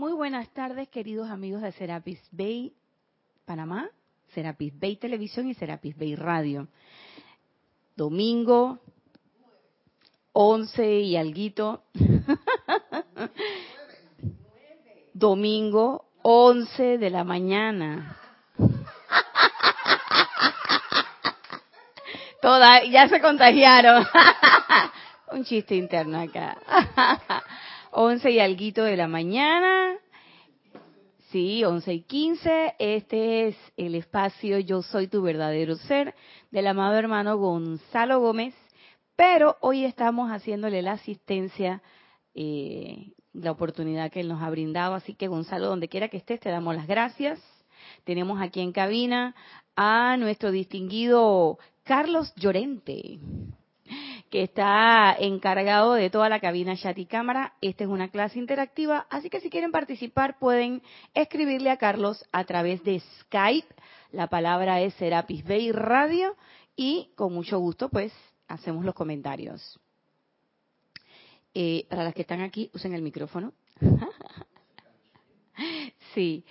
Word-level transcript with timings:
Muy 0.00 0.14
buenas 0.14 0.48
tardes, 0.54 0.88
queridos 0.88 1.28
amigos 1.28 1.60
de 1.60 1.72
Serapis 1.72 2.18
Bay 2.30 2.72
Panamá, 3.44 3.90
Serapis 4.32 4.72
Bay 4.80 4.96
Televisión 4.96 5.50
y 5.50 5.52
Serapis 5.52 5.94
Bay 5.94 6.16
Radio. 6.16 6.68
Domingo, 7.96 8.78
11 10.32 11.00
y 11.00 11.18
alguito. 11.18 11.82
Domingo, 15.12 16.06
11 16.22 16.96
de 16.96 17.10
la 17.10 17.22
mañana. 17.22 18.16
Toda, 22.40 22.86
ya 22.86 23.06
se 23.06 23.20
contagiaron. 23.20 24.06
Un 25.32 25.44
chiste 25.44 25.76
interno 25.76 26.20
acá. 26.20 26.56
11 28.02 28.30
y 28.30 28.40
alguito 28.40 28.82
de 28.82 28.96
la 28.96 29.08
mañana. 29.08 29.94
Sí, 31.30 31.62
11 31.64 31.92
y 31.92 32.00
15. 32.00 32.74
Este 32.78 33.48
es 33.48 33.56
el 33.76 33.94
espacio 33.94 34.58
Yo 34.58 34.80
Soy 34.80 35.06
Tu 35.06 35.20
Verdadero 35.20 35.76
Ser 35.76 36.14
del 36.50 36.66
amado 36.68 36.94
hermano 36.94 37.36
Gonzalo 37.36 38.18
Gómez. 38.18 38.54
Pero 39.16 39.58
hoy 39.60 39.84
estamos 39.84 40.30
haciéndole 40.30 40.80
la 40.80 40.92
asistencia, 40.92 41.82
eh, 42.34 43.12
la 43.34 43.50
oportunidad 43.50 44.10
que 44.10 44.20
él 44.20 44.28
nos 44.28 44.42
ha 44.42 44.48
brindado. 44.48 44.94
Así 44.94 45.12
que 45.12 45.28
Gonzalo, 45.28 45.66
donde 45.66 45.90
quiera 45.90 46.08
que 46.08 46.16
estés, 46.16 46.40
te 46.40 46.48
damos 46.48 46.74
las 46.74 46.86
gracias. 46.86 47.38
Tenemos 48.04 48.40
aquí 48.40 48.62
en 48.62 48.72
cabina 48.72 49.34
a 49.76 50.16
nuestro 50.16 50.50
distinguido 50.52 51.58
Carlos 51.84 52.32
Llorente 52.36 53.18
que 54.30 54.44
está 54.44 55.14
encargado 55.18 55.94
de 55.94 56.08
toda 56.08 56.28
la 56.28 56.40
cabina 56.40 56.76
chat 56.76 56.96
y 56.98 57.06
cámara. 57.06 57.54
Esta 57.60 57.84
es 57.84 57.90
una 57.90 58.08
clase 58.08 58.38
interactiva, 58.38 59.06
así 59.10 59.28
que 59.28 59.40
si 59.40 59.50
quieren 59.50 59.72
participar 59.72 60.38
pueden 60.38 60.82
escribirle 61.14 61.70
a 61.70 61.76
Carlos 61.76 62.24
a 62.32 62.44
través 62.44 62.82
de 62.84 63.00
Skype. 63.20 63.74
La 64.12 64.28
palabra 64.28 64.80
es 64.80 64.94
Serapis 64.94 65.44
Bay 65.44 65.72
Radio 65.72 66.36
y 66.76 67.10
con 67.16 67.34
mucho 67.34 67.58
gusto 67.58 67.88
pues 67.88 68.12
hacemos 68.46 68.84
los 68.84 68.94
comentarios. 68.94 69.78
Eh, 71.52 71.86
para 71.90 72.04
las 72.04 72.14
que 72.14 72.22
están 72.22 72.40
aquí, 72.40 72.70
usen 72.72 72.94
el 72.94 73.02
micrófono. 73.02 73.52
sí. 76.14 76.44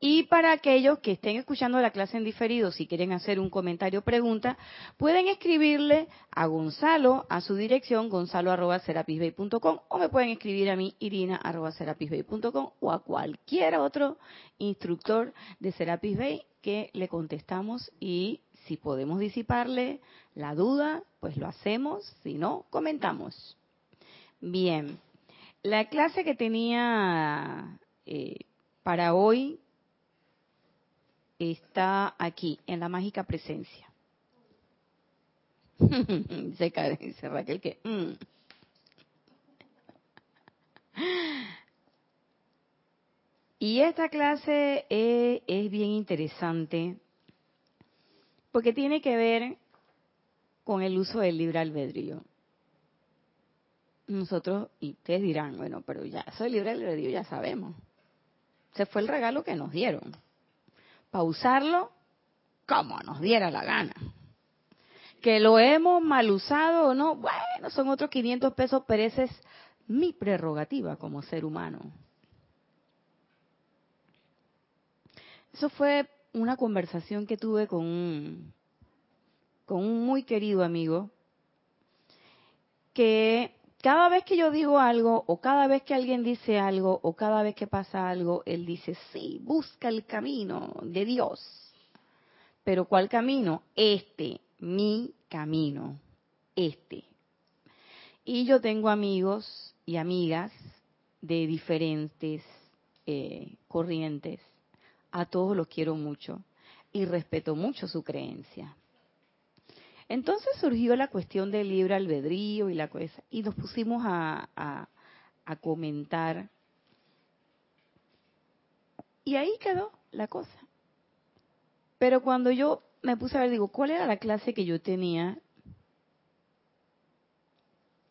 Y 0.00 0.24
para 0.24 0.52
aquellos 0.52 1.00
que 1.00 1.12
estén 1.12 1.36
escuchando 1.36 1.80
la 1.80 1.90
clase 1.90 2.16
en 2.16 2.24
diferido, 2.24 2.70
si 2.70 2.86
quieren 2.86 3.10
hacer 3.12 3.40
un 3.40 3.50
comentario 3.50 3.98
o 4.00 4.02
pregunta, 4.04 4.56
pueden 4.96 5.26
escribirle 5.26 6.06
a 6.30 6.46
Gonzalo 6.46 7.26
a 7.28 7.40
su 7.40 7.56
dirección 7.56 8.08
gonzalo@serapisbay.com 8.08 9.78
o 9.88 9.98
me 9.98 10.08
pueden 10.08 10.30
escribir 10.30 10.70
a 10.70 10.76
mí 10.76 10.94
irina@serapisbay.com 11.00 12.70
o 12.78 12.92
a 12.92 13.02
cualquier 13.02 13.74
otro 13.76 14.18
instructor 14.58 15.34
de 15.58 15.72
Serapis 15.72 16.18
que 16.62 16.90
le 16.92 17.08
contestamos 17.08 17.90
y 17.98 18.42
si 18.66 18.76
podemos 18.76 19.18
disiparle 19.18 20.00
la 20.34 20.54
duda, 20.54 21.02
pues 21.18 21.36
lo 21.36 21.48
hacemos, 21.48 22.04
si 22.22 22.34
no, 22.34 22.66
comentamos. 22.70 23.56
Bien, 24.40 25.00
la 25.64 25.88
clase 25.88 26.22
que 26.22 26.36
tenía 26.36 27.78
eh, 28.06 28.36
para 28.84 29.14
hoy 29.14 29.58
está 31.38 32.14
aquí, 32.18 32.58
en 32.66 32.80
la 32.80 32.88
mágica 32.88 33.22
presencia. 33.22 33.86
se 36.58 36.70
cae, 36.72 36.96
dice 36.96 37.28
Raquel 37.28 37.60
que... 37.60 37.78
Mm. 37.84 38.12
Y 43.60 43.80
esta 43.80 44.08
clase 44.08 44.86
es, 44.88 45.42
es, 45.46 45.70
bien 45.70 45.90
interesante 45.90 46.96
porque 48.52 48.72
tiene 48.72 49.00
que 49.00 49.16
ver 49.16 49.56
con 50.64 50.82
el 50.82 50.96
uso 50.96 51.20
del 51.20 51.38
libre 51.38 51.58
albedrío. 51.58 52.22
Nosotros, 54.06 54.68
y 54.80 54.92
ustedes 54.92 55.22
dirán, 55.22 55.56
bueno, 55.56 55.82
pero 55.82 56.04
ya, 56.04 56.20
eso 56.20 56.44
del 56.44 56.52
libre 56.52 56.70
albedrío 56.70 57.10
ya 57.10 57.24
sabemos. 57.24 57.76
Ese 58.74 58.86
fue 58.86 59.02
el 59.02 59.08
regalo 59.08 59.44
que 59.44 59.54
nos 59.54 59.70
dieron 59.70 60.16
para 61.10 61.24
usarlo 61.24 61.90
como 62.66 62.98
nos 63.00 63.20
diera 63.20 63.50
la 63.50 63.64
gana. 63.64 63.94
Que 65.22 65.40
lo 65.40 65.58
hemos 65.58 66.02
mal 66.02 66.30
usado 66.30 66.88
o 66.88 66.94
no, 66.94 67.16
bueno, 67.16 67.70
son 67.70 67.88
otros 67.88 68.10
500 68.10 68.54
pesos, 68.54 68.82
pero 68.86 69.02
esa 69.02 69.24
es 69.24 69.30
mi 69.88 70.12
prerrogativa 70.12 70.96
como 70.96 71.22
ser 71.22 71.44
humano. 71.44 71.80
Eso 75.52 75.70
fue 75.70 76.08
una 76.32 76.56
conversación 76.56 77.26
que 77.26 77.36
tuve 77.36 77.66
con 77.66 77.84
un, 77.84 78.52
con 79.64 79.78
un 79.78 80.06
muy 80.06 80.22
querido 80.22 80.62
amigo 80.62 81.10
que 82.92 83.57
cada 83.80 84.08
vez 84.08 84.24
que 84.24 84.36
yo 84.36 84.50
digo 84.50 84.78
algo, 84.78 85.24
o 85.26 85.40
cada 85.40 85.66
vez 85.68 85.82
que 85.82 85.94
alguien 85.94 86.24
dice 86.24 86.58
algo, 86.58 86.98
o 87.02 87.14
cada 87.14 87.42
vez 87.42 87.54
que 87.54 87.66
pasa 87.66 88.08
algo, 88.08 88.42
él 88.44 88.66
dice, 88.66 88.96
sí, 89.12 89.38
busca 89.42 89.88
el 89.88 90.04
camino 90.04 90.74
de 90.82 91.04
Dios. 91.04 91.40
Pero 92.64 92.86
¿cuál 92.86 93.08
camino? 93.08 93.62
Este, 93.76 94.40
mi 94.58 95.14
camino, 95.28 95.98
este. 96.56 97.04
Y 98.24 98.44
yo 98.44 98.60
tengo 98.60 98.88
amigos 98.88 99.74
y 99.86 99.96
amigas 99.96 100.52
de 101.20 101.46
diferentes 101.46 102.42
eh, 103.06 103.56
corrientes. 103.68 104.40
A 105.12 105.24
todos 105.24 105.56
los 105.56 105.68
quiero 105.68 105.94
mucho 105.94 106.42
y 106.92 107.04
respeto 107.04 107.54
mucho 107.54 107.88
su 107.88 108.02
creencia. 108.02 108.76
Entonces 110.08 110.48
surgió 110.60 110.96
la 110.96 111.08
cuestión 111.08 111.50
del 111.50 111.68
libre 111.68 111.94
albedrío 111.94 112.70
y 112.70 112.74
la 112.74 112.88
cosa, 112.88 113.22
y 113.30 113.42
nos 113.42 113.54
pusimos 113.54 114.02
a, 114.06 114.48
a 115.44 115.56
comentar. 115.56 116.50
Y 119.24 119.36
ahí 119.36 119.52
quedó 119.60 119.92
la 120.10 120.28
cosa. 120.28 120.58
Pero 121.98 122.22
cuando 122.22 122.50
yo 122.50 122.82
me 123.02 123.16
puse 123.16 123.36
a 123.36 123.40
ver, 123.40 123.50
digo, 123.50 123.68
¿cuál 123.68 123.90
era 123.90 124.06
la 124.06 124.18
clase 124.18 124.54
que 124.54 124.64
yo 124.64 124.80
tenía 124.80 125.38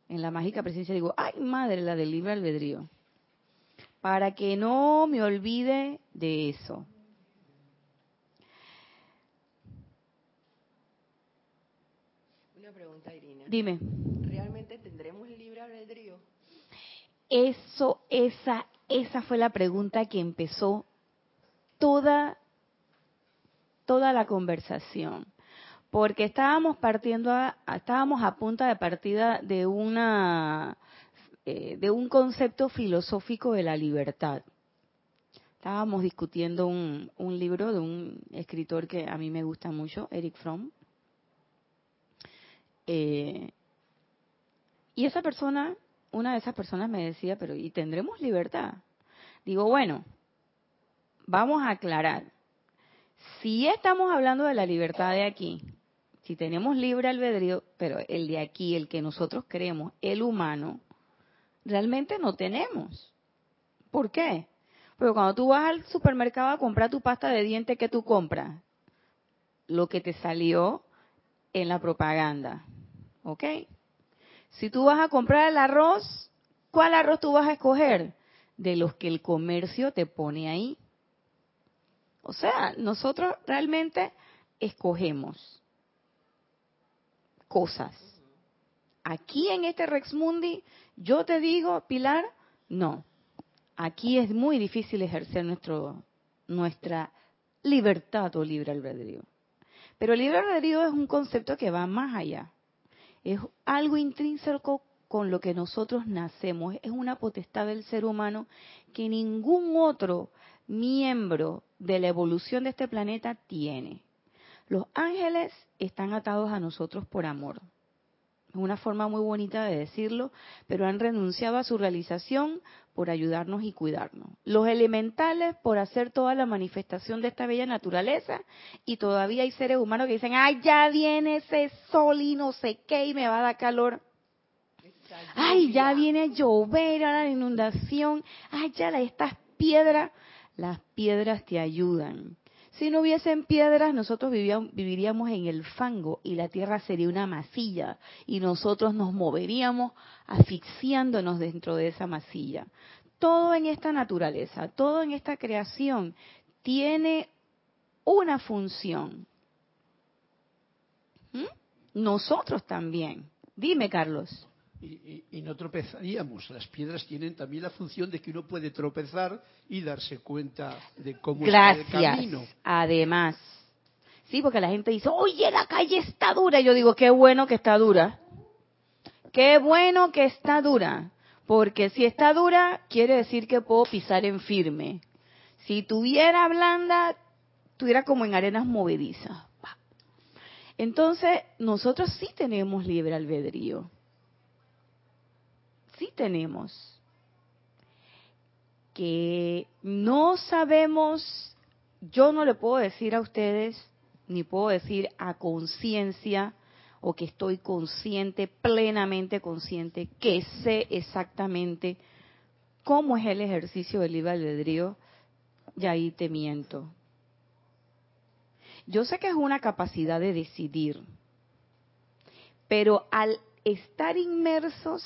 en 0.09 0.21
la 0.21 0.31
mágica 0.31 0.63
presencia? 0.63 0.93
Digo, 0.93 1.13
ay 1.17 1.33
madre, 1.39 1.81
la 1.81 1.95
del 1.95 2.11
libre 2.11 2.33
albedrío. 2.33 2.89
Para 4.01 4.35
que 4.35 4.55
no 4.57 5.07
me 5.07 5.23
olvide 5.23 5.99
de 6.13 6.49
eso. 6.49 6.85
Dime. 13.47 13.79
¿Realmente 14.23 14.77
tendremos 14.77 15.27
libre 15.29 15.61
albedrío? 15.61 16.19
Eso, 17.29 18.01
esa, 18.09 18.67
esa 18.89 19.21
fue 19.21 19.37
la 19.37 19.49
pregunta 19.49 20.05
que 20.05 20.19
empezó 20.19 20.85
toda, 21.77 22.37
toda 23.85 24.13
la 24.13 24.25
conversación. 24.25 25.27
Porque 25.89 26.25
estábamos 26.25 26.77
partiendo, 26.77 27.31
a, 27.31 27.57
estábamos 27.75 28.21
a 28.21 28.35
punta 28.35 28.67
de 28.67 28.75
partida 28.75 29.39
de 29.41 29.65
una, 29.65 30.77
eh, 31.45 31.77
de 31.77 31.89
un 31.89 32.09
concepto 32.09 32.67
filosófico 32.67 33.53
de 33.53 33.63
la 33.63 33.77
libertad. 33.77 34.43
Estábamos 35.53 36.01
discutiendo 36.01 36.67
un, 36.67 37.11
un 37.17 37.39
libro 37.39 37.71
de 37.71 37.79
un 37.79 38.21
escritor 38.31 38.87
que 38.87 39.07
a 39.07 39.17
mí 39.17 39.29
me 39.29 39.43
gusta 39.43 39.71
mucho, 39.71 40.07
Eric 40.11 40.35
Fromm, 40.35 40.71
eh, 42.87 43.51
y 44.95 45.05
esa 45.05 45.21
persona, 45.21 45.75
una 46.11 46.31
de 46.31 46.39
esas 46.39 46.55
personas 46.55 46.89
me 46.89 47.05
decía, 47.05 47.37
pero 47.37 47.53
¿y 47.53 47.69
tendremos 47.69 48.19
libertad? 48.19 48.75
Digo, 49.45 49.65
bueno, 49.65 50.03
vamos 51.27 51.61
a 51.61 51.69
aclarar. 51.69 52.31
Si 53.41 53.67
estamos 53.67 54.11
hablando 54.11 54.45
de 54.45 54.53
la 54.53 54.65
libertad 54.65 55.11
de 55.11 55.25
aquí, 55.25 55.61
si 56.23 56.35
tenemos 56.35 56.75
libre 56.75 57.09
albedrío, 57.09 57.63
pero 57.77 57.99
el 58.07 58.27
de 58.27 58.39
aquí, 58.39 58.75
el 58.75 58.87
que 58.87 59.01
nosotros 59.01 59.45
creemos, 59.47 59.93
el 60.01 60.23
humano, 60.23 60.79
realmente 61.63 62.17
no 62.19 62.35
tenemos. 62.35 63.13
¿Por 63.91 64.11
qué? 64.11 64.47
Porque 64.97 65.13
cuando 65.13 65.35
tú 65.35 65.47
vas 65.49 65.65
al 65.65 65.85
supermercado 65.85 66.49
a 66.49 66.57
comprar 66.57 66.89
tu 66.89 67.01
pasta 67.01 67.29
de 67.29 67.43
dientes, 67.43 67.77
que 67.77 67.87
tú 67.87 68.03
compras? 68.03 68.61
Lo 69.67 69.87
que 69.87 70.01
te 70.01 70.13
salió 70.13 70.83
en 71.53 71.69
la 71.69 71.79
propaganda. 71.79 72.65
¿Ok? 73.27 73.43
Si 74.51 74.69
tú 74.69 74.85
vas 74.85 75.01
a 75.01 75.09
comprar 75.09 75.49
el 75.49 75.57
arroz, 75.57 76.31
¿cuál 76.71 76.93
arroz 76.93 77.19
tú 77.19 77.33
vas 77.33 77.45
a 77.45 77.51
escoger? 77.51 78.13
De 78.55 78.77
los 78.77 78.95
que 78.95 79.09
el 79.09 79.21
comercio 79.21 79.91
te 79.91 80.05
pone 80.05 80.49
ahí. 80.49 80.77
O 82.21 82.31
sea, 82.31 82.73
nosotros 82.77 83.35
realmente 83.45 84.13
escogemos 84.61 85.61
cosas. 87.49 87.93
Aquí 89.03 89.49
en 89.49 89.65
este 89.65 89.85
Rex 89.87 90.13
Mundi, 90.13 90.63
yo 90.95 91.25
te 91.25 91.41
digo, 91.41 91.85
Pilar, 91.85 92.23
no. 92.69 93.03
aquí 93.75 94.19
es 94.19 94.29
muy 94.29 94.57
difícil 94.57 95.01
ejercer 95.01 95.43
nuestro, 95.43 96.01
nuestra 96.47 97.11
libertad 97.61 98.33
o 98.37 98.43
libre 98.45 98.71
albedrío. 98.71 99.21
Pero 99.97 100.13
el 100.13 100.19
libre 100.19 100.37
albedrío 100.37 100.85
es 100.85 100.93
un 100.93 101.07
concepto 101.07 101.57
que 101.57 101.71
va 101.71 101.85
más 101.87 102.15
allá. 102.15 102.53
Es 103.23 103.39
algo 103.65 103.97
intrínseco 103.97 104.81
con 105.07 105.31
lo 105.31 105.39
que 105.39 105.53
nosotros 105.53 106.07
nacemos. 106.07 106.75
Es 106.81 106.91
una 106.91 107.17
potestad 107.17 107.67
del 107.67 107.83
ser 107.83 108.05
humano 108.05 108.47
que 108.93 109.09
ningún 109.09 109.75
otro 109.77 110.29
miembro 110.67 111.63
de 111.79 111.99
la 111.99 112.07
evolución 112.07 112.63
de 112.63 112.71
este 112.71 112.87
planeta 112.87 113.35
tiene. 113.35 114.01
Los 114.67 114.85
ángeles 114.93 115.53
están 115.79 116.13
atados 116.13 116.51
a 116.51 116.59
nosotros 116.59 117.05
por 117.07 117.25
amor. 117.25 117.61
Es 118.57 118.63
una 118.63 118.77
forma 118.77 119.07
muy 119.07 119.21
bonita 119.21 119.65
de 119.65 119.77
decirlo, 119.77 120.31
pero 120.65 120.87
han 120.87 120.99
renunciado 120.99 121.57
a 121.57 121.63
su 121.63 121.77
realización 121.77 122.59
por 122.95 123.11
ayudarnos 123.11 123.61
y 123.61 123.71
cuidarnos. 123.71 124.29
Los 124.45 124.67
elementales 124.67 125.55
por 125.61 125.77
hacer 125.77 126.09
toda 126.09 126.33
la 126.33 126.47
manifestación 126.47 127.21
de 127.21 127.27
esta 127.27 127.45
bella 127.45 127.67
naturaleza 127.67 128.41
y 128.83 128.97
todavía 128.97 129.43
hay 129.43 129.51
seres 129.51 129.77
humanos 129.77 130.07
que 130.07 130.13
dicen, 130.13 130.33
ay, 130.33 130.59
ya 130.63 130.89
viene 130.89 131.35
ese 131.35 131.69
sol 131.91 132.19
y 132.19 132.35
no 132.35 132.51
sé 132.51 132.79
qué 132.87 133.05
y 133.05 133.13
me 133.13 133.27
va 133.27 133.39
a 133.39 133.43
dar 133.43 133.57
calor. 133.57 134.01
Ay, 135.35 135.71
ya 135.71 135.93
viene 135.93 136.23
a 136.23 136.25
llover, 136.25 137.03
a 137.03 137.23
la 137.23 137.29
inundación. 137.29 138.23
Ay, 138.49 138.71
ya 138.71 138.89
estas 138.89 139.35
piedras, 139.57 140.11
las 140.55 140.79
piedras 140.95 141.45
te 141.45 141.59
ayudan. 141.59 142.35
Si 142.77 142.91
no 142.91 143.01
hubiesen 143.01 143.45
piedras, 143.45 143.93
nosotros 143.93 144.31
viviríamos 144.31 145.29
en 145.29 145.47
el 145.47 145.63
fango 145.63 146.19
y 146.23 146.35
la 146.35 146.47
tierra 146.47 146.79
sería 146.79 147.09
una 147.09 147.25
masilla 147.25 147.97
y 148.27 148.39
nosotros 148.39 148.93
nos 148.93 149.13
moveríamos 149.13 149.93
asfixiándonos 150.27 151.39
dentro 151.39 151.75
de 151.75 151.87
esa 151.87 152.05
masilla. 152.05 152.67
Todo 153.17 153.55
en 153.55 153.65
esta 153.65 153.91
naturaleza, 153.91 154.67
todo 154.67 155.01
en 155.01 155.11
esta 155.11 155.37
creación 155.37 156.15
tiene 156.61 157.29
una 158.03 158.37
función. 158.37 159.25
¿Mm? 161.33 161.45
Nosotros 161.95 162.63
también. 162.65 163.27
Dime, 163.55 163.89
Carlos 163.89 164.47
y, 164.81 165.41
no 165.41 165.55
tropezaríamos. 165.55 166.49
Las 166.49 166.67
piedras 166.67 167.05
tienen 167.05 167.35
también 167.35 167.63
la 167.63 167.69
función 167.69 168.11
de 168.11 168.19
que 168.19 168.31
uno 168.31 168.45
puede 168.45 168.71
tropezar 168.71 169.41
y 169.69 169.81
darse 169.81 170.19
cuenta 170.19 170.77
de 170.97 171.19
cómo 171.19 171.45
Gracias. 171.45 171.85
está 171.85 171.99
el 171.99 172.05
camino. 172.05 172.45
Además, 172.63 173.37
sí, 174.25 174.41
porque 174.41 174.61
la 174.61 174.69
gente 174.69 174.91
dice, 174.91 175.09
oye, 175.09 175.49
la 175.51 175.65
calle 175.65 175.97
está 175.99 176.33
dura. 176.33 176.59
Y 176.59 176.63
yo 176.63 176.73
digo, 176.73 176.95
qué 176.95 177.09
bueno 177.09 177.47
que 177.47 177.55
está 177.55 177.77
dura. 177.77 178.19
Qué 179.31 179.57
bueno 179.57 180.11
que 180.11 180.25
está 180.25 180.61
dura. 180.61 181.11
Porque 181.45 181.89
si 181.89 182.05
está 182.05 182.33
dura, 182.33 182.81
quiere 182.89 183.15
decir 183.15 183.47
que 183.47 183.61
puedo 183.61 183.83
pisar 183.83 184.25
en 184.25 184.39
firme. 184.39 185.01
Si 185.65 185.81
tuviera 185.83 186.47
blanda, 186.47 187.15
tuviera 187.77 188.03
como 188.03 188.25
en 188.25 188.35
arenas 188.35 188.65
movedizas. 188.65 189.43
Entonces, 190.77 191.41
nosotros 191.57 192.13
sí 192.19 192.29
tenemos 192.35 192.85
libre 192.85 193.15
albedrío 193.15 193.89
sí 195.97 196.11
tenemos, 196.15 196.99
que 198.93 199.67
no 199.83 200.37
sabemos, 200.37 201.55
yo 202.01 202.31
no 202.31 202.45
le 202.45 202.55
puedo 202.55 202.77
decir 202.77 203.13
a 203.15 203.21
ustedes, 203.21 203.79
ni 204.27 204.43
puedo 204.43 204.69
decir 204.69 205.09
a 205.17 205.35
conciencia, 205.35 206.53
o 206.99 207.13
que 207.13 207.25
estoy 207.25 207.59
consciente, 207.59 208.47
plenamente 208.47 209.39
consciente, 209.39 210.09
que 210.19 210.41
sé 210.63 210.87
exactamente 210.89 211.97
cómo 212.83 213.17
es 213.17 213.25
el 213.25 213.41
ejercicio 213.41 213.99
del 213.99 214.13
libre 214.13 214.31
albedrío, 214.31 214.97
y 215.77 215.85
ahí 215.85 216.11
te 216.11 216.27
miento. 216.27 216.89
Yo 218.87 219.05
sé 219.05 219.19
que 219.19 219.27
es 219.27 219.35
una 219.35 219.59
capacidad 219.59 220.19
de 220.19 220.33
decidir, 220.33 221.03
pero 222.67 223.05
al 223.11 223.37
estar 223.63 224.17
inmersos 224.17 225.05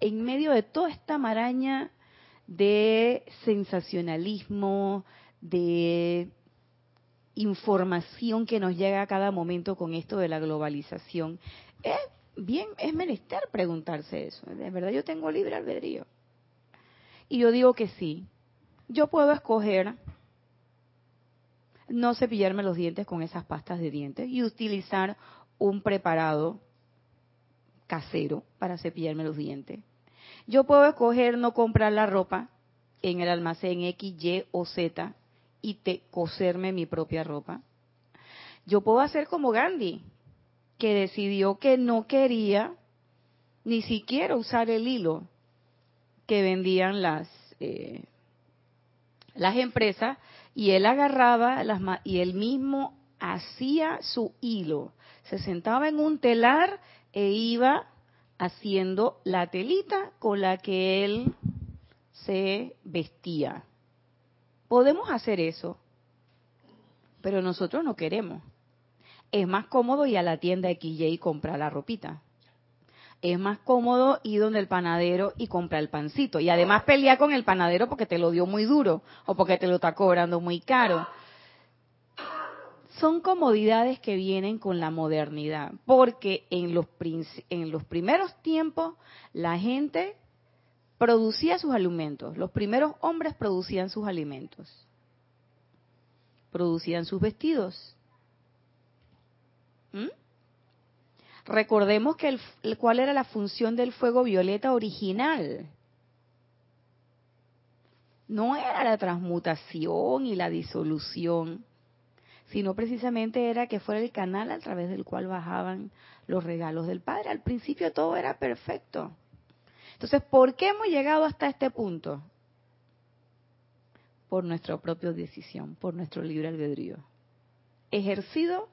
en 0.00 0.22
medio 0.22 0.52
de 0.52 0.62
toda 0.62 0.90
esta 0.90 1.18
maraña 1.18 1.90
de 2.46 3.24
sensacionalismo, 3.44 5.04
de 5.40 6.28
información 7.34 8.46
que 8.46 8.60
nos 8.60 8.76
llega 8.76 9.02
a 9.02 9.06
cada 9.06 9.30
momento 9.30 9.76
con 9.76 9.94
esto 9.94 10.18
de 10.18 10.28
la 10.28 10.38
globalización, 10.38 11.38
es 11.82 11.98
bien, 12.36 12.68
es 12.78 12.94
menester 12.94 13.40
preguntarse 13.50 14.26
eso. 14.26 14.46
¿De 14.46 14.70
verdad 14.70 14.90
yo 14.90 15.04
tengo 15.04 15.30
libre 15.30 15.54
albedrío? 15.54 16.06
Y 17.28 17.38
yo 17.38 17.50
digo 17.50 17.74
que 17.74 17.88
sí. 17.88 18.26
Yo 18.88 19.08
puedo 19.08 19.32
escoger 19.32 19.94
no 21.88 22.14
cepillarme 22.14 22.62
los 22.62 22.76
dientes 22.76 23.06
con 23.06 23.22
esas 23.22 23.44
pastas 23.44 23.78
de 23.78 23.90
dientes 23.90 24.28
y 24.28 24.42
utilizar 24.42 25.16
un 25.58 25.82
preparado 25.82 26.60
casero 27.86 28.44
para 28.58 28.78
cepillarme 28.78 29.24
los 29.24 29.36
dientes. 29.36 29.80
Yo 30.46 30.64
puedo 30.64 30.84
escoger 30.86 31.38
no 31.38 31.52
comprar 31.54 31.92
la 31.92 32.06
ropa 32.06 32.50
en 33.02 33.20
el 33.20 33.28
almacén 33.28 33.82
X, 33.82 34.22
Y 34.22 34.44
o 34.50 34.64
Z 34.64 35.14
y 35.62 35.74
te, 35.74 36.02
coserme 36.10 36.72
mi 36.72 36.86
propia 36.86 37.24
ropa. 37.24 37.62
Yo 38.66 38.82
puedo 38.82 39.00
hacer 39.00 39.26
como 39.28 39.50
Gandhi, 39.50 40.02
que 40.78 40.94
decidió 40.94 41.58
que 41.58 41.78
no 41.78 42.06
quería 42.06 42.74
ni 43.64 43.82
siquiera 43.82 44.36
usar 44.36 44.70
el 44.70 44.86
hilo 44.86 45.24
que 46.26 46.42
vendían 46.42 47.02
las, 47.02 47.28
eh, 47.60 48.04
las 49.34 49.56
empresas 49.56 50.18
y 50.54 50.70
él 50.70 50.86
agarraba 50.86 51.64
las 51.64 51.80
y 52.04 52.20
él 52.20 52.34
mismo 52.34 52.96
hacía 53.18 53.98
su 54.02 54.32
hilo. 54.40 54.92
Se 55.24 55.38
sentaba 55.38 55.88
en 55.88 55.98
un 55.98 56.18
telar 56.18 56.80
e 57.14 57.30
iba 57.30 57.86
haciendo 58.38 59.20
la 59.24 59.46
telita 59.46 60.10
con 60.18 60.40
la 60.40 60.58
que 60.58 61.04
él 61.04 61.32
se 62.12 62.74
vestía. 62.82 63.62
Podemos 64.66 65.08
hacer 65.08 65.38
eso, 65.38 65.78
pero 67.22 67.40
nosotros 67.40 67.84
no 67.84 67.94
queremos. 67.94 68.42
Es 69.30 69.46
más 69.46 69.66
cómodo 69.66 70.06
ir 70.06 70.18
a 70.18 70.22
la 70.22 70.38
tienda 70.38 70.68
XY 70.68 71.06
y 71.06 71.18
comprar 71.18 71.58
la 71.58 71.70
ropita. 71.70 72.20
Es 73.22 73.38
más 73.38 73.58
cómodo 73.60 74.20
ir 74.24 74.40
donde 74.40 74.58
el 74.58 74.68
panadero 74.68 75.32
y 75.36 75.46
comprar 75.46 75.80
el 75.80 75.88
pancito. 75.88 76.40
Y 76.40 76.50
además 76.50 76.82
pelear 76.82 77.16
con 77.16 77.32
el 77.32 77.44
panadero 77.44 77.88
porque 77.88 78.06
te 78.06 78.18
lo 78.18 78.32
dio 78.32 78.44
muy 78.44 78.64
duro 78.64 79.02
o 79.24 79.34
porque 79.34 79.56
te 79.56 79.68
lo 79.68 79.76
está 79.76 79.94
cobrando 79.94 80.40
muy 80.40 80.60
caro 80.60 81.06
son 83.00 83.20
comodidades 83.20 83.98
que 84.00 84.16
vienen 84.16 84.58
con 84.58 84.78
la 84.78 84.90
modernidad, 84.90 85.72
porque 85.84 86.46
en 86.50 86.74
los, 86.74 86.86
en 87.50 87.70
los 87.70 87.84
primeros 87.84 88.34
tiempos 88.42 88.94
la 89.32 89.58
gente 89.58 90.16
producía 90.98 91.58
sus 91.58 91.74
alimentos, 91.74 92.36
los 92.36 92.50
primeros 92.50 92.94
hombres 93.00 93.34
producían 93.34 93.90
sus 93.90 94.06
alimentos, 94.06 94.86
producían 96.52 97.04
sus 97.04 97.20
vestidos. 97.20 97.96
¿Mm? 99.92 100.08
Recordemos 101.46 102.16
que 102.16 102.28
el, 102.62 102.78
cuál 102.78 103.00
era 103.00 103.12
la 103.12 103.24
función 103.24 103.76
del 103.76 103.92
fuego 103.92 104.22
violeta 104.22 104.72
original. 104.72 105.68
No 108.28 108.56
era 108.56 108.82
la 108.84 108.96
transmutación 108.96 110.26
y 110.26 110.34
la 110.34 110.48
disolución 110.48 111.64
sino 112.54 112.74
precisamente 112.74 113.50
era 113.50 113.66
que 113.66 113.80
fuera 113.80 114.00
el 114.00 114.12
canal 114.12 114.52
a 114.52 114.60
través 114.60 114.88
del 114.88 115.04
cual 115.04 115.26
bajaban 115.26 115.90
los 116.28 116.44
regalos 116.44 116.86
del 116.86 117.00
Padre. 117.00 117.30
Al 117.30 117.42
principio 117.42 117.92
todo 117.92 118.16
era 118.16 118.38
perfecto. 118.38 119.10
Entonces, 119.94 120.22
¿por 120.22 120.54
qué 120.54 120.68
hemos 120.68 120.86
llegado 120.86 121.24
hasta 121.24 121.48
este 121.48 121.68
punto? 121.72 122.22
Por 124.28 124.44
nuestra 124.44 124.76
propia 124.76 125.10
decisión, 125.10 125.74
por 125.74 125.94
nuestro 125.94 126.22
libre 126.22 126.46
albedrío. 126.46 126.98
Ejercido 127.90 128.68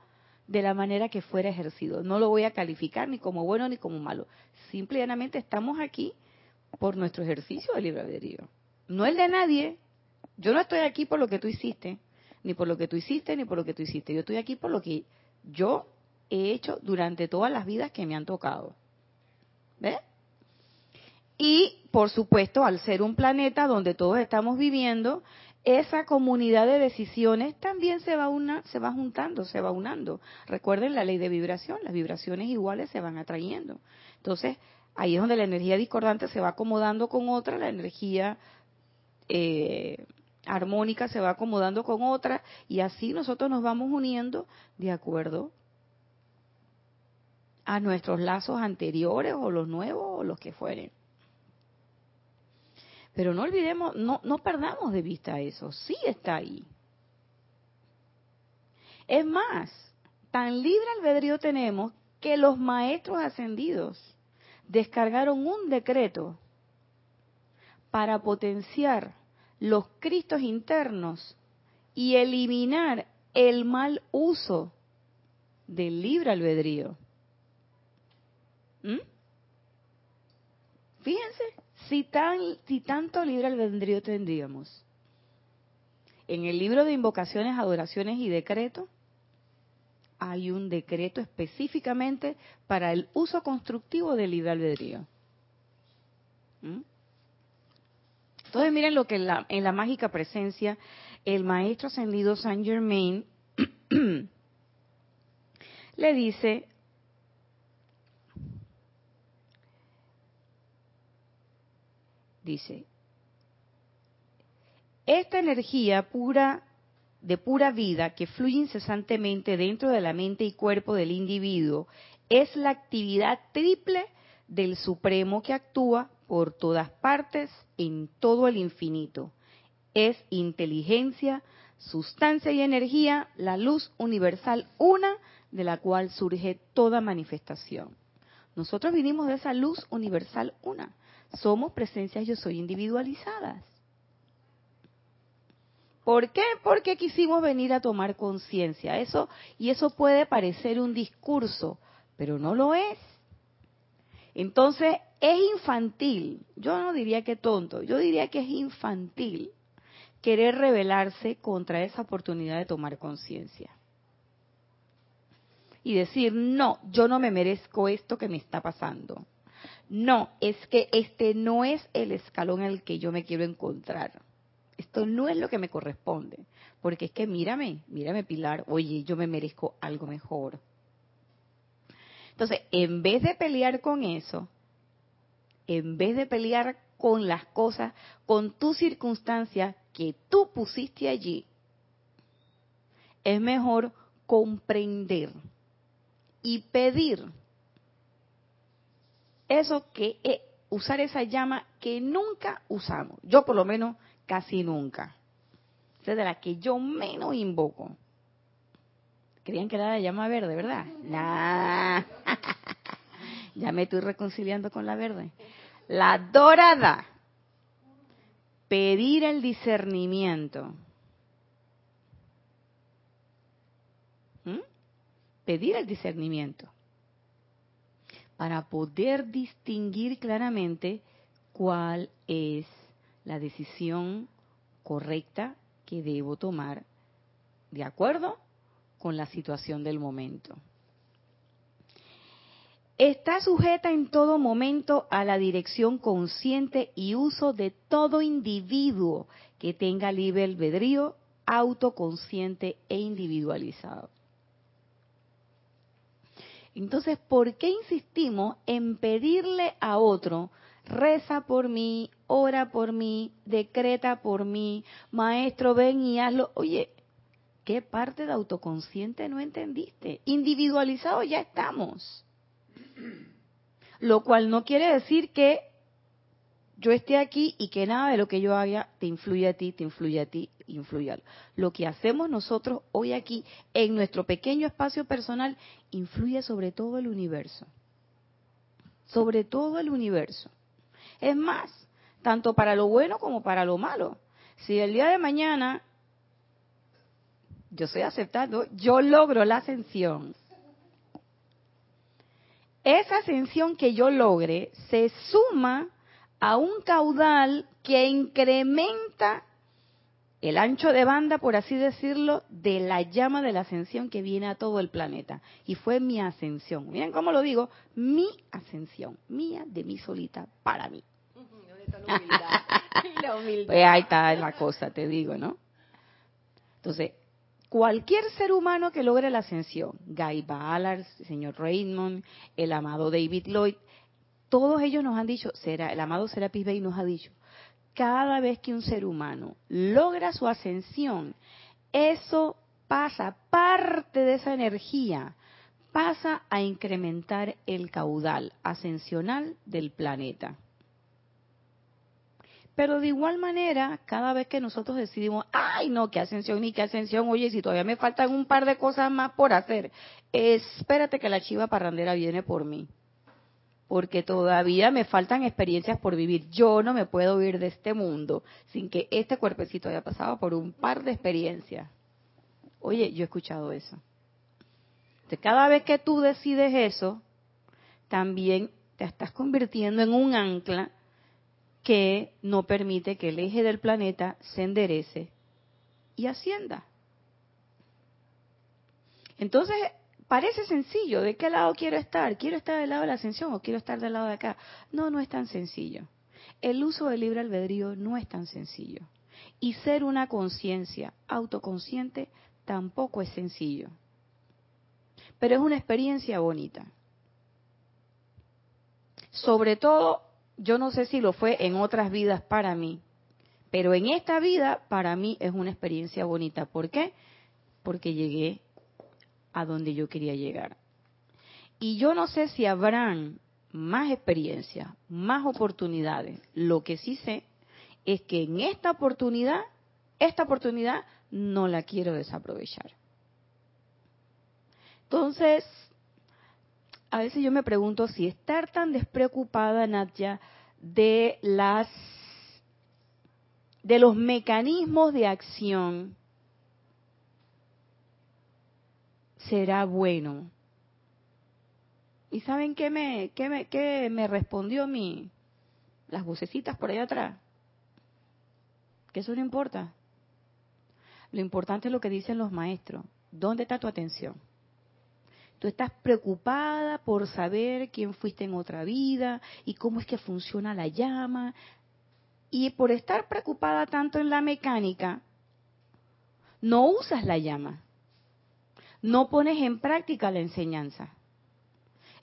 de 0.45 0.61
la 0.61 0.75
manera 0.75 1.09
que 1.09 1.23
fuera 1.23 1.49
ejercido. 1.49 2.03
No 2.03 2.19
lo 2.19 2.29
voy 2.29 2.43
a 2.43 2.51
calificar 2.51 3.09
ni 3.09 3.17
como 3.17 3.45
bueno 3.45 3.67
ni 3.67 3.77
como 3.77 3.97
malo. 3.97 4.27
Simplemente 4.69 5.39
estamos 5.39 5.79
aquí 5.79 6.13
por 6.77 6.97
nuestro 6.97 7.23
ejercicio 7.23 7.73
de 7.73 7.81
libre 7.81 8.01
albedrío. 8.01 8.47
No 8.87 9.07
el 9.07 9.17
de 9.17 9.27
nadie. 9.27 9.77
Yo 10.37 10.53
no 10.53 10.59
estoy 10.59 10.81
aquí 10.81 11.07
por 11.07 11.17
lo 11.17 11.27
que 11.27 11.39
tú 11.39 11.47
hiciste 11.47 11.97
ni 12.43 12.53
por 12.53 12.67
lo 12.67 12.77
que 12.77 12.87
tú 12.87 12.95
hiciste, 12.95 13.35
ni 13.35 13.45
por 13.45 13.57
lo 13.57 13.65
que 13.65 13.73
tú 13.73 13.83
hiciste. 13.83 14.13
Yo 14.13 14.21
estoy 14.21 14.37
aquí 14.37 14.55
por 14.55 14.71
lo 14.71 14.81
que 14.81 15.03
yo 15.43 15.85
he 16.29 16.51
hecho 16.51 16.79
durante 16.81 17.27
todas 17.27 17.51
las 17.51 17.65
vidas 17.65 17.91
que 17.91 18.05
me 18.05 18.15
han 18.15 18.25
tocado. 18.25 18.75
¿Ves? 19.79 19.97
Y, 21.37 21.79
por 21.91 22.09
supuesto, 22.09 22.63
al 22.63 22.79
ser 22.79 23.01
un 23.01 23.15
planeta 23.15 23.65
donde 23.65 23.95
todos 23.95 24.19
estamos 24.19 24.57
viviendo, 24.57 25.23
esa 25.63 26.05
comunidad 26.05 26.65
de 26.65 26.79
decisiones 26.79 27.55
también 27.59 27.99
se 27.99 28.15
va, 28.15 28.29
una, 28.29 28.63
se 28.63 28.79
va 28.79 28.91
juntando, 28.91 29.45
se 29.45 29.61
va 29.61 29.71
unando. 29.71 30.21
Recuerden 30.47 30.95
la 30.95 31.03
ley 31.03 31.17
de 31.17 31.29
vibración, 31.29 31.79
las 31.83 31.93
vibraciones 31.93 32.47
iguales 32.47 32.89
se 32.89 33.01
van 33.01 33.17
atrayendo. 33.17 33.79
Entonces, 34.17 34.57
ahí 34.95 35.15
es 35.15 35.21
donde 35.21 35.35
la 35.35 35.43
energía 35.43 35.77
discordante 35.77 36.27
se 36.27 36.39
va 36.39 36.49
acomodando 36.49 37.07
con 37.09 37.29
otra, 37.29 37.57
la 37.57 37.69
energía 37.69 38.37
eh, 39.27 40.05
armónica 40.45 41.07
se 41.07 41.19
va 41.19 41.31
acomodando 41.31 41.83
con 41.83 42.01
otra 42.01 42.43
y 42.67 42.79
así 42.79 43.13
nosotros 43.13 43.49
nos 43.49 43.61
vamos 43.61 43.91
uniendo 43.91 44.47
de 44.77 44.91
acuerdo 44.91 45.51
a 47.65 47.79
nuestros 47.79 48.19
lazos 48.19 48.59
anteriores 48.59 49.33
o 49.33 49.51
los 49.51 49.67
nuevos 49.67 50.19
o 50.19 50.23
los 50.23 50.39
que 50.39 50.51
fueren. 50.51 50.91
Pero 53.13 53.33
no 53.33 53.43
olvidemos, 53.43 53.95
no, 53.95 54.21
no 54.23 54.37
perdamos 54.39 54.91
de 54.93 55.01
vista 55.01 55.39
eso, 55.39 55.71
sí 55.71 55.95
está 56.05 56.35
ahí. 56.35 56.65
Es 59.07 59.25
más, 59.25 59.69
tan 60.31 60.61
libre 60.61 60.85
albedrío 60.97 61.37
tenemos 61.37 61.91
que 62.19 62.37
los 62.37 62.57
maestros 62.57 63.17
ascendidos 63.17 63.99
descargaron 64.67 65.45
un 65.45 65.69
decreto 65.69 66.37
para 67.89 68.19
potenciar 68.19 69.13
los 69.61 69.85
cristos 69.99 70.41
internos 70.41 71.37
y 71.93 72.15
eliminar 72.15 73.05
el 73.35 73.63
mal 73.63 74.01
uso 74.11 74.73
del 75.67 76.01
libre 76.01 76.31
albedrío. 76.31 76.97
¿Mm? 78.81 78.97
Fíjense, 81.01 81.43
si, 81.87 82.03
tan, 82.03 82.39
si 82.65 82.81
tanto 82.81 83.23
libre 83.23 83.47
albedrío 83.47 84.01
tendríamos. 84.01 84.83
En 86.27 86.45
el 86.45 86.57
libro 86.57 86.83
de 86.83 86.93
invocaciones, 86.93 87.57
adoraciones 87.59 88.17
y 88.17 88.29
decretos, 88.29 88.89
hay 90.17 90.49
un 90.49 90.69
decreto 90.69 91.21
específicamente 91.21 92.35
para 92.65 92.93
el 92.93 93.09
uso 93.13 93.43
constructivo 93.43 94.15
del 94.15 94.31
libre 94.31 94.49
albedrío. 94.49 95.05
¿Mm? 96.63 96.81
Entonces 98.51 98.73
miren 98.73 98.95
lo 98.95 99.07
que 99.07 99.15
en 99.15 99.63
la, 99.63 99.71
mágica 99.71 100.09
presencia 100.09 100.77
el 101.23 101.45
maestro 101.45 101.87
ascendido 101.87 102.35
Saint 102.35 102.65
Germain 102.65 103.23
le 105.95 106.13
dice 106.13 106.67
dice 112.43 112.85
esta 115.05 115.39
energía 115.39 116.09
pura 116.09 116.63
de 117.21 117.37
pura 117.37 117.71
vida 117.71 118.15
que 118.15 118.27
fluye 118.27 118.57
incesantemente 118.57 119.55
dentro 119.55 119.87
de 119.87 120.01
la 120.01 120.11
mente 120.11 120.43
y 120.43 120.51
cuerpo 120.51 120.93
del 120.93 121.11
individuo 121.11 121.87
es 122.27 122.53
la 122.57 122.71
actividad 122.71 123.39
triple 123.53 124.03
del 124.49 124.75
Supremo 124.75 125.41
que 125.41 125.53
actúa 125.53 126.10
por 126.31 126.53
todas 126.53 126.89
partes 126.89 127.51
en 127.77 128.07
todo 128.21 128.47
el 128.47 128.55
infinito. 128.55 129.33
Es 129.93 130.15
inteligencia, 130.29 131.43
sustancia 131.77 132.53
y 132.53 132.61
energía, 132.61 133.27
la 133.35 133.57
luz 133.57 133.91
universal 133.97 134.65
una 134.77 135.17
de 135.51 135.65
la 135.65 135.79
cual 135.79 136.09
surge 136.09 136.61
toda 136.73 137.01
manifestación. 137.01 137.97
Nosotros 138.55 138.93
vinimos 138.93 139.27
de 139.27 139.33
esa 139.33 139.51
luz 139.51 139.85
universal 139.89 140.53
una. 140.61 140.95
Somos 141.33 141.73
presencias 141.73 142.25
yo 142.25 142.37
soy 142.37 142.59
individualizadas. 142.59 143.65
¿Por 146.05 146.31
qué? 146.31 146.45
Porque 146.63 146.95
quisimos 146.95 147.41
venir 147.41 147.73
a 147.73 147.81
tomar 147.81 148.15
conciencia. 148.15 148.99
Eso 148.99 149.27
y 149.57 149.69
eso 149.69 149.89
puede 149.89 150.25
parecer 150.25 150.79
un 150.79 150.93
discurso, 150.93 151.77
pero 152.15 152.39
no 152.39 152.55
lo 152.55 152.73
es. 152.73 152.97
Entonces, 154.33 154.97
es 155.19 155.39
infantil. 155.55 156.45
Yo 156.55 156.77
no 156.81 156.93
diría 156.93 157.23
que 157.23 157.35
tonto, 157.35 157.83
yo 157.83 157.97
diría 157.97 158.27
que 158.29 158.39
es 158.39 158.49
infantil 158.49 159.51
querer 160.21 160.55
rebelarse 160.55 161.37
contra 161.37 161.83
esa 161.83 162.03
oportunidad 162.03 162.57
de 162.57 162.65
tomar 162.65 162.97
conciencia. 162.97 163.71
Y 165.83 165.95
decir, 165.95 166.31
"No, 166.33 166.79
yo 166.91 167.07
no 167.07 167.19
me 167.19 167.31
merezco 167.31 167.87
esto 167.87 168.17
que 168.17 168.29
me 168.29 168.37
está 168.37 168.61
pasando." 168.61 169.25
No, 169.89 170.29
es 170.39 170.55
que 170.67 170.87
este 170.91 171.33
no 171.33 171.65
es 171.65 171.87
el 171.93 172.11
escalón 172.11 172.61
en 172.61 172.67
el 172.67 172.83
que 172.83 172.99
yo 172.99 173.11
me 173.11 173.25
quiero 173.25 173.43
encontrar 173.43 174.21
esto 174.81 175.05
no 175.05 175.29
es 175.29 175.37
lo 175.37 175.47
que 175.47 175.59
me 175.59 175.69
corresponde, 175.69 176.45
porque 176.81 177.05
es 177.05 177.11
que 177.11 177.27
mírame, 177.27 177.83
mírame 177.87 178.23
Pilar, 178.23 178.63
oye, 178.67 179.03
yo 179.03 179.15
me 179.15 179.27
merezco 179.27 179.75
algo 179.79 180.07
mejor. 180.07 180.59
Entonces, 182.31 182.61
en 182.71 183.03
vez 183.03 183.21
de 183.21 183.35
pelear 183.35 183.81
con 183.81 184.03
eso, 184.03 184.47
en 185.67 185.97
vez 185.97 186.15
de 186.15 186.25
pelear 186.25 186.77
con 186.97 187.27
las 187.27 187.45
cosas, 187.45 187.93
con 188.25 188.51
tus 188.51 188.77
circunstancias 188.77 189.75
que 189.93 190.15
tú 190.29 190.51
pusiste 190.53 191.09
allí, 191.09 191.45
es 193.23 193.39
mejor 193.39 193.91
comprender 194.25 195.31
y 196.41 196.59
pedir 196.59 197.25
eso 199.47 199.85
que 199.93 200.19
es 200.23 200.39
usar 200.69 201.01
esa 201.01 201.23
llama 201.23 201.65
que 201.79 201.99
nunca 201.99 202.61
usamos. 202.69 203.19
Yo 203.23 203.43
por 203.45 203.55
lo 203.55 203.65
menos 203.65 203.97
casi 204.25 204.63
nunca. 204.63 205.15
Es 205.99 206.17
de 206.17 206.23
la 206.23 206.39
que 206.39 206.57
yo 206.57 206.79
menos 206.79 207.35
invoco. 207.35 207.95
Creían 209.51 209.67
que 209.67 209.77
la 209.77 209.99
llama 209.99 210.29
verde, 210.29 210.55
¿verdad? 210.55 210.85
Nah. 211.03 212.03
ya 213.55 213.73
me 213.73 213.81
estoy 213.81 213.99
reconciliando 213.99 214.71
con 214.71 214.85
la 214.85 214.95
verde. 214.95 215.29
La 215.89 216.17
dorada. 216.17 217.05
Pedir 218.69 219.25
el 219.25 219.41
discernimiento. 219.41 220.73
¿Mm? 224.45 224.59
Pedir 225.43 225.75
el 225.75 225.85
discernimiento. 225.85 226.69
Para 228.37 228.69
poder 228.69 229.25
distinguir 229.31 230.17
claramente 230.17 231.01
cuál 231.51 232.09
es 232.25 232.65
la 233.25 233.37
decisión 233.37 234.29
correcta 234.81 235.55
que 235.85 236.01
debo 236.01 236.37
tomar 236.37 236.83
de 237.71 237.83
acuerdo 237.83 238.37
con 239.01 239.17
la 239.17 239.25
situación 239.25 239.83
del 239.83 239.99
momento. 239.99 240.55
Está 242.97 243.41
sujeta 243.41 243.91
en 243.91 244.09
todo 244.09 244.37
momento 244.37 245.07
a 245.09 245.25
la 245.25 245.39
dirección 245.39 245.97
consciente 245.97 246.91
y 246.93 247.15
uso 247.15 247.51
de 247.51 247.71
todo 247.71 248.21
individuo 248.21 249.27
que 249.57 249.73
tenga 249.73 250.11
libre 250.11 250.43
albedrío 250.43 251.15
autoconsciente 251.47 252.77
e 252.87 252.99
individualizado. 252.99 254.09
Entonces, 256.75 257.17
¿por 257.17 257.55
qué 257.55 257.69
insistimos 257.69 258.57
en 258.67 258.97
pedirle 258.97 259.73
a 259.79 259.97
otro 259.97 260.51
reza 260.85 261.41
por 261.41 261.69
mí, 261.69 262.09
ora 262.27 262.71
por 262.71 262.91
mí, 262.91 263.31
decreta 263.45 264.21
por 264.21 264.45
mí, 264.45 264.83
maestro, 265.11 265.73
ven 265.73 266.01
y 266.01 266.19
hazlo. 266.19 266.51
Oye, 266.53 266.89
¿qué 267.71 267.81
parte 267.81 268.25
de 268.25 268.33
autoconsciente 268.33 269.29
no 269.29 269.39
entendiste? 269.39 270.19
Individualizado 270.25 271.23
ya 271.23 271.39
estamos. 271.39 272.25
Lo 274.01 274.23
cual 274.23 274.49
no 274.49 274.65
quiere 274.65 274.91
decir 274.91 275.31
que 275.31 275.61
yo 276.75 276.91
esté 276.91 277.17
aquí 277.17 277.55
y 277.57 277.69
que 277.69 277.87
nada 277.87 278.11
de 278.11 278.17
lo 278.17 278.27
que 278.27 278.41
yo 278.41 278.57
haga 278.57 278.89
te 278.99 279.05
influye 279.05 279.47
a 279.47 279.53
ti, 279.53 279.71
te 279.71 279.85
influye 279.85 280.19
a 280.19 280.25
ti, 280.25 280.49
influye 280.67 281.11
a 281.11 281.19
Lo 281.55 281.71
que 281.71 281.87
hacemos 281.87 282.29
nosotros 282.29 282.81
hoy 282.91 283.13
aquí 283.13 283.45
en 283.73 283.95
nuestro 283.95 284.25
pequeño 284.25 284.67
espacio 284.67 285.05
personal 285.05 285.55
influye 285.91 286.41
sobre 286.41 286.73
todo 286.73 286.97
el 286.97 287.07
universo. 287.07 287.65
Sobre 289.05 289.45
todo 289.45 289.79
el 289.79 289.89
universo. 289.89 290.49
Es 291.21 291.37
más, 291.37 291.71
tanto 292.21 292.53
para 292.53 292.75
lo 292.75 292.87
bueno 292.87 293.17
como 293.17 293.41
para 293.41 293.63
lo 293.63 293.77
malo. 293.77 294.17
Si 294.57 294.77
el 294.77 294.91
día 294.91 295.07
de 295.07 295.17
mañana 295.17 295.83
yo 297.71 297.85
estoy 297.85 298.01
aceptando, 298.01 298.65
yo 298.75 299.01
logro 299.01 299.45
la 299.45 299.57
ascensión. 299.57 300.35
Esa 302.83 303.17
ascensión 303.17 303.75
que 303.75 303.93
yo 303.93 304.09
logre 304.09 304.71
se 304.89 305.09
suma 305.29 305.87
a 306.39 306.57
un 306.57 306.81
caudal 306.83 307.67
que 307.83 308.07
incrementa 308.07 309.43
el 310.41 310.57
ancho 310.57 310.91
de 310.91 311.05
banda, 311.05 311.37
por 311.37 311.55
así 311.55 311.75
decirlo, 311.75 312.43
de 312.49 312.79
la 312.79 313.03
llama 313.03 313.43
de 313.43 313.53
la 313.53 313.61
ascensión 313.61 314.09
que 314.09 314.23
viene 314.23 314.47
a 314.47 314.55
todo 314.55 314.79
el 314.79 314.89
planeta. 314.89 315.41
Y 315.65 315.75
fue 315.75 315.99
mi 315.99 316.19
ascensión. 316.19 316.89
Miren 316.89 317.11
cómo 317.11 317.31
lo 317.31 317.41
digo, 317.41 317.69
mi 317.93 318.27
ascensión, 318.51 319.19
mía 319.29 319.63
de 319.67 319.83
mí 319.83 319.99
solita, 319.99 320.47
para 320.63 320.89
mí. 320.89 321.03
Pues 323.65 323.85
ahí 323.85 324.01
está 324.01 324.33
la 324.35 324.51
cosa, 324.53 324.91
te 324.91 325.07
digo, 325.07 325.37
¿no? 325.37 325.57
Entonces, 326.77 327.11
cualquier 327.71 328.25
ser 328.31 328.51
humano 328.51 328.91
que 328.91 329.01
logre 329.01 329.29
la 329.29 329.39
ascensión, 329.39 329.97
Guy 330.05 330.41
Ballard, 330.41 331.05
señor 331.25 331.57
Raymond, 331.57 332.21
el 332.57 332.73
amado 332.73 333.09
David 333.09 333.47
Lloyd, 333.47 333.75
todos 334.49 334.81
ellos 334.81 335.01
nos 335.05 335.17
han 335.17 335.25
dicho, 335.25 335.51
será, 335.53 335.93
el 335.93 336.01
amado 336.01 336.27
Serapis 336.27 336.65
Bey 336.65 336.81
nos 336.81 336.99
ha 336.99 337.05
dicho, 337.05 337.31
cada 337.93 338.41
vez 338.41 338.59
que 338.59 338.73
un 338.73 338.81
ser 338.81 339.05
humano 339.05 339.55
logra 339.69 340.33
su 340.33 340.49
ascensión, 340.49 341.33
eso 341.93 342.57
pasa, 342.89 343.37
parte 343.49 344.19
de 344.19 344.33
esa 344.33 344.53
energía 344.53 345.37
pasa 345.93 346.41
a 346.49 346.61
incrementar 346.61 347.55
el 347.67 347.89
caudal 347.89 348.51
ascensional 348.63 349.55
del 349.65 349.91
planeta. 349.91 350.57
Pero 352.75 353.01
de 353.01 353.07
igual 353.07 353.37
manera, 353.37 353.99
cada 354.05 354.33
vez 354.33 354.47
que 354.47 354.61
nosotros 354.61 354.95
decidimos, 354.95 355.45
ay 355.51 355.89
no, 355.89 356.09
qué 356.09 356.19
ascensión 356.19 356.61
ni 356.61 356.71
qué 356.71 356.83
ascensión, 356.83 357.27
oye, 357.27 357.49
si 357.49 357.61
todavía 357.61 357.83
me 357.83 357.97
faltan 357.97 358.31
un 358.31 358.45
par 358.45 358.65
de 358.65 358.77
cosas 358.77 359.11
más 359.11 359.31
por 359.31 359.51
hacer, 359.51 359.91
espérate 360.31 361.19
que 361.19 361.29
la 361.29 361.41
chiva 361.41 361.67
parrandera 361.67 362.13
viene 362.13 362.43
por 362.43 362.63
mí. 362.63 362.87
Porque 363.89 364.23
todavía 364.23 364.89
me 364.89 365.03
faltan 365.03 365.43
experiencias 365.43 365.99
por 365.99 366.15
vivir. 366.15 366.49
Yo 366.49 366.81
no 366.81 366.93
me 366.93 367.05
puedo 367.05 367.41
ir 367.41 367.59
de 367.59 367.67
este 367.67 367.93
mundo 367.93 368.41
sin 368.67 368.89
que 368.89 369.09
este 369.11 369.35
cuerpecito 369.35 369.89
haya 369.89 370.01
pasado 370.01 370.37
por 370.37 370.53
un 370.53 370.71
par 370.71 371.03
de 371.03 371.11
experiencias. 371.11 371.89
Oye, 372.79 373.11
yo 373.11 373.23
he 373.23 373.25
escuchado 373.25 373.73
eso. 373.73 373.97
Entonces, 375.23 375.39
cada 375.41 375.67
vez 375.67 375.83
que 375.83 375.99
tú 375.99 376.21
decides 376.21 376.73
eso, 376.73 377.21
también 378.07 378.71
te 378.95 379.03
estás 379.03 379.31
convirtiendo 379.31 380.01
en 380.01 380.13
un 380.13 380.35
ancla 380.35 380.89
que 381.83 382.33
no 382.41 382.63
permite 382.63 383.17
que 383.17 383.29
el 383.29 383.39
eje 383.39 383.63
del 383.63 383.79
planeta 383.79 384.37
se 384.39 384.63
enderece 384.63 385.29
y 386.15 386.27
ascienda. 386.27 386.85
Entonces, 389.37 389.75
parece 390.27 390.65
sencillo, 390.65 391.21
¿de 391.21 391.35
qué 391.35 391.49
lado 391.49 391.73
quiero 391.73 391.97
estar? 391.97 392.37
¿Quiero 392.37 392.57
estar 392.57 392.79
del 392.79 392.89
lado 392.89 393.01
de 393.01 393.07
la 393.07 393.13
ascensión 393.13 393.53
o 393.53 393.59
quiero 393.59 393.79
estar 393.79 393.99
del 393.99 394.13
lado 394.13 394.27
de 394.27 394.33
acá? 394.33 394.57
No, 394.91 395.09
no 395.09 395.19
es 395.19 395.27
tan 395.27 395.47
sencillo. 395.47 396.07
El 396.61 396.83
uso 396.83 397.07
del 397.07 397.21
libre 397.21 397.39
albedrío 397.39 397.95
no 397.95 398.17
es 398.17 398.27
tan 398.27 398.45
sencillo. 398.45 399.01
Y 399.59 399.73
ser 399.73 400.03
una 400.03 400.27
conciencia 400.27 401.13
autoconsciente 401.27 402.29
tampoco 402.65 403.23
es 403.23 403.29
sencillo. 403.29 403.89
Pero 405.39 405.55
es 405.55 405.61
una 405.61 405.77
experiencia 405.77 406.39
bonita. 406.39 406.85
Sobre 409.31 409.75
todo 409.75 410.21
yo 410.61 410.77
no 410.77 410.91
sé 410.91 411.05
si 411.05 411.21
lo 411.21 411.33
fue 411.33 411.57
en 411.65 411.75
otras 411.75 412.11
vidas 412.11 412.41
para 412.43 412.75
mí, 412.75 413.01
pero 413.71 413.93
en 413.93 414.09
esta 414.09 414.39
vida 414.39 414.83
para 414.89 415.15
mí 415.15 415.37
es 415.39 415.51
una 415.51 415.71
experiencia 415.71 416.23
bonita. 416.25 416.65
¿Por 416.67 416.89
qué? 416.89 417.13
Porque 417.81 418.13
llegué 418.13 418.61
a 419.53 419.65
donde 419.65 419.95
yo 419.95 420.07
quería 420.07 420.35
llegar. 420.35 420.77
Y 421.79 421.97
yo 421.97 422.13
no 422.13 422.27
sé 422.27 422.47
si 422.49 422.67
habrán 422.67 423.39
más 423.71 424.11
experiencias, 424.11 424.89
más 425.09 425.45
oportunidades. 425.45 426.39
Lo 426.53 426.83
que 426.83 426.97
sí 426.97 427.15
sé 427.15 427.43
es 428.05 428.21
que 428.21 428.43
en 428.43 428.59
esta 428.59 428.91
oportunidad, 428.91 429.61
esta 430.19 430.43
oportunidad 430.43 431.05
no 431.31 431.67
la 431.67 431.81
quiero 431.81 432.13
desaprovechar. 432.13 432.91
Entonces, 435.03 435.65
a 437.11 437.19
veces 437.19 437.43
yo 437.43 437.51
me 437.51 437.61
pregunto 437.61 438.07
si 438.07 438.25
estar 438.25 438.71
tan 438.71 438.93
despreocupada, 438.93 439.85
Nadia, 439.85 440.39
de 440.81 441.37
las 441.41 441.87
de 443.83 443.99
los 443.99 444.15
mecanismos 444.15 445.11
de 445.11 445.27
acción 445.27 446.15
será 449.37 449.83
bueno. 449.85 450.49
¿Y 452.29 452.41
saben 452.41 452.75
qué 452.75 452.89
me, 452.89 453.31
qué 453.35 453.49
me, 453.49 453.65
qué 453.65 454.09
me 454.09 454.27
respondió 454.27 454.87
mi, 454.87 455.29
las 456.07 456.23
vocecitas 456.23 456.77
por 456.77 456.91
allá 456.91 457.03
atrás? 457.03 457.37
Que 459.11 459.19
eso 459.19 459.35
no 459.35 459.41
importa. 459.41 459.91
Lo 461.33 461.41
importante 461.41 461.89
es 461.89 461.91
lo 461.91 461.99
que 461.99 462.09
dicen 462.09 462.37
los 462.37 462.51
maestros. 462.51 463.03
¿Dónde 463.31 463.63
está 463.63 463.79
tu 463.79 463.87
atención? 463.87 464.35
Tú 465.61 465.67
estás 465.67 465.91
preocupada 466.01 466.97
por 466.97 467.27
saber 467.27 467.91
quién 467.91 468.15
fuiste 468.15 468.45
en 468.45 468.55
otra 468.55 468.83
vida 468.83 469.39
y 469.63 469.75
cómo 469.75 469.99
es 469.99 470.07
que 470.07 470.17
funciona 470.17 470.73
la 470.73 470.87
llama. 470.87 471.53
Y 472.49 472.71
por 472.71 472.89
estar 472.89 473.27
preocupada 473.27 473.85
tanto 473.85 474.17
en 474.17 474.31
la 474.31 474.41
mecánica, 474.41 475.21
no 476.61 476.87
usas 476.87 477.25
la 477.25 477.37
llama. 477.37 477.79
No 479.03 479.29
pones 479.29 479.61
en 479.61 479.77
práctica 479.77 480.31
la 480.31 480.39
enseñanza. 480.39 481.13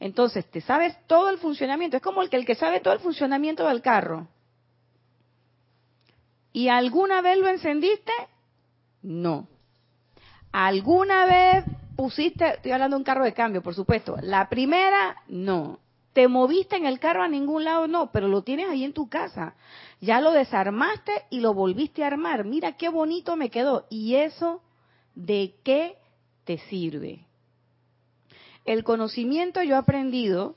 Entonces, 0.01 0.45
te 0.51 0.61
sabes 0.61 0.97
todo 1.07 1.31
el 1.31 1.39
funcionamiento. 1.39 1.97
Es 1.97 2.03
como 2.03 2.23
el 2.23 2.31
que, 2.31 2.39
el 2.39 2.45
que 2.45 2.57
sabe 2.57 2.81
todo 2.81 2.95
el 2.95 3.01
funcionamiento 3.01 3.69
del 3.69 3.83
carro. 3.83 4.27
¿Y 6.53 6.67
alguna 6.67 7.21
vez 7.21 7.39
lo 7.39 7.47
encendiste? 7.47 8.13
No. 9.01 9.47
¿Alguna 10.51 11.25
vez 11.25 11.78
pusiste, 11.99 12.49
estoy 12.49 12.71
hablando 12.71 12.95
de 12.95 13.01
un 13.01 13.05
carro 13.05 13.25
de 13.25 13.35
cambio, 13.35 13.61
por 13.61 13.75
supuesto. 13.75 14.17
La 14.23 14.49
primera, 14.49 15.17
no. 15.27 15.81
¿Te 16.13 16.29
moviste 16.29 16.77
en 16.77 16.87
el 16.87 17.01
carro 17.01 17.25
a 17.25 17.29
ningún 17.29 17.65
lado? 17.65 17.89
No, 17.89 18.13
pero 18.13 18.29
lo 18.29 18.43
tienes 18.43 18.69
ahí 18.69 18.85
en 18.85 18.93
tu 18.93 19.09
casa. 19.09 19.57
Ya 20.01 20.21
lo 20.21 20.31
desarmaste 20.31 21.11
y 21.29 21.41
lo 21.41 21.55
volviste 21.55 22.05
a 22.05 22.07
armar. 22.07 22.45
Mira 22.45 22.77
qué 22.77 22.89
bonito 22.89 23.35
me 23.35 23.51
quedó. 23.51 23.87
¿Y 23.91 24.15
eso 24.15 24.63
de 25.17 25.57
qué 25.65 25.97
te 26.45 26.59
sirve? 26.59 27.27
El 28.65 28.85
conocimiento 28.85 29.61
yo 29.65 29.75
he 29.75 29.79
aprendido, 29.79 30.55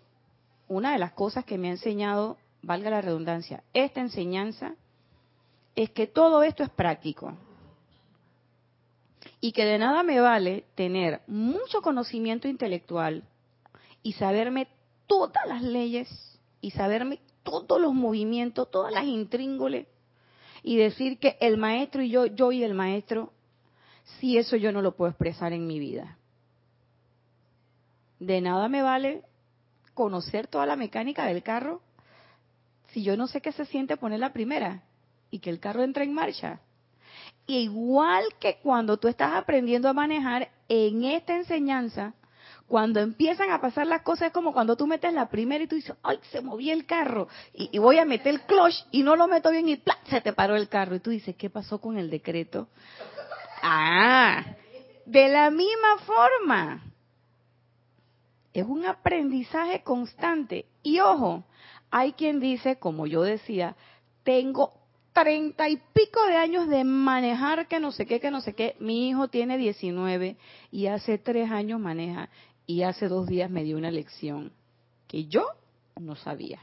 una 0.67 0.91
de 0.91 0.99
las 0.99 1.13
cosas 1.13 1.43
que 1.43 1.57
me 1.57 1.69
ha 1.69 1.71
enseñado, 1.71 2.37
valga 2.61 2.91
la 2.91 3.01
redundancia, 3.01 3.63
esta 3.73 3.99
enseñanza, 3.99 4.75
es 5.75 5.89
que 5.89 6.05
todo 6.05 6.43
esto 6.43 6.61
es 6.61 6.69
práctico 6.69 7.35
y 9.41 9.51
que 9.53 9.65
de 9.65 9.79
nada 9.79 10.03
me 10.03 10.21
vale 10.21 10.65
tener 10.75 11.21
mucho 11.25 11.81
conocimiento 11.81 12.47
intelectual 12.47 13.23
y 14.03 14.13
saberme 14.13 14.67
todas 15.07 15.45
las 15.47 15.63
leyes 15.63 16.07
y 16.61 16.71
saberme 16.71 17.19
todos 17.41 17.81
los 17.81 17.93
movimientos, 17.93 18.69
todas 18.69 18.93
las 18.93 19.05
intríngules 19.05 19.87
y 20.61 20.77
decir 20.77 21.17
que 21.17 21.37
el 21.41 21.57
maestro 21.57 22.03
y 22.03 22.11
yo, 22.11 22.27
yo 22.27 22.51
y 22.51 22.63
el 22.63 22.75
maestro, 22.75 23.33
si 24.19 24.37
eso 24.37 24.55
yo 24.55 24.71
no 24.71 24.83
lo 24.83 24.95
puedo 24.95 25.09
expresar 25.09 25.53
en 25.53 25.65
mi 25.65 25.79
vida. 25.79 26.19
De 28.19 28.41
nada 28.41 28.69
me 28.69 28.83
vale 28.83 29.23
conocer 29.95 30.45
toda 30.45 30.67
la 30.67 30.75
mecánica 30.75 31.25
del 31.25 31.41
carro 31.41 31.81
si 32.89 33.01
yo 33.01 33.17
no 33.17 33.25
sé 33.25 33.41
qué 33.41 33.51
se 33.51 33.65
siente 33.65 33.97
poner 33.97 34.19
la 34.19 34.33
primera 34.33 34.83
y 35.31 35.39
que 35.39 35.49
el 35.49 35.59
carro 35.59 35.83
entre 35.83 36.03
en 36.03 36.13
marcha 36.13 36.59
igual 37.59 38.23
que 38.39 38.57
cuando 38.61 38.97
tú 38.97 39.07
estás 39.07 39.33
aprendiendo 39.33 39.89
a 39.89 39.93
manejar 39.93 40.49
en 40.67 41.03
esta 41.03 41.35
enseñanza, 41.35 42.13
cuando 42.71 43.01
empiezan 43.01 43.51
a 43.51 43.59
pasar 43.59 43.85
las 43.85 44.01
cosas 44.01 44.27
es 44.27 44.33
como 44.33 44.53
cuando 44.53 44.77
tú 44.77 44.87
metes 44.87 45.13
la 45.13 45.27
primera 45.27 45.61
y 45.61 45.67
tú 45.67 45.75
dices, 45.75 45.93
ay, 46.03 46.19
se 46.31 46.41
movió 46.41 46.71
el 46.71 46.85
carro 46.85 47.27
y, 47.53 47.77
voy 47.79 47.97
a 47.97 48.05
meter 48.05 48.33
el 48.33 48.41
clutch 48.43 48.85
y 48.91 49.03
no 49.03 49.17
lo 49.17 49.27
meto 49.27 49.51
bien 49.51 49.67
y 49.67 49.75
¡plá! 49.75 49.97
se 50.09 50.21
te 50.21 50.31
paró 50.31 50.55
el 50.55 50.69
carro. 50.69 50.95
Y 50.95 51.01
tú 51.01 51.09
dices, 51.09 51.35
¿qué 51.35 51.49
pasó 51.49 51.81
con 51.81 51.97
el 51.97 52.09
decreto? 52.09 52.69
Ah, 53.61 54.55
de 55.05 55.27
la 55.27 55.49
misma 55.51 55.97
forma. 56.05 56.83
Es 58.53 58.65
un 58.65 58.85
aprendizaje 58.85 59.83
constante. 59.83 60.65
Y 60.81 60.99
ojo, 60.99 61.43
hay 61.89 62.13
quien 62.13 62.39
dice, 62.39 62.77
como 62.77 63.05
yo 63.05 63.21
decía, 63.21 63.75
tengo 64.23 64.80
treinta 65.13 65.69
y 65.69 65.77
pico 65.77 66.25
de 66.27 66.37
años 66.37 66.67
de 66.67 66.83
manejar 66.83 67.67
que 67.67 67.79
no 67.79 67.91
sé 67.91 68.05
qué, 68.05 68.19
que 68.19 68.31
no 68.31 68.41
sé 68.41 68.53
qué. 68.53 68.75
Mi 68.79 69.09
hijo 69.09 69.27
tiene 69.27 69.57
19 69.57 70.37
y 70.71 70.87
hace 70.87 71.17
tres 71.17 71.51
años 71.51 71.79
maneja 71.79 72.29
y 72.65 72.83
hace 72.83 73.07
dos 73.07 73.27
días 73.27 73.49
me 73.49 73.63
dio 73.63 73.77
una 73.77 73.91
lección 73.91 74.51
que 75.07 75.25
yo 75.25 75.45
no 75.99 76.15
sabía. 76.15 76.59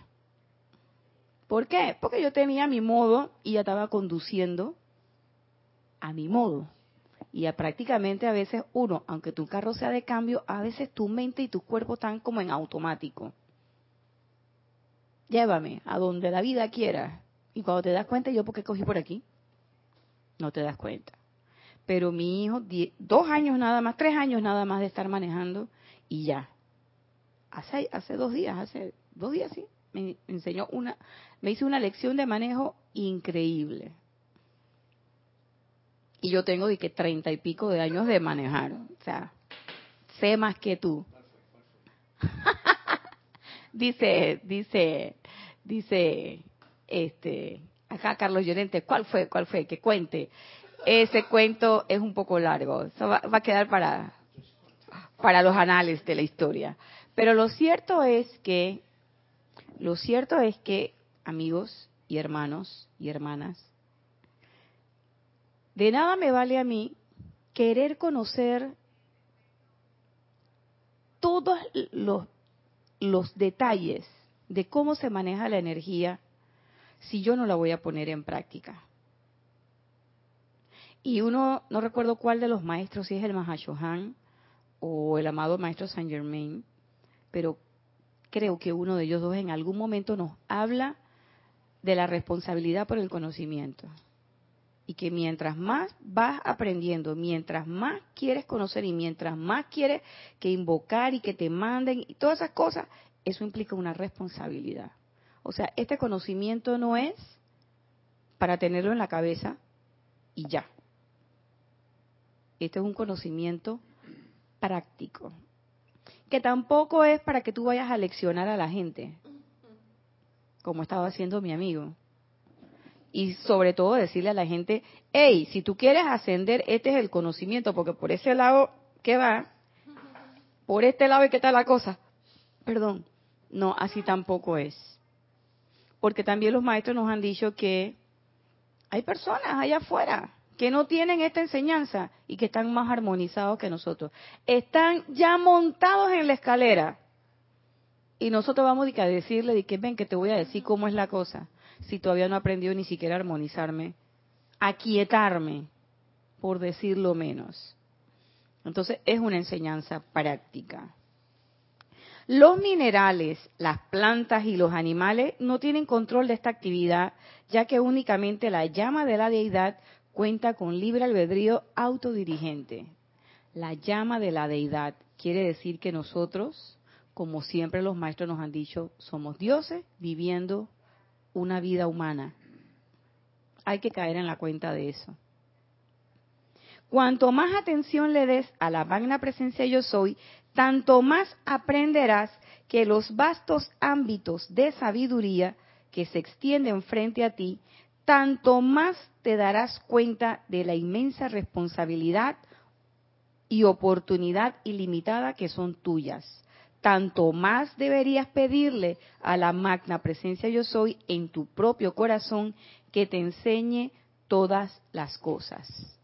¿Por 1.47 1.67
qué? 1.67 1.97
Porque 2.01 2.23
yo 2.23 2.33
tenía 2.33 2.67
mi 2.67 2.81
modo 2.81 3.31
y 3.43 3.53
ya 3.53 3.61
estaba 3.61 3.89
conduciendo 3.89 4.75
a 6.01 6.13
mi 6.13 6.29
modo. 6.29 6.69
Y 7.33 7.51
prácticamente 7.53 8.27
a 8.27 8.33
veces 8.33 8.65
uno, 8.73 9.05
aunque 9.07 9.33
tu 9.33 9.47
carro 9.47 9.75
sea 9.75 9.91
de 9.91 10.03
cambio, 10.03 10.45
a 10.47 10.63
veces 10.63 10.91
tu 10.93 11.09
mente 11.09 11.43
y 11.43 11.49
tu 11.49 11.61
cuerpo 11.61 11.95
están 11.95 12.21
como 12.21 12.41
en 12.41 12.51
automático. 12.51 13.33
Llévame 15.29 15.83
a 15.85 15.99
donde 15.99 16.31
la 16.31 16.41
vida 16.41 16.71
quiera. 16.71 17.23
Y 17.59 17.63
cuando 17.65 17.83
te 17.83 17.91
das 17.91 18.07
cuenta, 18.07 18.31
¿yo 18.31 18.45
por 18.45 18.55
qué 18.55 18.63
cogí 18.63 18.85
por 18.85 18.97
aquí? 18.97 19.21
No 20.39 20.53
te 20.53 20.61
das 20.61 20.77
cuenta. 20.77 21.13
Pero 21.87 22.13
mi 22.13 22.45
hijo, 22.45 22.63
dos 23.01 23.29
años 23.29 23.59
nada 23.59 23.81
más, 23.81 23.97
tres 23.97 24.17
años 24.17 24.41
nada 24.41 24.65
más 24.65 24.79
de 24.79 24.87
estar 24.87 25.09
manejando 25.09 25.69
y 26.09 26.23
ya. 26.23 26.51
Hace, 27.51 27.89
hace 27.91 28.15
dos 28.15 28.33
días, 28.33 28.57
hace 28.57 28.95
dos 29.11 29.33
días 29.33 29.51
sí, 29.53 29.67
me 29.93 30.17
enseñó 30.29 30.69
una, 30.71 30.97
me 31.41 31.51
hizo 31.51 31.67
una 31.67 31.81
lección 31.81 32.17
de 32.17 32.27
manejo 32.27 32.77
increíble. 32.95 33.91
Y 36.21 36.31
yo 36.31 36.45
tengo 36.45 36.69
de 36.69 36.79
que 36.79 36.91
treinta 36.91 37.33
y 37.33 37.39
pico 37.39 37.71
de 37.71 37.81
años 37.81 38.07
de 38.07 38.21
manejar. 38.21 38.71
O 38.71 39.03
sea, 39.05 39.33
sé 40.21 40.37
más 40.37 40.57
que 40.61 40.77
tú. 40.77 41.05
dice, 43.73 44.43
dice, 44.45 45.17
dice 45.65 46.45
este, 46.89 47.61
Acá 47.89 48.17
Carlos 48.17 48.45
Llorente, 48.45 48.83
¿cuál 48.83 49.05
fue? 49.05 49.29
¿Cuál 49.29 49.47
fue? 49.47 49.67
Que 49.67 49.79
cuente. 49.79 50.29
Ese 50.85 51.25
cuento 51.25 51.85
es 51.89 52.01
un 52.01 52.15
poco 52.15 52.39
largo, 52.39 52.85
Eso 52.85 53.09
va, 53.09 53.21
va 53.21 53.39
a 53.39 53.43
quedar 53.43 53.69
para, 53.69 54.13
para 55.17 55.43
los 55.43 55.57
anales 55.57 56.05
de 56.05 56.15
la 56.15 56.23
historia. 56.23 56.77
Pero 57.15 57.35
lo 57.35 57.49
cierto 57.49 58.03
es 58.03 58.27
que, 58.41 58.83
lo 59.79 59.97
cierto 59.97 60.39
es 60.39 60.57
que, 60.59 60.95
amigos 61.25 61.89
y 62.07 62.19
hermanos 62.19 62.89
y 62.99 63.09
hermanas, 63.09 63.59
de 65.75 65.91
nada 65.91 66.17
me 66.17 66.31
vale 66.31 66.59
a 66.59 66.65
mí 66.65 66.95
querer 67.55 67.99
conocer 67.99 68.71
todos 71.21 71.59
los, 71.93 72.27
los 73.01 73.37
detalles 73.37 74.07
de 74.49 74.67
cómo 74.67 74.95
se 74.95 75.11
maneja 75.11 75.49
la 75.49 75.59
energía 75.59 76.21
si 77.01 77.23
yo 77.23 77.37
no 77.37 77.47
la 77.47 77.55
voy 77.55 77.71
a 77.71 77.83
poner 77.83 78.09
en 78.09 78.25
práctica. 78.25 78.83
Y 81.03 81.21
uno, 81.21 81.63
no 81.71 81.81
recuerdo 81.81 82.17
cuál 82.17 82.41
de 82.41 82.49
los 82.49 82.63
maestros, 82.63 83.07
si 83.07 83.15
es 83.15 83.25
el 83.25 83.33
Mahashohan 83.33 84.15
o 84.81 85.19
el 85.19 85.27
amado 85.27 85.59
maestro 85.59 85.87
Saint 85.87 86.11
Germain, 86.11 86.65
pero 87.31 87.59
creo 88.31 88.59
que 88.59 88.73
uno 88.73 88.97
de 88.97 89.05
ellos 89.05 89.23
dos 89.23 89.37
en 89.37 89.51
algún 89.51 89.77
momento 89.77 90.17
nos 90.17 90.33
habla 90.49 90.97
de 91.83 91.95
la 91.95 92.07
responsabilidad 92.07 92.87
por 92.87 92.99
el 92.99 93.09
conocimiento. 93.09 93.89
Y 94.87 94.95
que 94.95 95.11
mientras 95.11 95.57
más 95.57 95.95
vas 96.01 96.41
aprendiendo, 96.45 97.15
mientras 97.15 97.67
más 97.67 98.01
quieres 98.15 98.47
conocer 98.47 98.85
y 98.85 98.93
mientras 98.93 99.37
más 99.37 99.67
quieres 99.67 100.03
que 100.39 100.51
invocar 100.51 101.15
y 101.15 101.21
que 101.21 101.35
te 101.35 101.51
manden 101.51 102.05
y 102.07 102.15
todas 102.15 102.39
esas 102.39 102.51
cosas, 102.51 102.87
eso 103.25 103.45
implica 103.45 103.77
una 103.77 103.93
responsabilidad. 103.93 104.93
O 105.49 105.53
sea, 105.53 105.73
este 105.77 105.97
conocimiento 105.97 106.77
no 106.77 106.99
es 106.99 107.15
para 108.37 108.59
tenerlo 108.59 108.93
en 108.93 108.99
la 108.99 109.09
cabeza 109.09 109.57
y 110.35 110.47
ya. 110.47 110.67
Este 112.61 112.79
es 112.79 112.85
un 112.85 112.93
conocimiento 112.93 113.81
práctico, 114.61 115.33
que 116.29 116.43
tampoco 116.43 117.03
es 117.03 117.23
para 117.23 117.41
que 117.41 117.55
tú 117.55 117.65
vayas 117.65 117.91
a 117.91 117.97
leccionar 117.97 118.47
a 118.47 118.59
la 118.59 118.69
gente, 118.69 119.17
como 120.63 120.83
estaba 120.83 121.07
haciendo 121.07 121.41
mi 121.41 121.51
amigo. 121.51 121.95
Y 123.11 123.33
sobre 123.33 123.73
todo 123.73 123.95
decirle 123.95 124.29
a 124.29 124.35
la 124.35 124.45
gente, 124.45 124.83
hey, 125.15 125.49
si 125.51 125.63
tú 125.63 125.79
quieres 125.79 126.05
ascender, 126.05 126.63
este 126.67 126.91
es 126.91 126.97
el 126.97 127.09
conocimiento, 127.09 127.73
porque 127.73 127.95
por 127.95 128.13
ese 128.13 128.35
lado, 128.35 128.69
¿qué 129.03 129.17
va? 129.17 129.47
Por 130.67 130.85
este 130.85 131.09
lado, 131.09 131.25
¿y 131.25 131.31
qué 131.31 131.37
está 131.37 131.53
la 131.53 131.65
cosa? 131.65 131.99
Perdón, 132.67 133.07
no, 133.49 133.75
así 133.79 134.03
tampoco 134.03 134.59
es. 134.59 134.98
Porque 136.01 136.25
también 136.25 136.53
los 136.53 136.63
maestros 136.63 136.95
nos 136.95 137.09
han 137.09 137.21
dicho 137.21 137.55
que 137.55 137.97
hay 138.91 139.03
personas 139.03 139.55
allá 139.55 139.79
afuera 139.79 140.35
que 140.59 140.71
no 140.73 140.87
tienen 140.87 141.21
esta 141.21 141.41
enseñanza 141.41 142.11
y 142.27 142.37
que 142.37 142.47
están 142.47 142.75
más 142.75 142.91
armonizados 142.91 143.59
que 143.59 143.71
nosotros. 143.71 144.11
Están 144.45 145.05
ya 145.09 145.39
montados 145.39 146.11
en 146.11 146.27
la 146.27 146.33
escalera. 146.33 146.99
Y 148.19 148.31
nosotros 148.31 148.65
vamos 148.65 148.89
a 148.99 149.05
decirle, 149.05 149.65
que 149.65 149.79
ven 149.79 149.95
que 149.95 150.05
te 150.05 150.17
voy 150.17 150.31
a 150.31 150.37
decir 150.37 150.65
cómo 150.65 150.89
es 150.89 150.95
la 150.95 151.07
cosa, 151.07 151.47
si 151.83 152.01
todavía 152.01 152.29
no 152.29 152.35
he 152.35 152.39
aprendido 152.39 152.75
ni 152.75 152.83
siquiera 152.83 153.15
a 153.15 153.19
armonizarme, 153.21 153.95
aquietarme, 154.59 155.67
por 156.41 156.59
decirlo 156.59 157.15
menos. 157.15 157.77
Entonces 158.65 158.99
es 159.07 159.21
una 159.21 159.37
enseñanza 159.37 160.03
práctica. 160.13 160.93
Los 162.29 162.59
minerales, 162.59 163.39
las 163.57 163.79
plantas 163.89 164.45
y 164.45 164.59
los 164.59 164.75
animales 164.75 165.33
no 165.39 165.59
tienen 165.59 165.87
control 165.87 166.29
de 166.29 166.35
esta 166.35 166.51
actividad, 166.51 167.15
ya 167.49 167.65
que 167.65 167.81
únicamente 167.81 168.51
la 168.51 168.67
llama 168.67 169.07
de 169.07 169.17
la 169.17 169.31
deidad 169.31 169.79
cuenta 170.13 170.53
con 170.53 170.79
libre 170.79 171.05
albedrío 171.05 171.63
autodirigente. 171.75 172.85
La 173.55 173.73
llama 173.73 174.21
de 174.21 174.31
la 174.31 174.47
deidad 174.47 174.95
quiere 175.17 175.43
decir 175.43 175.81
que 175.81 175.91
nosotros, 175.91 176.79
como 177.15 177.41
siempre 177.41 177.81
los 177.81 177.97
maestros 177.97 178.29
nos 178.29 178.41
han 178.41 178.53
dicho, 178.53 178.93
somos 178.99 179.39
dioses 179.39 179.83
viviendo 179.99 180.69
una 181.33 181.61
vida 181.61 181.87
humana. 181.87 182.35
Hay 183.65 183.79
que 183.79 183.91
caer 183.91 184.17
en 184.17 184.27
la 184.27 184.37
cuenta 184.37 184.73
de 184.73 184.91
eso. 184.91 185.17
Cuanto 186.91 187.33
más 187.33 187.55
atención 187.55 188.13
le 188.13 188.27
des 188.27 188.53
a 188.59 188.71
la 188.71 188.85
magna 188.85 189.19
presencia 189.19 189.67
yo 189.67 189.83
soy, 189.83 190.17
tanto 190.55 191.03
más 191.03 191.37
aprenderás 191.45 192.31
que 192.67 192.87
los 192.87 193.15
vastos 193.15 193.71
ámbitos 193.81 194.53
de 194.55 194.73
sabiduría 194.73 195.57
que 195.91 196.07
se 196.07 196.19
extienden 196.19 196.83
frente 196.83 197.25
a 197.25 197.31
ti 197.31 197.61
tanto 198.09 198.63
más 198.63 198.97
te 199.21 199.37
darás 199.37 199.81
cuenta 199.81 200.43
de 200.49 200.65
la 200.65 200.75
inmensa 200.75 201.29
responsabilidad 201.29 202.39
y 203.51 203.65
oportunidad 203.65 204.55
ilimitada 204.65 205.35
que 205.35 205.51
son 205.51 205.75
tuyas. 205.75 206.25
Tanto 206.81 207.33
más 207.33 207.77
deberías 207.77 208.27
pedirle 208.29 208.97
a 209.21 209.37
la 209.37 209.53
magna 209.53 209.99
presencia 209.99 210.49
yo 210.49 210.65
soy 210.65 210.97
en 211.07 211.29
tu 211.29 211.45
propio 211.49 211.95
corazón 211.95 212.55
que 212.93 213.05
te 213.05 213.19
enseñe 213.19 213.93
todas 214.27 214.81
las 214.93 215.19
cosas. 215.19 215.98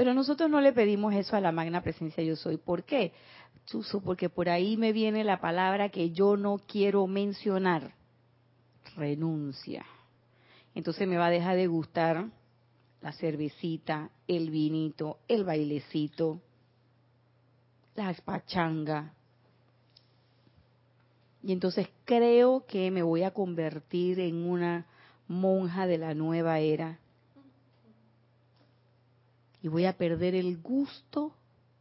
Pero 0.00 0.14
nosotros 0.14 0.48
no 0.48 0.62
le 0.62 0.72
pedimos 0.72 1.12
eso 1.12 1.36
a 1.36 1.42
la 1.42 1.52
magna 1.52 1.82
presencia 1.82 2.24
yo 2.24 2.34
soy. 2.34 2.56
¿Por 2.56 2.84
qué? 2.84 3.12
Chuso, 3.66 4.00
porque 4.00 4.30
por 4.30 4.48
ahí 4.48 4.78
me 4.78 4.94
viene 4.94 5.24
la 5.24 5.42
palabra 5.42 5.90
que 5.90 6.10
yo 6.10 6.38
no 6.38 6.56
quiero 6.66 7.06
mencionar. 7.06 7.92
Renuncia 8.96 9.84
entonces 10.74 11.06
me 11.06 11.18
va 11.18 11.26
a 11.26 11.30
dejar 11.30 11.56
de 11.56 11.66
gustar 11.66 12.30
la 13.02 13.12
cervecita, 13.12 14.08
el 14.26 14.48
vinito, 14.48 15.18
el 15.28 15.44
bailecito, 15.44 16.40
la 17.94 18.14
pachanga. 18.24 19.12
Y 21.42 21.52
entonces 21.52 21.90
creo 22.06 22.64
que 22.64 22.90
me 22.90 23.02
voy 23.02 23.22
a 23.24 23.32
convertir 23.32 24.18
en 24.18 24.48
una 24.48 24.86
monja 25.28 25.86
de 25.86 25.98
la 25.98 26.14
nueva 26.14 26.58
era. 26.58 26.99
Y 29.62 29.68
voy 29.68 29.84
a 29.84 29.96
perder 29.96 30.34
el 30.34 30.58
gusto 30.58 31.32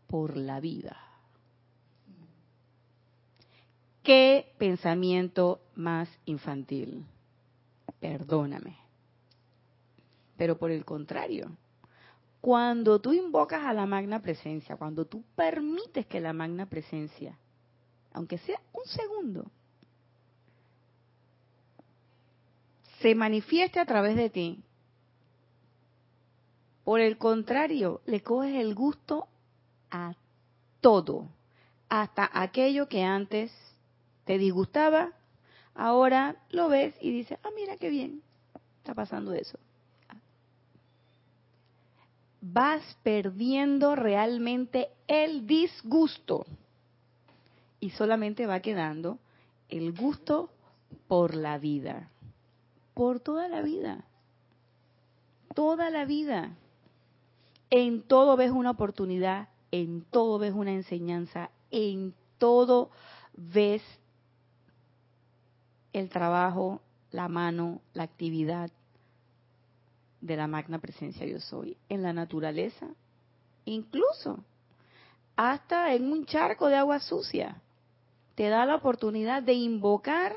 por 0.07 0.37
la 0.37 0.59
vida. 0.59 0.97
¿Qué 4.03 4.53
pensamiento 4.57 5.61
más 5.75 6.09
infantil? 6.25 7.05
perdóname. 7.99 8.77
Pero 10.37 10.57
por 10.57 10.71
el 10.71 10.85
contrario, 10.85 11.51
cuando 12.41 12.99
tú 12.99 13.13
invocas 13.13 13.63
a 13.65 13.73
la 13.73 13.85
magna 13.85 14.21
presencia, 14.21 14.77
cuando 14.77 15.05
tú 15.05 15.23
permites 15.35 16.05
que 16.05 16.21
la 16.21 16.33
magna 16.33 16.65
presencia, 16.65 17.37
aunque 18.13 18.37
sea 18.37 18.59
un 18.71 18.85
segundo, 18.85 19.51
se 23.01 23.15
manifieste 23.15 23.79
a 23.79 23.85
través 23.85 24.15
de 24.15 24.29
ti, 24.29 24.63
por 26.89 27.01
el 27.01 27.19
contrario, 27.19 28.01
le 28.07 28.23
coges 28.23 28.55
el 28.55 28.73
gusto 28.73 29.27
a 29.91 30.15
todo, 30.81 31.27
hasta 31.87 32.27
aquello 32.33 32.89
que 32.89 33.03
antes 33.03 33.51
te 34.25 34.39
disgustaba, 34.39 35.13
Ahora 35.75 36.35
lo 36.49 36.67
ves 36.67 36.95
y 36.99 37.11
dices, 37.11 37.37
ah, 37.43 37.49
mira 37.55 37.77
qué 37.77 37.91
bien, 37.91 38.23
está 38.79 38.95
pasando 38.95 39.35
eso. 39.35 39.59
Vas 42.41 42.81
perdiendo 43.03 43.95
realmente 43.95 44.89
el 45.07 45.45
disgusto 45.45 46.47
y 47.79 47.91
solamente 47.91 48.47
va 48.47 48.61
quedando 48.61 49.19
el 49.69 49.93
gusto 49.93 50.49
por 51.07 51.35
la 51.35 51.59
vida, 51.59 52.09
por 52.95 53.19
toda 53.19 53.47
la 53.47 53.61
vida, 53.61 54.05
toda 55.53 55.91
la 55.91 56.05
vida. 56.05 56.57
En 57.69 58.01
todo 58.01 58.35
ves 58.35 58.51
una 58.51 58.71
oportunidad, 58.71 59.49
en 59.71 60.03
todo 60.03 60.39
ves 60.39 60.53
una 60.53 60.71
enseñanza, 60.71 61.51
en 61.69 62.13
todo 62.37 62.89
ves 63.33 63.83
el 65.93 66.09
trabajo, 66.09 66.81
la 67.11 67.27
mano, 67.27 67.81
la 67.93 68.03
actividad 68.03 68.71
de 70.21 70.35
la 70.35 70.47
magna 70.47 70.79
presencia 70.79 71.25
yo 71.25 71.39
soy 71.39 71.77
en 71.87 72.01
la 72.01 72.13
naturaleza, 72.13 72.87
incluso 73.65 74.43
hasta 75.35 75.93
en 75.93 76.11
un 76.11 76.25
charco 76.25 76.67
de 76.67 76.75
agua 76.75 76.99
sucia. 76.99 77.61
Te 78.35 78.49
da 78.49 78.65
la 78.65 78.75
oportunidad 78.75 79.43
de 79.43 79.53
invocar 79.53 80.33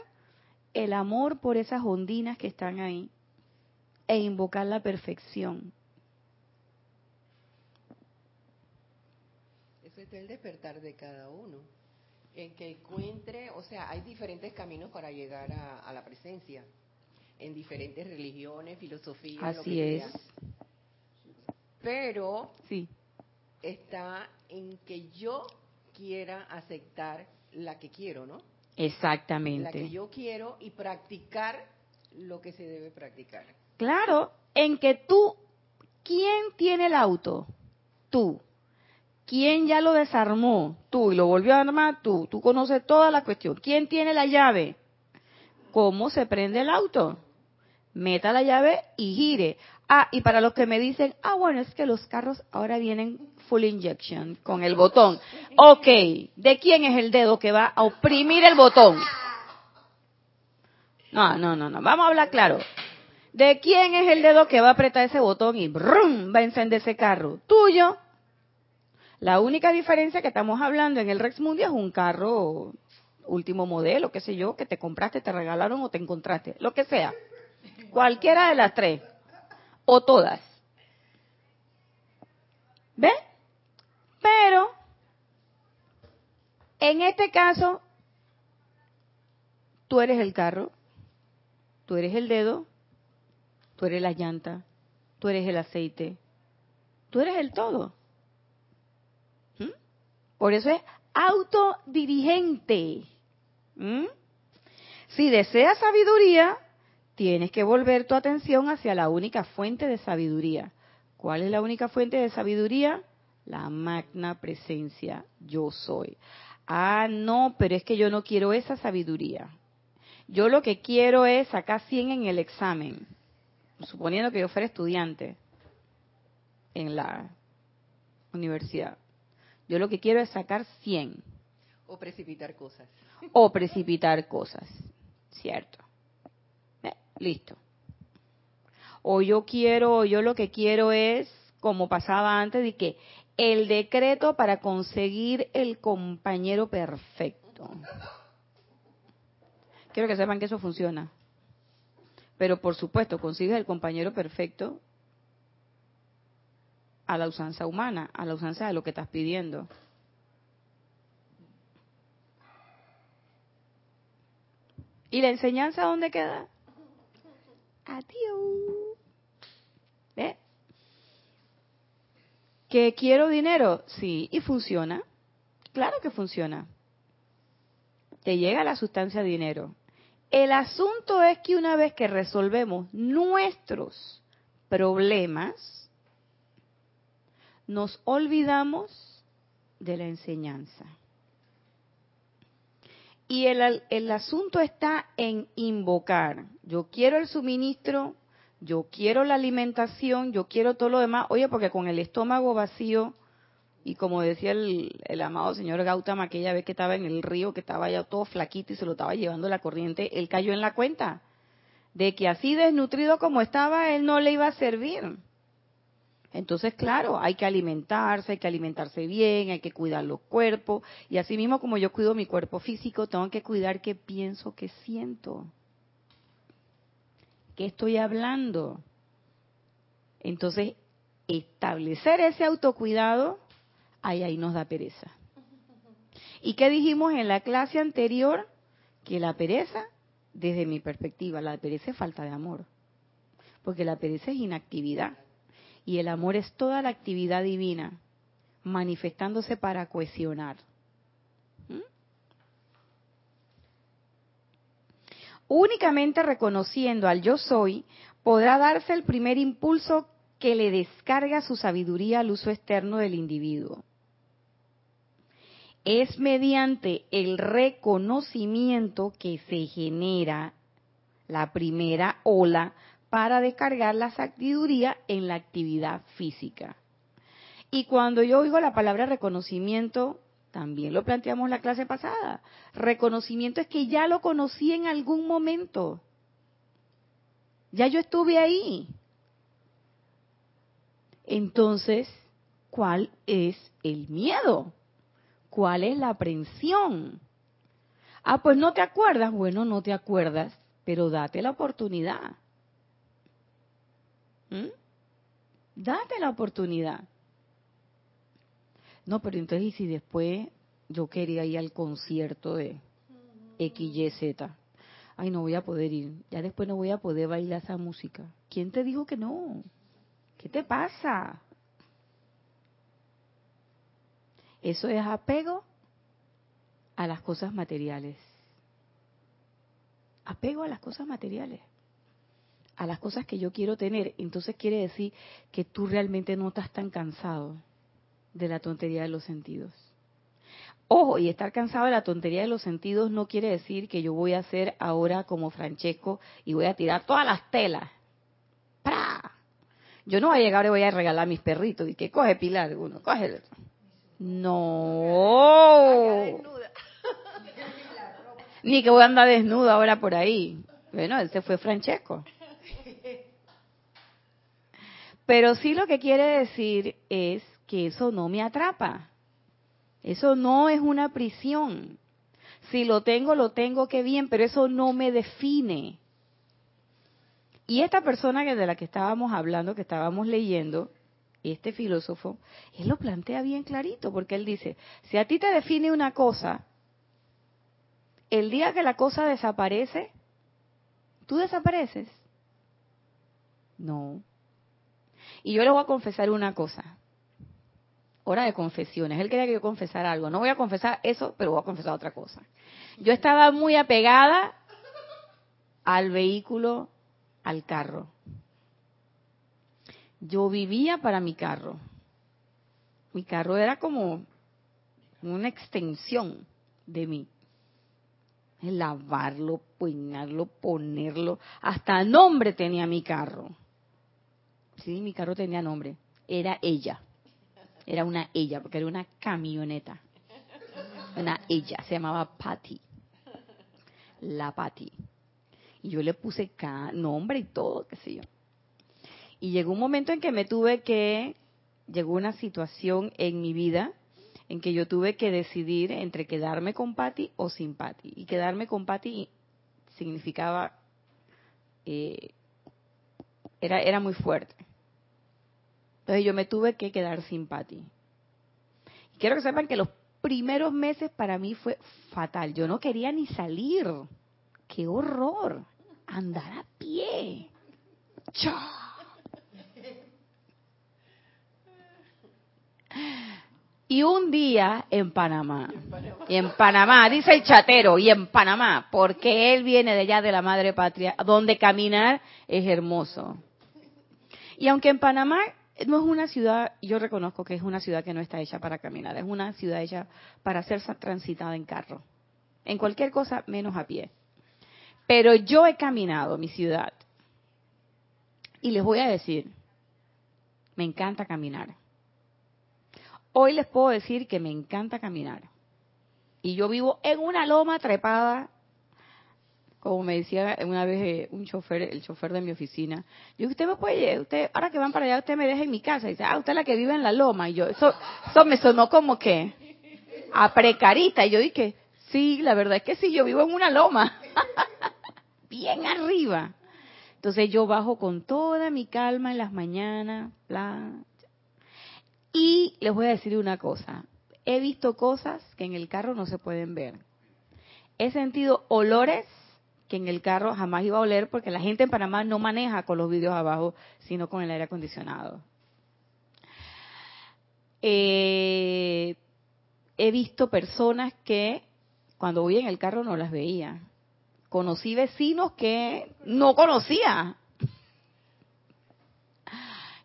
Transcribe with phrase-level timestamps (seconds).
[0.75, 3.11] el amor por esas ondinas que están ahí
[4.07, 5.73] e invocar la perfección.
[10.13, 11.59] El despertar de cada uno
[12.35, 16.65] en que encuentre, o sea, hay diferentes caminos para llegar a, la presencia.
[17.39, 19.57] en diferentes religiones, filosofías.
[19.57, 20.13] lo Así que es.
[20.13, 20.21] sea.
[21.83, 22.89] Pero Sí.
[23.61, 25.45] está en que yo
[25.97, 28.37] quiera aceptar la que quiero, ¿no?
[28.37, 28.43] La
[28.77, 29.91] que Exactamente.
[29.91, 31.67] yo quiero y practicar
[32.17, 33.45] lo que se debe practicar.
[33.77, 35.35] Claro, en que tú,
[36.05, 37.47] ¿quién tiene el auto?
[38.09, 38.41] Tú.
[39.27, 40.77] ¿Quién ya lo desarmó?
[40.91, 41.13] Tú.
[41.13, 42.29] Y lo volvió a armar tú.
[42.31, 43.55] Tú conoces toda la cuestión.
[43.63, 44.77] ¿Quién tiene la llave?
[45.71, 47.19] ¿Cómo se prende el auto?
[47.95, 49.59] Meta la llave y gire.
[49.89, 53.19] Ah, y para los que me dicen, ah, bueno, es que los carros ahora vienen
[53.49, 55.19] full injection con el botón.
[55.57, 58.99] Ok, ¿de quién es el dedo que va a oprimir el botón?
[61.11, 61.83] No, no, no, no.
[61.83, 62.59] Vamos a hablar claro.
[63.35, 66.45] ¿De quién es el dedo que va a apretar ese botón y brum, va a
[66.45, 67.41] encender ese carro?
[67.47, 67.97] Tuyo.
[69.23, 72.73] La única diferencia que estamos hablando en el Rex Mundi es un carro
[73.25, 76.85] último modelo, qué sé yo, que te compraste, te regalaron o te encontraste, lo que
[76.87, 77.15] sea.
[77.91, 79.01] Cualquiera de las tres.
[79.85, 80.41] O todas.
[82.97, 83.13] ¿Ves?
[84.21, 84.73] Pero,
[86.81, 87.81] en este caso,
[89.87, 90.73] tú eres el carro,
[91.87, 92.67] tú eres el dedo,
[93.77, 94.65] tú eres la llanta,
[95.21, 96.17] tú eres el aceite,
[97.11, 97.93] tú eres el todo.
[100.43, 100.83] Por eso es
[101.15, 103.05] autodirigente.
[103.77, 104.07] ¿Mm?
[105.07, 106.59] Si deseas sabiduría,
[107.15, 110.73] tienes que volver tu atención hacia la única fuente de sabiduría.
[111.17, 113.05] ¿Cuál es la única fuente de sabiduría?
[113.47, 116.17] La magna presencia yo soy.
[116.67, 119.49] Ah, no, pero es que yo no quiero esa sabiduría.
[120.27, 123.07] Yo lo que quiero es sacar 100 en el examen,
[123.83, 125.37] suponiendo que yo fuera estudiante
[126.75, 127.31] en la
[128.33, 128.99] universidad.
[129.73, 131.15] Yo lo que quiero es sacar 100
[131.87, 132.87] O precipitar cosas.
[133.33, 134.69] o precipitar cosas,
[135.31, 135.79] ¿cierto?
[136.83, 137.57] Eh, listo.
[139.01, 141.27] O yo quiero, o yo lo que quiero es,
[141.61, 142.99] como pasaba antes, de que
[143.39, 147.71] el decreto para conseguir el compañero perfecto.
[149.95, 151.11] Quiero que sepan que eso funciona.
[152.37, 154.81] Pero por supuesto, consigues el compañero perfecto
[157.13, 159.69] a la usanza humana, a la usanza de lo que estás pidiendo.
[165.11, 166.49] ¿Y la enseñanza dónde queda?
[167.85, 168.97] Adiós.
[170.17, 170.37] ¿Ve?
[172.69, 173.85] ¿Que quiero dinero?
[173.87, 175.03] Sí, y funciona.
[175.73, 176.67] Claro que funciona.
[178.25, 179.75] Te llega la sustancia dinero.
[180.31, 184.23] El asunto es que una vez que resolvemos nuestros
[184.71, 185.82] problemas,
[187.73, 189.25] nos olvidamos
[189.81, 190.85] de la enseñanza.
[193.29, 196.45] Y el, el, asunto está en invocar.
[196.65, 198.15] Yo quiero el suministro,
[198.61, 201.27] yo quiero la alimentación, yo quiero todo lo demás.
[201.31, 203.15] Oye, porque con el estómago vacío,
[203.85, 207.55] y como decía el, el amado señor Gautama aquella vez que estaba en el río,
[207.55, 210.61] que estaba ya todo flaquito y se lo estaba llevando la corriente, él cayó en
[210.61, 211.23] la cuenta
[211.95, 215.17] de que así desnutrido como estaba, él no le iba a servir.
[216.33, 220.83] Entonces, claro, hay que alimentarse, hay que alimentarse bien, hay que cuidar los cuerpos.
[221.11, 224.69] Y así mismo como yo cuido mi cuerpo físico, tengo que cuidar qué pienso, qué
[224.85, 225.47] siento.
[227.55, 228.81] ¿Qué estoy hablando?
[230.21, 230.75] Entonces,
[231.29, 233.39] establecer ese autocuidado,
[234.01, 235.11] ahí, ahí nos da pereza.
[236.41, 238.49] ¿Y qué dijimos en la clase anterior?
[239.05, 239.85] Que la pereza,
[240.33, 242.65] desde mi perspectiva, la pereza es falta de amor.
[243.63, 245.19] Porque la pereza es inactividad.
[245.85, 247.99] Y el amor es toda la actividad divina,
[248.63, 250.57] manifestándose para cohesionar.
[251.69, 251.81] ¿Mm?
[255.49, 257.85] Únicamente reconociendo al yo soy,
[258.23, 260.07] podrá darse el primer impulso
[260.39, 263.85] que le descarga su sabiduría al uso externo del individuo.
[265.85, 270.53] Es mediante el reconocimiento que se genera
[271.29, 272.73] la primera ola
[273.13, 276.77] para descargar la sabiduría en la actividad física.
[277.71, 280.19] Y cuando yo oigo la palabra reconocimiento,
[280.51, 282.41] también lo planteamos la clase pasada.
[282.73, 286.01] Reconocimiento es que ya lo conocí en algún momento.
[287.71, 288.89] Ya yo estuve ahí.
[291.27, 292.09] Entonces,
[292.71, 294.73] ¿cuál es el miedo?
[295.51, 297.21] ¿Cuál es la aprensión?
[298.25, 299.31] Ah, pues no te acuerdas.
[299.31, 302.37] Bueno, no te acuerdas, pero date la oportunidad.
[304.53, 304.69] ¿Mm?
[305.75, 307.01] Date la oportunidad.
[309.07, 310.49] No, pero entonces, ¿y si después
[310.89, 312.79] yo quería ir al concierto de
[313.59, 314.51] XYZ?
[315.17, 318.25] ay, no voy a poder ir, ya después no voy a poder bailar esa música.
[318.49, 319.63] ¿Quién te dijo que no?
[320.37, 321.41] ¿Qué te pasa?
[324.61, 325.65] Eso es apego
[326.97, 328.17] a las cosas materiales.
[330.25, 331.61] Apego a las cosas materiales.
[332.77, 334.15] A las cosas que yo quiero tener.
[334.19, 335.13] Entonces quiere decir
[335.51, 337.57] que tú realmente no estás tan cansado
[338.35, 339.73] de la tontería de los sentidos.
[340.89, 344.13] Ojo, y estar cansado de la tontería de los sentidos no quiere decir que yo
[344.13, 347.89] voy a hacer ahora como Francesco y voy a tirar todas las telas.
[348.83, 349.33] ¡Pra!
[350.05, 352.37] Yo no voy a llegar y voy a regalar a mis perritos y que coge
[352.37, 353.41] Pilar uno, coge
[354.19, 355.13] No.
[358.63, 360.63] Ni que voy a andar desnuda ahora por ahí.
[360.93, 362.23] Bueno, ese fue Francesco.
[365.27, 369.11] Pero sí lo que quiere decir es que eso no me atrapa.
[370.03, 371.99] Eso no es una prisión.
[372.71, 375.99] Si lo tengo, lo tengo, qué bien, pero eso no me define.
[377.67, 380.91] Y esta persona que de la que estábamos hablando, que estábamos leyendo,
[381.43, 382.39] este filósofo,
[382.79, 386.65] él lo plantea bien clarito, porque él dice, si a ti te define una cosa,
[388.31, 390.11] el día que la cosa desaparece,
[391.27, 392.09] ¿tú desapareces?
[393.79, 394.23] No.
[395.43, 396.97] Y yo les voy a confesar una cosa
[398.25, 399.21] hora de confesiones.
[399.21, 400.31] Él quería que yo confesara algo.
[400.31, 402.43] No voy a confesar eso, pero voy a confesar otra cosa.
[402.99, 404.55] Yo estaba muy apegada
[405.85, 406.89] al vehículo,
[407.43, 408.07] al carro.
[410.21, 411.79] Yo vivía para mi carro.
[413.13, 414.25] Mi carro era como
[415.23, 416.47] una extensión
[416.87, 417.27] de mí.
[418.61, 421.41] Lavarlo, peinarlo, ponerlo.
[421.61, 423.51] Hasta nombre tenía mi carro.
[424.85, 425.97] Sí, mi carro tenía nombre.
[426.27, 427.01] Era ella.
[427.87, 430.01] Era una ella, porque era una camioneta.
[431.17, 432.81] Una ella, se llamaba Patty.
[434.21, 434.93] La Patty.
[435.83, 436.51] Y yo le puse
[436.93, 438.23] nombre y todo, qué sé yo.
[439.41, 441.37] Y llegó un momento en que me tuve que,
[441.93, 443.93] llegó una situación en mi vida
[444.49, 448.13] en que yo tuve que decidir entre quedarme con Patty o sin Patty.
[448.15, 449.29] Y quedarme con Patty
[449.97, 450.79] significaba,
[451.87, 452.31] eh,
[453.61, 454.55] era, era muy fuerte.
[456.03, 457.81] Entonces yo me tuve que quedar sin Patty.
[459.15, 459.89] Y quiero que sepan que los
[460.21, 461.79] primeros meses para mí fue
[462.11, 462.55] fatal.
[462.55, 463.87] Yo no quería ni salir.
[464.67, 465.65] ¡Qué horror!
[466.07, 467.49] Andar a pie.
[473.89, 475.69] Y un día en Panamá,
[476.27, 480.33] y en Panamá, dice el chatero, y en Panamá, porque él viene de allá de
[480.33, 483.37] la madre patria, donde caminar es hermoso.
[484.57, 485.41] Y aunque en Panamá
[485.87, 488.79] no es una ciudad, yo reconozco que es una ciudad que no está hecha para
[488.79, 490.07] caminar, es una ciudad hecha
[490.43, 492.03] para ser transitada en carro,
[492.65, 494.11] en cualquier cosa menos a pie.
[495.07, 496.93] Pero yo he caminado mi ciudad
[498.61, 499.51] y les voy a decir,
[500.77, 501.75] me encanta caminar.
[503.33, 505.43] Hoy les puedo decir que me encanta caminar.
[506.43, 508.51] Y yo vivo en una loma trepada
[509.83, 513.05] como me decía una vez eh, un chofer, el chofer de mi oficina,
[513.37, 515.81] yo usted me puede, usted, ahora que van para allá, usted me deja en mi
[515.81, 516.07] casa.
[516.07, 517.49] Y dice, ah, usted es la que vive en la loma.
[517.49, 517.93] Y yo, eso,
[518.31, 519.53] eso me sonó como que
[520.33, 521.27] a precarita.
[521.27, 521.75] Y yo dije,
[522.11, 524.21] sí, la verdad es que sí, yo vivo en una loma.
[525.51, 526.53] Bien arriba.
[527.17, 530.31] Entonces yo bajo con toda mi calma en las mañanas.
[530.49, 530.93] Bla.
[532.33, 534.05] Y les voy a decir una cosa.
[534.45, 537.01] He visto cosas que en el carro no se pueden ver.
[537.99, 539.27] He sentido olores
[539.93, 542.83] que en el carro jamás iba a oler porque la gente en Panamá no maneja
[542.85, 545.43] con los vidrios abajo, sino con el aire acondicionado.
[547.83, 549.17] Eh,
[549.99, 551.63] he visto personas que
[552.17, 553.81] cuando voy en el carro no las veía.
[554.49, 557.37] Conocí vecinos que no conocía.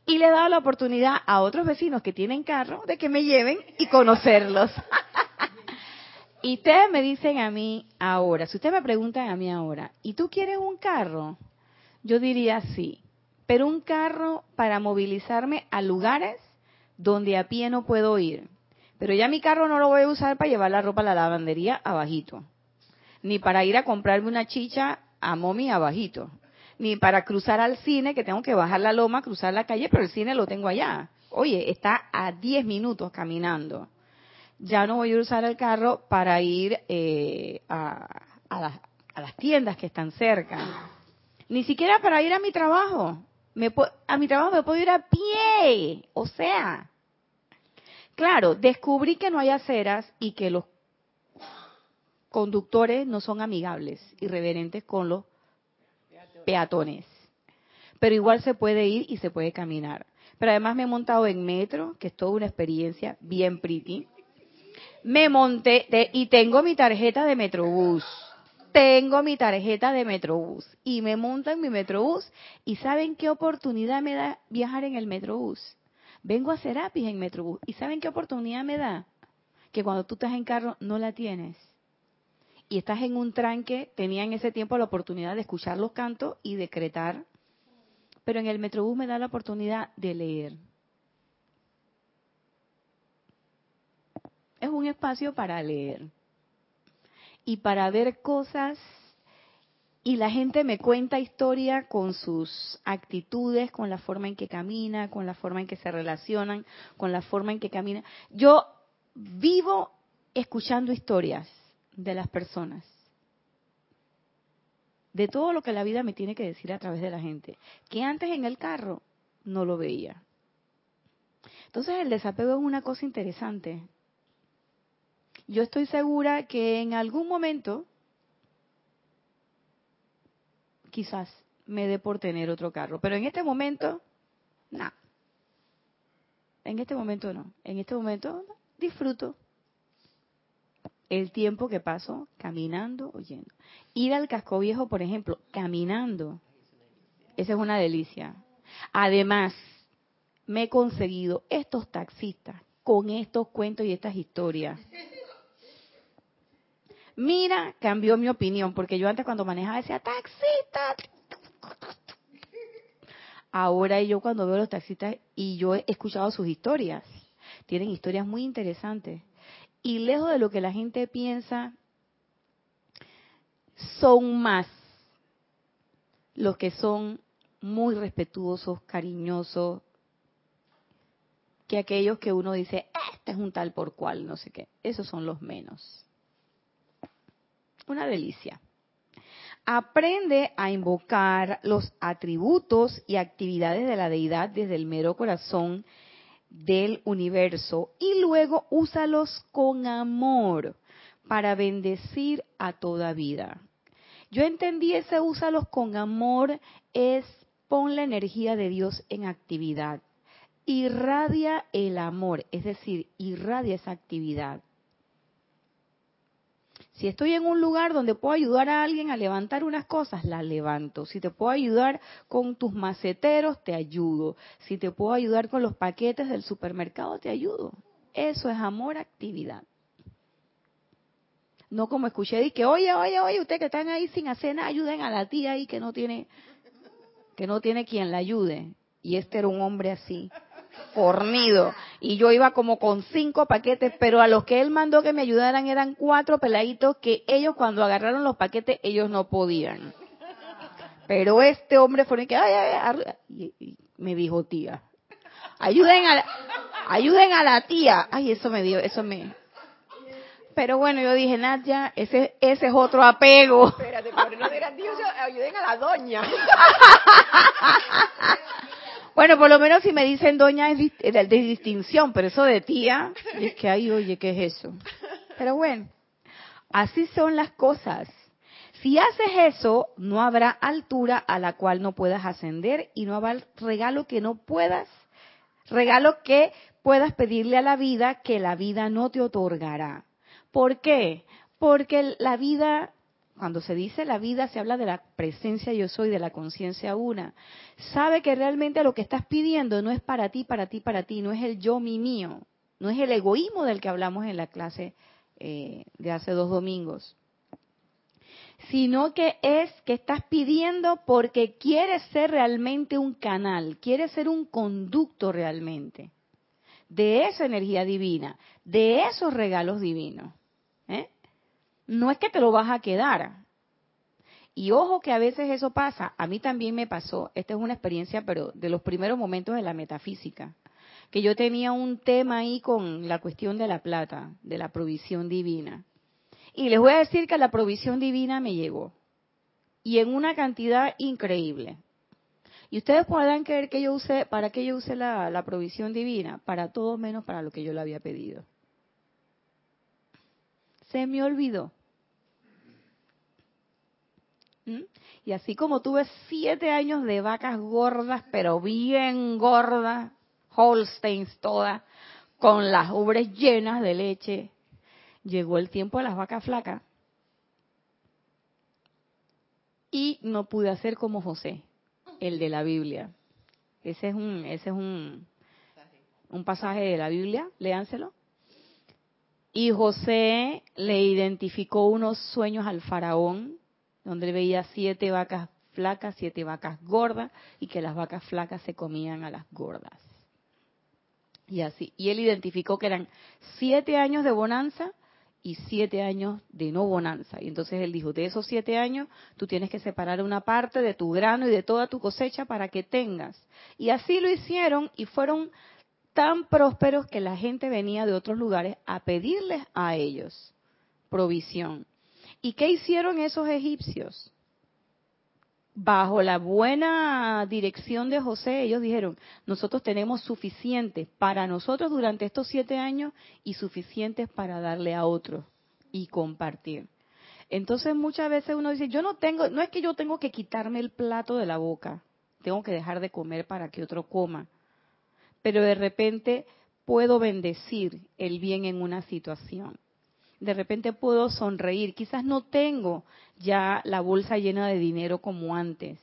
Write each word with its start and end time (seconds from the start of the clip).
Y 0.05 0.17
le 0.17 0.27
he 0.27 0.31
dado 0.31 0.49
la 0.49 0.57
oportunidad 0.57 1.15
a 1.25 1.39
otros 1.39 1.65
vecinos 1.65 2.01
que 2.01 2.11
tienen 2.11 2.43
carro 2.43 2.83
de 2.87 2.97
que 2.97 3.07
me 3.07 3.23
lleven 3.23 3.59
y 3.77 3.87
conocerlos. 3.87 4.69
Y 6.41 6.55
ustedes 6.55 6.91
me 6.91 7.01
dicen 7.01 7.39
a 7.39 7.49
mí 7.49 7.87
ahora, 7.99 8.45
si 8.45 8.57
ustedes 8.57 8.73
me 8.73 8.81
preguntan 8.81 9.29
a 9.29 9.35
mí 9.35 9.51
ahora, 9.51 9.91
¿y 10.03 10.13
tú 10.13 10.29
quieres 10.29 10.57
un 10.57 10.77
carro? 10.77 11.37
Yo 12.03 12.19
diría 12.19 12.61
sí, 12.61 13.01
pero 13.47 13.65
un 13.65 13.81
carro 13.81 14.43
para 14.55 14.79
movilizarme 14.79 15.65
a 15.71 15.81
lugares 15.81 16.37
donde 16.97 17.37
a 17.37 17.47
pie 17.47 17.69
no 17.69 17.85
puedo 17.85 18.19
ir. 18.19 18.47
Pero 18.99 19.13
ya 19.13 19.27
mi 19.27 19.41
carro 19.41 19.67
no 19.67 19.79
lo 19.79 19.87
voy 19.87 20.03
a 20.03 20.07
usar 20.07 20.37
para 20.37 20.49
llevar 20.49 20.71
la 20.71 20.81
ropa 20.81 21.01
a 21.01 21.05
la 21.05 21.15
lavandería 21.15 21.81
abajito, 21.83 22.43
ni 23.23 23.39
para 23.39 23.65
ir 23.65 23.75
a 23.75 23.83
comprarme 23.83 24.27
una 24.27 24.45
chicha 24.45 24.99
a 25.19 25.35
momi 25.35 25.71
abajito, 25.71 26.29
ni 26.77 26.95
para 26.97 27.25
cruzar 27.25 27.59
al 27.59 27.77
cine 27.77 28.13
que 28.13 28.23
tengo 28.23 28.43
que 28.43 28.53
bajar 28.53 28.79
la 28.79 28.93
loma, 28.93 29.23
cruzar 29.23 29.53
la 29.53 29.65
calle, 29.65 29.89
pero 29.89 30.03
el 30.03 30.09
cine 30.09 30.35
lo 30.35 30.45
tengo 30.45 30.67
allá. 30.67 31.09
Oye, 31.29 31.69
está 31.71 32.09
a 32.11 32.31
10 32.31 32.63
minutos 32.65 33.11
caminando 33.11 33.87
ya 34.59 34.87
no 34.87 34.97
voy 34.97 35.13
a 35.13 35.19
usar 35.19 35.43
el 35.43 35.55
carro 35.55 36.03
para 36.09 36.41
ir 36.41 36.79
eh, 36.87 37.61
a, 37.69 38.21
las, 38.49 39.35
tiendas 39.37 39.77
que 39.77 39.87
están 39.87 40.11
cerca. 40.11 40.89
Ni 41.49 41.63
siquiera 41.63 41.99
para 41.99 42.21
ir 42.21 42.33
a 42.33 42.39
mi 42.39 42.51
trabajo. 42.51 43.19
Me, 43.53 43.73
a 44.07 44.17
mi 44.17 44.27
trabajo 44.27 44.51
me 44.51 44.63
puedo 44.63 44.81
ir 44.81 44.89
a 44.89 45.05
pie. 45.07 46.03
O 46.13 46.27
sea, 46.27 46.89
claro, 48.15 48.55
descubrí 48.55 49.15
que 49.15 49.29
no 49.29 49.39
hay 49.39 49.49
aceras 49.49 50.11
y 50.19 50.31
que 50.31 50.49
los 50.49 50.65
conductores 52.29 53.07
no 53.07 53.21
son 53.21 53.41
amigables 53.41 54.01
y 54.19 54.27
reverentes 54.27 54.83
con 54.83 55.09
los 55.09 55.23
peatones. 56.45 57.05
Pero 57.99 58.13
igual 58.13 58.41
se 58.41 58.53
puede 58.53 58.87
ir 58.87 59.05
y 59.09 59.17
se 59.17 59.31
puede 59.31 59.51
caminar. 59.51 60.05
Pero 60.37 60.51
además 60.51 60.75
me 60.75 60.83
he 60.83 60.87
montado 60.87 61.25
en 61.25 61.43
metro, 61.43 61.95
que 61.99 62.07
es 62.07 62.13
toda 62.13 62.31
una 62.31 62.45
experiencia 62.45 63.17
bien 63.21 63.59
pretty. 63.59 64.07
Me 65.07 65.29
monté 65.29 65.87
y 66.11 66.25
tengo 66.25 66.61
mi 66.61 66.75
tarjeta 66.75 67.23
de 67.23 67.37
Metrobús. 67.37 68.03
Tengo 68.73 69.23
mi 69.23 69.37
tarjeta 69.37 69.93
de 69.93 70.03
Metrobús 70.03 70.67
y 70.83 71.01
me 71.01 71.15
monto 71.15 71.49
en 71.49 71.61
mi 71.61 71.69
Metrobús 71.69 72.29
y 72.65 72.75
¿saben 72.75 73.15
qué 73.15 73.29
oportunidad 73.29 74.01
me 74.01 74.15
da 74.15 74.37
viajar 74.49 74.83
en 74.83 74.97
el 74.97 75.07
Metrobús? 75.07 75.77
Vengo 76.23 76.51
a 76.51 76.57
Serapis 76.57 77.07
en 77.07 77.19
Metrobús 77.19 77.61
y 77.65 77.71
¿saben 77.71 78.01
qué 78.01 78.09
oportunidad 78.09 78.65
me 78.65 78.75
da? 78.75 79.07
Que 79.71 79.81
cuando 79.81 80.05
tú 80.05 80.15
estás 80.15 80.33
en 80.33 80.43
carro 80.43 80.75
no 80.81 80.99
la 80.99 81.13
tienes 81.13 81.55
y 82.67 82.77
estás 82.77 83.01
en 83.01 83.15
un 83.15 83.31
tranque, 83.31 83.93
tenía 83.95 84.25
en 84.25 84.33
ese 84.33 84.51
tiempo 84.51 84.77
la 84.77 84.83
oportunidad 84.83 85.35
de 85.35 85.41
escuchar 85.41 85.77
los 85.77 85.93
cantos 85.93 86.35
y 86.43 86.55
decretar, 86.57 87.23
pero 88.25 88.41
en 88.41 88.47
el 88.47 88.59
Metrobús 88.59 88.97
me 88.97 89.07
da 89.07 89.17
la 89.19 89.27
oportunidad 89.27 89.91
de 89.95 90.13
leer. 90.13 90.53
Es 94.59 94.69
un 94.69 94.87
espacio 94.87 95.33
para 95.33 95.61
leer 95.61 96.07
y 97.45 97.57
para 97.57 97.89
ver 97.91 98.21
cosas 98.21 98.77
y 100.03 100.15
la 100.15 100.29
gente 100.29 100.63
me 100.63 100.77
cuenta 100.77 101.19
historia 101.19 101.87
con 101.89 102.13
sus 102.13 102.79
actitudes, 102.85 103.71
con 103.71 103.89
la 103.89 103.97
forma 103.97 104.29
en 104.29 104.37
que 104.37 104.47
camina, 104.47 105.09
con 105.09 105.25
la 105.25 105.33
forma 105.33 105.59
en 105.59 105.67
que 105.67 105.75
se 105.75 105.91
relacionan, 105.91 106.65
con 106.95 107.11
la 107.11 107.21
forma 107.21 107.51
en 107.51 107.59
que 107.59 107.69
camina. 107.69 108.05
Yo 108.29 108.65
vivo 109.13 109.91
escuchando 110.33 110.93
historias 110.93 111.49
de 111.91 112.13
las 112.13 112.29
personas, 112.29 112.85
de 115.11 115.27
todo 115.27 115.51
lo 115.51 115.61
que 115.61 115.73
la 115.73 115.83
vida 115.83 116.03
me 116.03 116.13
tiene 116.13 116.35
que 116.35 116.45
decir 116.45 116.71
a 116.71 116.79
través 116.79 117.01
de 117.01 117.09
la 117.09 117.19
gente, 117.19 117.57
que 117.89 118.01
antes 118.03 118.29
en 118.29 118.45
el 118.45 118.57
carro 118.57 119.01
no 119.43 119.65
lo 119.65 119.77
veía. 119.77 120.23
Entonces 121.65 121.95
el 121.99 122.09
desapego 122.09 122.51
es 122.51 122.59
una 122.59 122.81
cosa 122.81 123.05
interesante. 123.05 123.81
Yo 125.47 125.63
estoy 125.63 125.85
segura 125.85 126.45
que 126.45 126.81
en 126.81 126.93
algún 126.93 127.27
momento, 127.27 127.85
quizás 130.91 131.29
me 131.65 131.87
dé 131.87 131.99
por 131.99 132.19
tener 132.19 132.49
otro 132.49 132.71
carro, 132.71 132.99
pero 132.99 133.15
en 133.15 133.23
este 133.23 133.43
momento, 133.43 134.01
no. 134.71 134.91
En 136.65 136.79
este 136.79 136.95
momento 136.95 137.33
no. 137.33 137.53
En 137.63 137.77
este 137.77 137.95
momento 137.95 138.43
disfruto 138.77 139.35
el 141.09 141.31
tiempo 141.31 141.69
que 141.69 141.79
paso 141.79 142.27
caminando 142.37 143.11
oyendo. 143.13 143.53
Ir 143.93 144.13
al 144.13 144.27
casco 144.27 144.59
viejo, 144.59 144.89
por 144.89 145.01
ejemplo, 145.01 145.39
caminando, 145.51 146.41
esa 147.37 147.53
es 147.53 147.59
una 147.59 147.77
delicia. 147.77 148.35
Además, 148.91 149.53
me 150.45 150.63
he 150.63 150.69
conseguido 150.69 151.43
estos 151.49 151.89
taxistas 151.89 152.61
con 152.83 153.09
estos 153.09 153.47
cuentos 153.49 153.85
y 153.85 153.93
estas 153.93 154.15
historias. 154.15 154.79
Mira, 157.17 157.73
cambió 157.79 158.15
mi 158.15 158.29
opinión, 158.29 158.75
porque 158.75 158.99
yo 158.99 159.09
antes 159.09 159.25
cuando 159.25 159.43
manejaba 159.43 159.77
decía, 159.77 159.99
taxista. 159.99 160.95
Ahora 163.51 163.99
yo 164.03 164.19
cuando 164.19 164.45
veo 164.45 164.57
los 164.57 164.69
taxistas 164.69 165.15
y 165.35 165.57
yo 165.57 165.73
he 165.73 165.83
escuchado 165.87 166.29
sus 166.29 166.45
historias, 166.45 167.03
tienen 167.65 167.89
historias 167.89 168.27
muy 168.27 168.43
interesantes 168.43 169.23
y 169.81 169.97
lejos 169.97 170.29
de 170.29 170.37
lo 170.37 170.51
que 170.51 170.61
la 170.61 170.71
gente 170.71 171.07
piensa, 171.07 171.73
son 173.99 174.39
más 174.39 174.67
los 176.35 176.55
que 176.57 176.69
son 176.69 177.19
muy 177.61 177.95
respetuosos, 177.95 178.81
cariñosos, 178.83 179.81
que 181.65 181.79
aquellos 181.79 182.19
que 182.19 182.31
uno 182.31 182.53
dice, 182.53 182.85
este 183.11 183.31
es 183.31 183.37
un 183.37 183.51
tal 183.51 183.73
por 183.73 183.95
cual, 183.95 184.27
no 184.27 184.37
sé 184.37 184.51
qué. 184.51 184.67
Esos 184.83 185.07
son 185.07 185.25
los 185.25 185.41
menos. 185.41 186.06
Una 187.87 188.05
delicia. 188.05 188.59
Aprende 189.65 190.51
a 190.55 190.71
invocar 190.71 191.59
los 191.63 191.93
atributos 191.99 193.01
y 193.07 193.15
actividades 193.15 193.87
de 193.87 193.95
la 193.95 194.09
deidad 194.09 194.49
desde 194.49 194.75
el 194.75 194.85
mero 194.85 195.15
corazón 195.15 195.85
del 196.49 197.01
universo 197.03 197.91
y 197.99 198.21
luego 198.21 198.65
úsalos 198.69 199.45
con 199.51 199.87
amor 199.87 200.77
para 201.27 201.55
bendecir 201.55 202.43
a 202.57 202.73
toda 202.73 203.13
vida. 203.13 203.61
Yo 204.31 204.43
entendí 204.43 204.93
ese 204.93 205.19
úsalos 205.19 205.67
con 205.69 205.95
amor 205.95 206.59
es 206.93 207.25
pon 207.67 207.95
la 207.95 208.03
energía 208.03 208.55
de 208.55 208.69
Dios 208.69 209.03
en 209.09 209.25
actividad. 209.25 210.01
Irradia 210.65 211.65
el 211.71 211.97
amor, 211.97 212.45
es 212.51 212.63
decir, 212.63 213.07
irradia 213.17 213.75
esa 213.75 213.91
actividad. 213.91 214.61
Si 216.97 217.07
estoy 217.07 217.33
en 217.33 217.45
un 217.45 217.61
lugar 217.61 217.93
donde 217.93 218.15
puedo 218.15 218.33
ayudar 218.33 218.69
a 218.69 218.83
alguien 218.83 219.11
a 219.11 219.17
levantar 219.17 219.63
unas 219.63 219.85
cosas, 219.85 220.25
las 220.25 220.43
levanto. 220.43 221.05
Si 221.05 221.19
te 221.19 221.29
puedo 221.29 221.51
ayudar 221.51 222.01
con 222.27 222.55
tus 222.55 222.73
maceteros, 222.73 223.63
te 223.63 223.75
ayudo. 223.75 224.35
Si 224.61 224.79
te 224.79 224.89
puedo 224.89 225.13
ayudar 225.13 225.47
con 225.47 225.61
los 225.61 225.75
paquetes 225.75 226.27
del 226.27 226.41
supermercado, 226.41 227.19
te 227.19 227.29
ayudo. 227.29 227.71
Eso 228.15 228.49
es 228.49 228.57
amor, 228.57 228.97
actividad. 228.97 229.61
No 231.69 231.87
como 231.87 232.07
escuché 232.07 232.41
y 232.41 232.49
que, 232.49 232.65
oye, 232.65 232.91
oye, 232.95 233.19
oye, 233.19 233.41
ustedes 233.41 233.59
que 233.59 233.65
están 233.65 233.89
ahí 233.89 234.07
sin 234.07 234.27
hacer 234.27 234.55
nada, 234.55 234.67
ayuden 234.67 235.01
a 235.01 235.11
la 235.11 235.29
tía 235.29 235.51
ahí 235.51 235.67
que 235.67 235.79
no 235.79 235.93
tiene, 235.93 236.27
que 237.35 237.45
no 237.45 237.61
tiene 237.61 237.85
quien 237.85 238.09
la 238.09 238.17
ayude. 238.17 238.73
Y 239.03 239.17
este 239.17 239.37
era 239.37 239.47
un 239.47 239.61
hombre 239.61 239.91
así 239.91 240.31
fornido. 240.93 241.73
Y 241.99 242.17
yo 242.17 242.31
iba 242.31 242.51
como 242.51 242.79
con 242.79 243.03
cinco 243.03 243.45
paquetes, 243.45 243.93
pero 243.99 244.21
a 244.21 244.27
los 244.27 244.43
que 244.45 244.61
él 244.61 244.71
mandó 244.71 245.01
que 245.01 245.13
me 245.13 245.21
ayudaran 245.21 245.67
eran 245.67 245.95
cuatro 245.95 246.37
peladitos 246.37 246.97
que 246.97 247.23
ellos 247.27 247.55
cuando 247.55 247.83
agarraron 247.83 248.23
los 248.23 248.37
paquetes, 248.37 248.79
ellos 248.83 249.09
no 249.09 249.29
podían. 249.29 249.93
Pero 251.07 251.41
este 251.41 251.77
hombre 251.77 252.05
fue 252.05 252.27
que, 252.27 252.35
ay, 252.35 252.53
ay, 252.53 253.15
y, 253.29 253.77
me 253.97 254.13
dijo 254.13 254.43
tía, 254.43 254.83
ayuden 255.57 256.05
a, 256.05 256.15
la, 256.15 256.25
ayuden 256.89 257.33
a 257.33 257.43
la 257.43 257.61
tía. 257.61 258.07
Ay, 258.11 258.31
eso 258.31 258.49
me 258.49 258.61
dio, 258.61 258.79
eso 258.79 259.03
me... 259.03 259.33
Pero 260.53 260.79
bueno, 260.79 261.01
yo 261.01 261.13
dije, 261.13 261.37
Nadia, 261.37 261.93
ese, 261.95 262.35
ese 262.41 262.67
es 262.67 262.73
otro 262.73 263.03
apego. 263.03 263.67
Espérate, 263.69 264.09
pero 264.09 264.39
no 264.39 264.49
digas, 264.49 264.73
ayuden 265.21 265.55
a 265.55 265.61
la 265.61 265.77
doña. 265.77 266.23
Bueno, 269.17 269.39
por 269.39 269.49
lo 269.49 269.57
menos 269.57 269.81
si 269.81 269.93
me 269.93 270.05
dicen 270.05 270.37
doña 270.37 270.69
es 270.69 270.77
de, 270.77 271.25
distinción, 271.25 272.13
pero 272.13 272.27
eso 272.27 272.43
de 272.43 272.61
tía, 272.61 273.13
es 273.39 273.55
que 273.55 273.67
ay, 273.67 273.89
oye, 273.89 274.17
¿qué 274.17 274.29
es 274.29 274.53
eso? 274.53 274.75
Pero 275.39 275.55
bueno, 275.55 275.89
así 276.71 277.07
son 277.07 277.35
las 277.35 277.49
cosas. 277.49 278.07
Si 278.73 278.99
haces 278.99 279.55
eso, 279.55 279.87
no 279.97 280.21
habrá 280.21 280.51
altura 280.51 281.17
a 281.17 281.39
la 281.39 281.53
cual 281.53 281.81
no 281.81 281.93
puedas 281.93 282.27
ascender 282.27 282.91
y 282.93 283.05
no 283.07 283.15
habrá 283.15 283.37
regalo 283.55 284.05
que 284.05 284.21
no 284.21 284.35
puedas, 284.35 284.87
regalo 285.67 286.21
que 286.23 286.53
puedas 286.83 287.11
pedirle 287.15 287.57
a 287.57 287.63
la 287.63 287.75
vida 287.75 288.21
que 288.21 288.37
la 288.37 288.55
vida 288.55 288.91
no 288.91 289.09
te 289.09 289.19
otorgará. 289.19 290.05
¿Por 290.51 290.79
qué? 290.79 291.25
Porque 291.57 292.15
la 292.19 292.37
vida 292.37 292.91
cuando 293.37 293.61
se 293.61 293.75
dice 293.75 294.05
la 294.05 294.17
vida, 294.17 294.47
se 294.47 294.59
habla 294.59 294.77
de 294.77 294.85
la 294.85 295.03
presencia 295.15 295.73
yo 295.73 295.87
soy, 295.87 296.09
de 296.09 296.19
la 296.19 296.31
conciencia 296.31 296.95
una. 296.95 297.33
Sabe 297.93 298.21
que 298.21 298.35
realmente 298.35 298.83
lo 298.83 298.93
que 298.93 299.01
estás 299.01 299.25
pidiendo 299.27 299.81
no 299.81 299.91
es 299.91 300.01
para 300.01 300.29
ti, 300.29 300.43
para 300.43 300.67
ti, 300.67 300.79
para 300.81 301.03
ti, 301.03 301.21
no 301.21 301.31
es 301.31 301.43
el 301.43 301.59
yo, 301.59 301.79
mi, 301.79 301.99
mío, 301.99 302.41
no 302.79 302.89
es 302.89 302.99
el 302.99 303.11
egoísmo 303.11 303.63
del 303.63 303.81
que 303.81 303.89
hablamos 303.89 304.25
en 304.25 304.37
la 304.37 304.47
clase 304.47 304.95
eh, 305.39 305.85
de 305.97 306.11
hace 306.11 306.31
dos 306.31 306.49
domingos, 306.49 307.15
sino 308.69 309.13
que 309.13 309.37
es 309.41 309.71
que 309.85 309.93
estás 309.93 310.23
pidiendo 310.29 311.01
porque 311.05 311.57
quieres 311.57 312.01
ser 312.11 312.31
realmente 312.31 312.97
un 312.97 313.13
canal, 313.13 313.77
quieres 313.77 314.11
ser 314.11 314.29
un 314.29 314.45
conducto 314.45 315.31
realmente 315.31 316.11
de 316.89 317.25
esa 317.25 317.45
energía 317.45 317.85
divina, 317.85 318.39
de 318.63 319.03
esos 319.03 319.33
regalos 319.33 319.81
divinos. 319.81 320.33
¿eh? 320.87 321.09
No 321.87 322.11
es 322.11 322.17
que 322.17 322.29
te 322.29 322.39
lo 322.39 322.51
vas 322.51 322.69
a 322.69 322.79
quedar. 322.79 323.47
Y 324.53 324.71
ojo 324.71 324.99
que 324.99 325.11
a 325.11 325.19
veces 325.19 325.49
eso 325.49 325.71
pasa, 325.71 326.13
a 326.17 326.27
mí 326.27 326.39
también 326.39 326.73
me 326.73 326.87
pasó, 326.87 327.31
esta 327.35 327.53
es 327.53 327.59
una 327.59 327.73
experiencia, 327.73 328.23
pero 328.25 328.51
de 328.53 328.69
los 328.69 328.81
primeros 328.81 329.17
momentos 329.17 329.55
de 329.55 329.61
la 329.61 329.73
metafísica, 329.73 330.55
que 331.11 331.21
yo 331.21 331.35
tenía 331.35 331.71
un 331.71 331.99
tema 331.99 332.37
ahí 332.39 332.59
con 332.59 333.07
la 333.07 333.19
cuestión 333.19 333.57
de 333.57 333.67
la 333.67 333.83
plata, 333.83 334.31
de 334.41 334.57
la 334.57 334.69
provisión 334.69 335.29
divina. 335.29 335.85
Y 336.53 336.69
les 336.69 336.79
voy 336.79 336.91
a 336.91 336.97
decir 336.97 337.27
que 337.27 337.37
la 337.37 337.51
provisión 337.51 337.99
divina 337.99 338.39
me 338.39 338.55
llegó. 338.55 338.93
Y 339.83 339.99
en 339.99 340.13
una 340.13 340.35
cantidad 340.35 340.95
increíble. 340.97 341.77
Y 342.71 342.79
ustedes 342.79 343.05
podrán 343.05 343.43
creer 343.43 343.69
que 343.69 343.81
yo 343.81 343.93
usé, 343.93 344.25
¿para 344.25 344.49
qué 344.49 344.65
yo 344.65 344.75
usé 344.75 344.95
la, 344.95 345.29
la 345.29 345.45
provisión 345.45 345.93
divina? 345.93 346.41
Para 346.43 346.71
todo 346.71 346.97
menos 346.97 347.23
para 347.23 347.43
lo 347.43 347.51
que 347.51 347.63
yo 347.63 347.73
le 347.73 347.79
había 347.79 347.99
pedido. 347.99 348.43
Se 350.89 351.05
me 351.05 351.21
olvidó. 351.21 351.71
Y 355.25 355.31
así 355.31 355.55
como 355.55 355.81
tuve 355.81 356.05
siete 356.27 356.71
años 356.71 357.03
de 357.03 357.21
vacas 357.21 357.57
gordas, 357.57 358.23
pero 358.31 358.59
bien 358.59 359.37
gordas, 359.37 360.11
Holsteins 360.55 361.39
todas, 361.39 361.83
con 362.37 362.71
las 362.71 362.91
ubres 362.91 363.31
llenas 363.33 363.81
de 363.81 363.93
leche, 363.93 364.51
llegó 365.23 365.57
el 365.57 365.69
tiempo 365.69 365.97
de 365.97 366.05
las 366.05 366.15
vacas 366.15 366.43
flacas. 366.43 366.81
Y 369.89 370.19
no 370.21 370.49
pude 370.49 370.69
hacer 370.69 370.95
como 370.95 371.21
José, 371.21 371.63
el 372.19 372.39
de 372.39 372.49
la 372.49 372.63
Biblia. 372.63 373.11
Ese 373.83 374.09
es 374.09 374.15
un, 374.15 374.43
ese 374.45 374.69
es 374.69 374.75
un, 374.75 375.27
un 376.29 376.43
pasaje 376.43 376.81
de 376.81 376.97
la 376.97 377.07
Biblia, 377.07 377.47
léanselo. 377.57 378.13
Y 379.53 379.71
José 379.71 380.63
le 380.75 381.01
identificó 381.01 381.87
unos 381.87 382.17
sueños 382.33 382.67
al 382.67 382.81
faraón, 382.81 383.56
donde 384.07 384.27
él 384.27 384.33
veía 384.33 384.63
siete 384.63 385.11
vacas 385.11 385.49
flacas, 385.73 386.15
siete 386.17 386.43
vacas 386.43 386.81
gordas, 386.83 387.31
y 387.59 387.67
que 387.67 387.81
las 387.81 387.95
vacas 387.95 388.23
flacas 388.23 388.61
se 388.63 388.73
comían 388.73 389.23
a 389.23 389.29
las 389.29 389.45
gordas. 389.51 389.99
Y 391.47 391.61
así. 391.61 391.93
Y 391.97 392.09
él 392.09 392.19
identificó 392.19 392.79
que 392.79 392.87
eran 392.87 393.07
siete 393.57 393.97
años 393.97 394.23
de 394.23 394.31
bonanza 394.31 394.91
y 395.43 395.55
siete 395.55 396.01
años 396.01 396.41
de 396.49 396.71
no 396.71 396.85
bonanza. 396.85 397.37
Y 397.41 397.47
entonces 397.47 397.81
él 397.81 397.91
dijo, 397.91 398.11
de 398.11 398.25
esos 398.25 398.45
siete 398.47 398.77
años, 398.77 399.07
tú 399.37 399.47
tienes 399.47 399.69
que 399.69 399.79
separar 399.79 400.21
una 400.21 400.41
parte 400.41 400.81
de 400.81 400.93
tu 400.93 401.11
grano 401.11 401.47
y 401.47 401.51
de 401.51 401.63
toda 401.63 401.87
tu 401.87 401.99
cosecha 401.99 402.45
para 402.45 402.67
que 402.69 402.83
tengas. 402.83 403.41
Y 403.77 403.89
así 403.89 404.19
lo 404.19 404.29
hicieron 404.29 404.89
y 404.95 405.05
fueron 405.05 405.51
tan 406.13 406.45
prósperos 406.45 407.05
que 407.07 407.21
la 407.21 407.37
gente 407.37 407.69
venía 407.69 408.05
de 408.05 408.13
otros 408.13 408.37
lugares 408.37 408.77
a 408.85 409.01
pedirles 409.01 409.63
a 409.73 409.95
ellos 409.95 410.53
provisión. 411.09 411.85
¿Y 412.41 412.53
qué 412.53 412.69
hicieron 412.69 413.19
esos 413.19 413.47
egipcios? 413.47 414.31
bajo 415.79 416.23
la 416.23 416.39
buena 416.39 417.45
dirección 417.47 418.09
de 418.09 418.19
José, 418.19 418.63
ellos 418.63 418.81
dijeron, 418.81 419.15
nosotros 419.45 419.83
tenemos 419.83 420.21
suficiente 420.21 421.07
para 421.19 421.45
nosotros 421.45 421.91
durante 421.91 422.25
estos 422.25 422.47
siete 422.47 422.79
años 422.79 423.13
y 423.43 423.53
suficientes 423.53 424.27
para 424.27 424.59
darle 424.59 424.95
a 424.95 425.05
otros 425.05 425.45
y 425.91 426.07
compartir. 426.07 426.87
Entonces 427.47 427.95
muchas 427.95 428.27
veces 428.27 428.55
uno 428.55 428.71
dice, 428.71 428.89
yo 428.89 429.03
no 429.03 429.17
tengo, 429.17 429.49
no 429.49 429.61
es 429.61 429.69
que 429.69 429.83
yo 429.83 429.93
tengo 429.93 430.19
que 430.19 430.31
quitarme 430.31 430.79
el 430.79 430.89
plato 430.89 431.37
de 431.37 431.45
la 431.45 431.57
boca, 431.57 432.01
tengo 432.41 432.63
que 432.63 432.71
dejar 432.71 432.99
de 432.99 433.11
comer 433.11 433.45
para 433.45 433.69
que 433.69 433.83
otro 433.83 434.01
coma, 434.01 434.47
pero 435.43 435.61
de 435.61 435.75
repente 435.75 436.47
puedo 436.85 437.19
bendecir 437.19 438.01
el 438.17 438.39
bien 438.39 438.65
en 438.65 438.81
una 438.81 439.03
situación 439.03 439.77
de 440.39 440.53
repente 440.53 440.93
puedo 440.93 441.29
sonreír. 441.29 441.93
Quizás 441.95 442.23
no 442.23 442.43
tengo 442.43 443.03
ya 443.37 443.81
la 443.83 444.01
bolsa 444.01 444.37
llena 444.37 444.67
de 444.67 444.79
dinero 444.79 445.19
como 445.19 445.55
antes, 445.55 445.99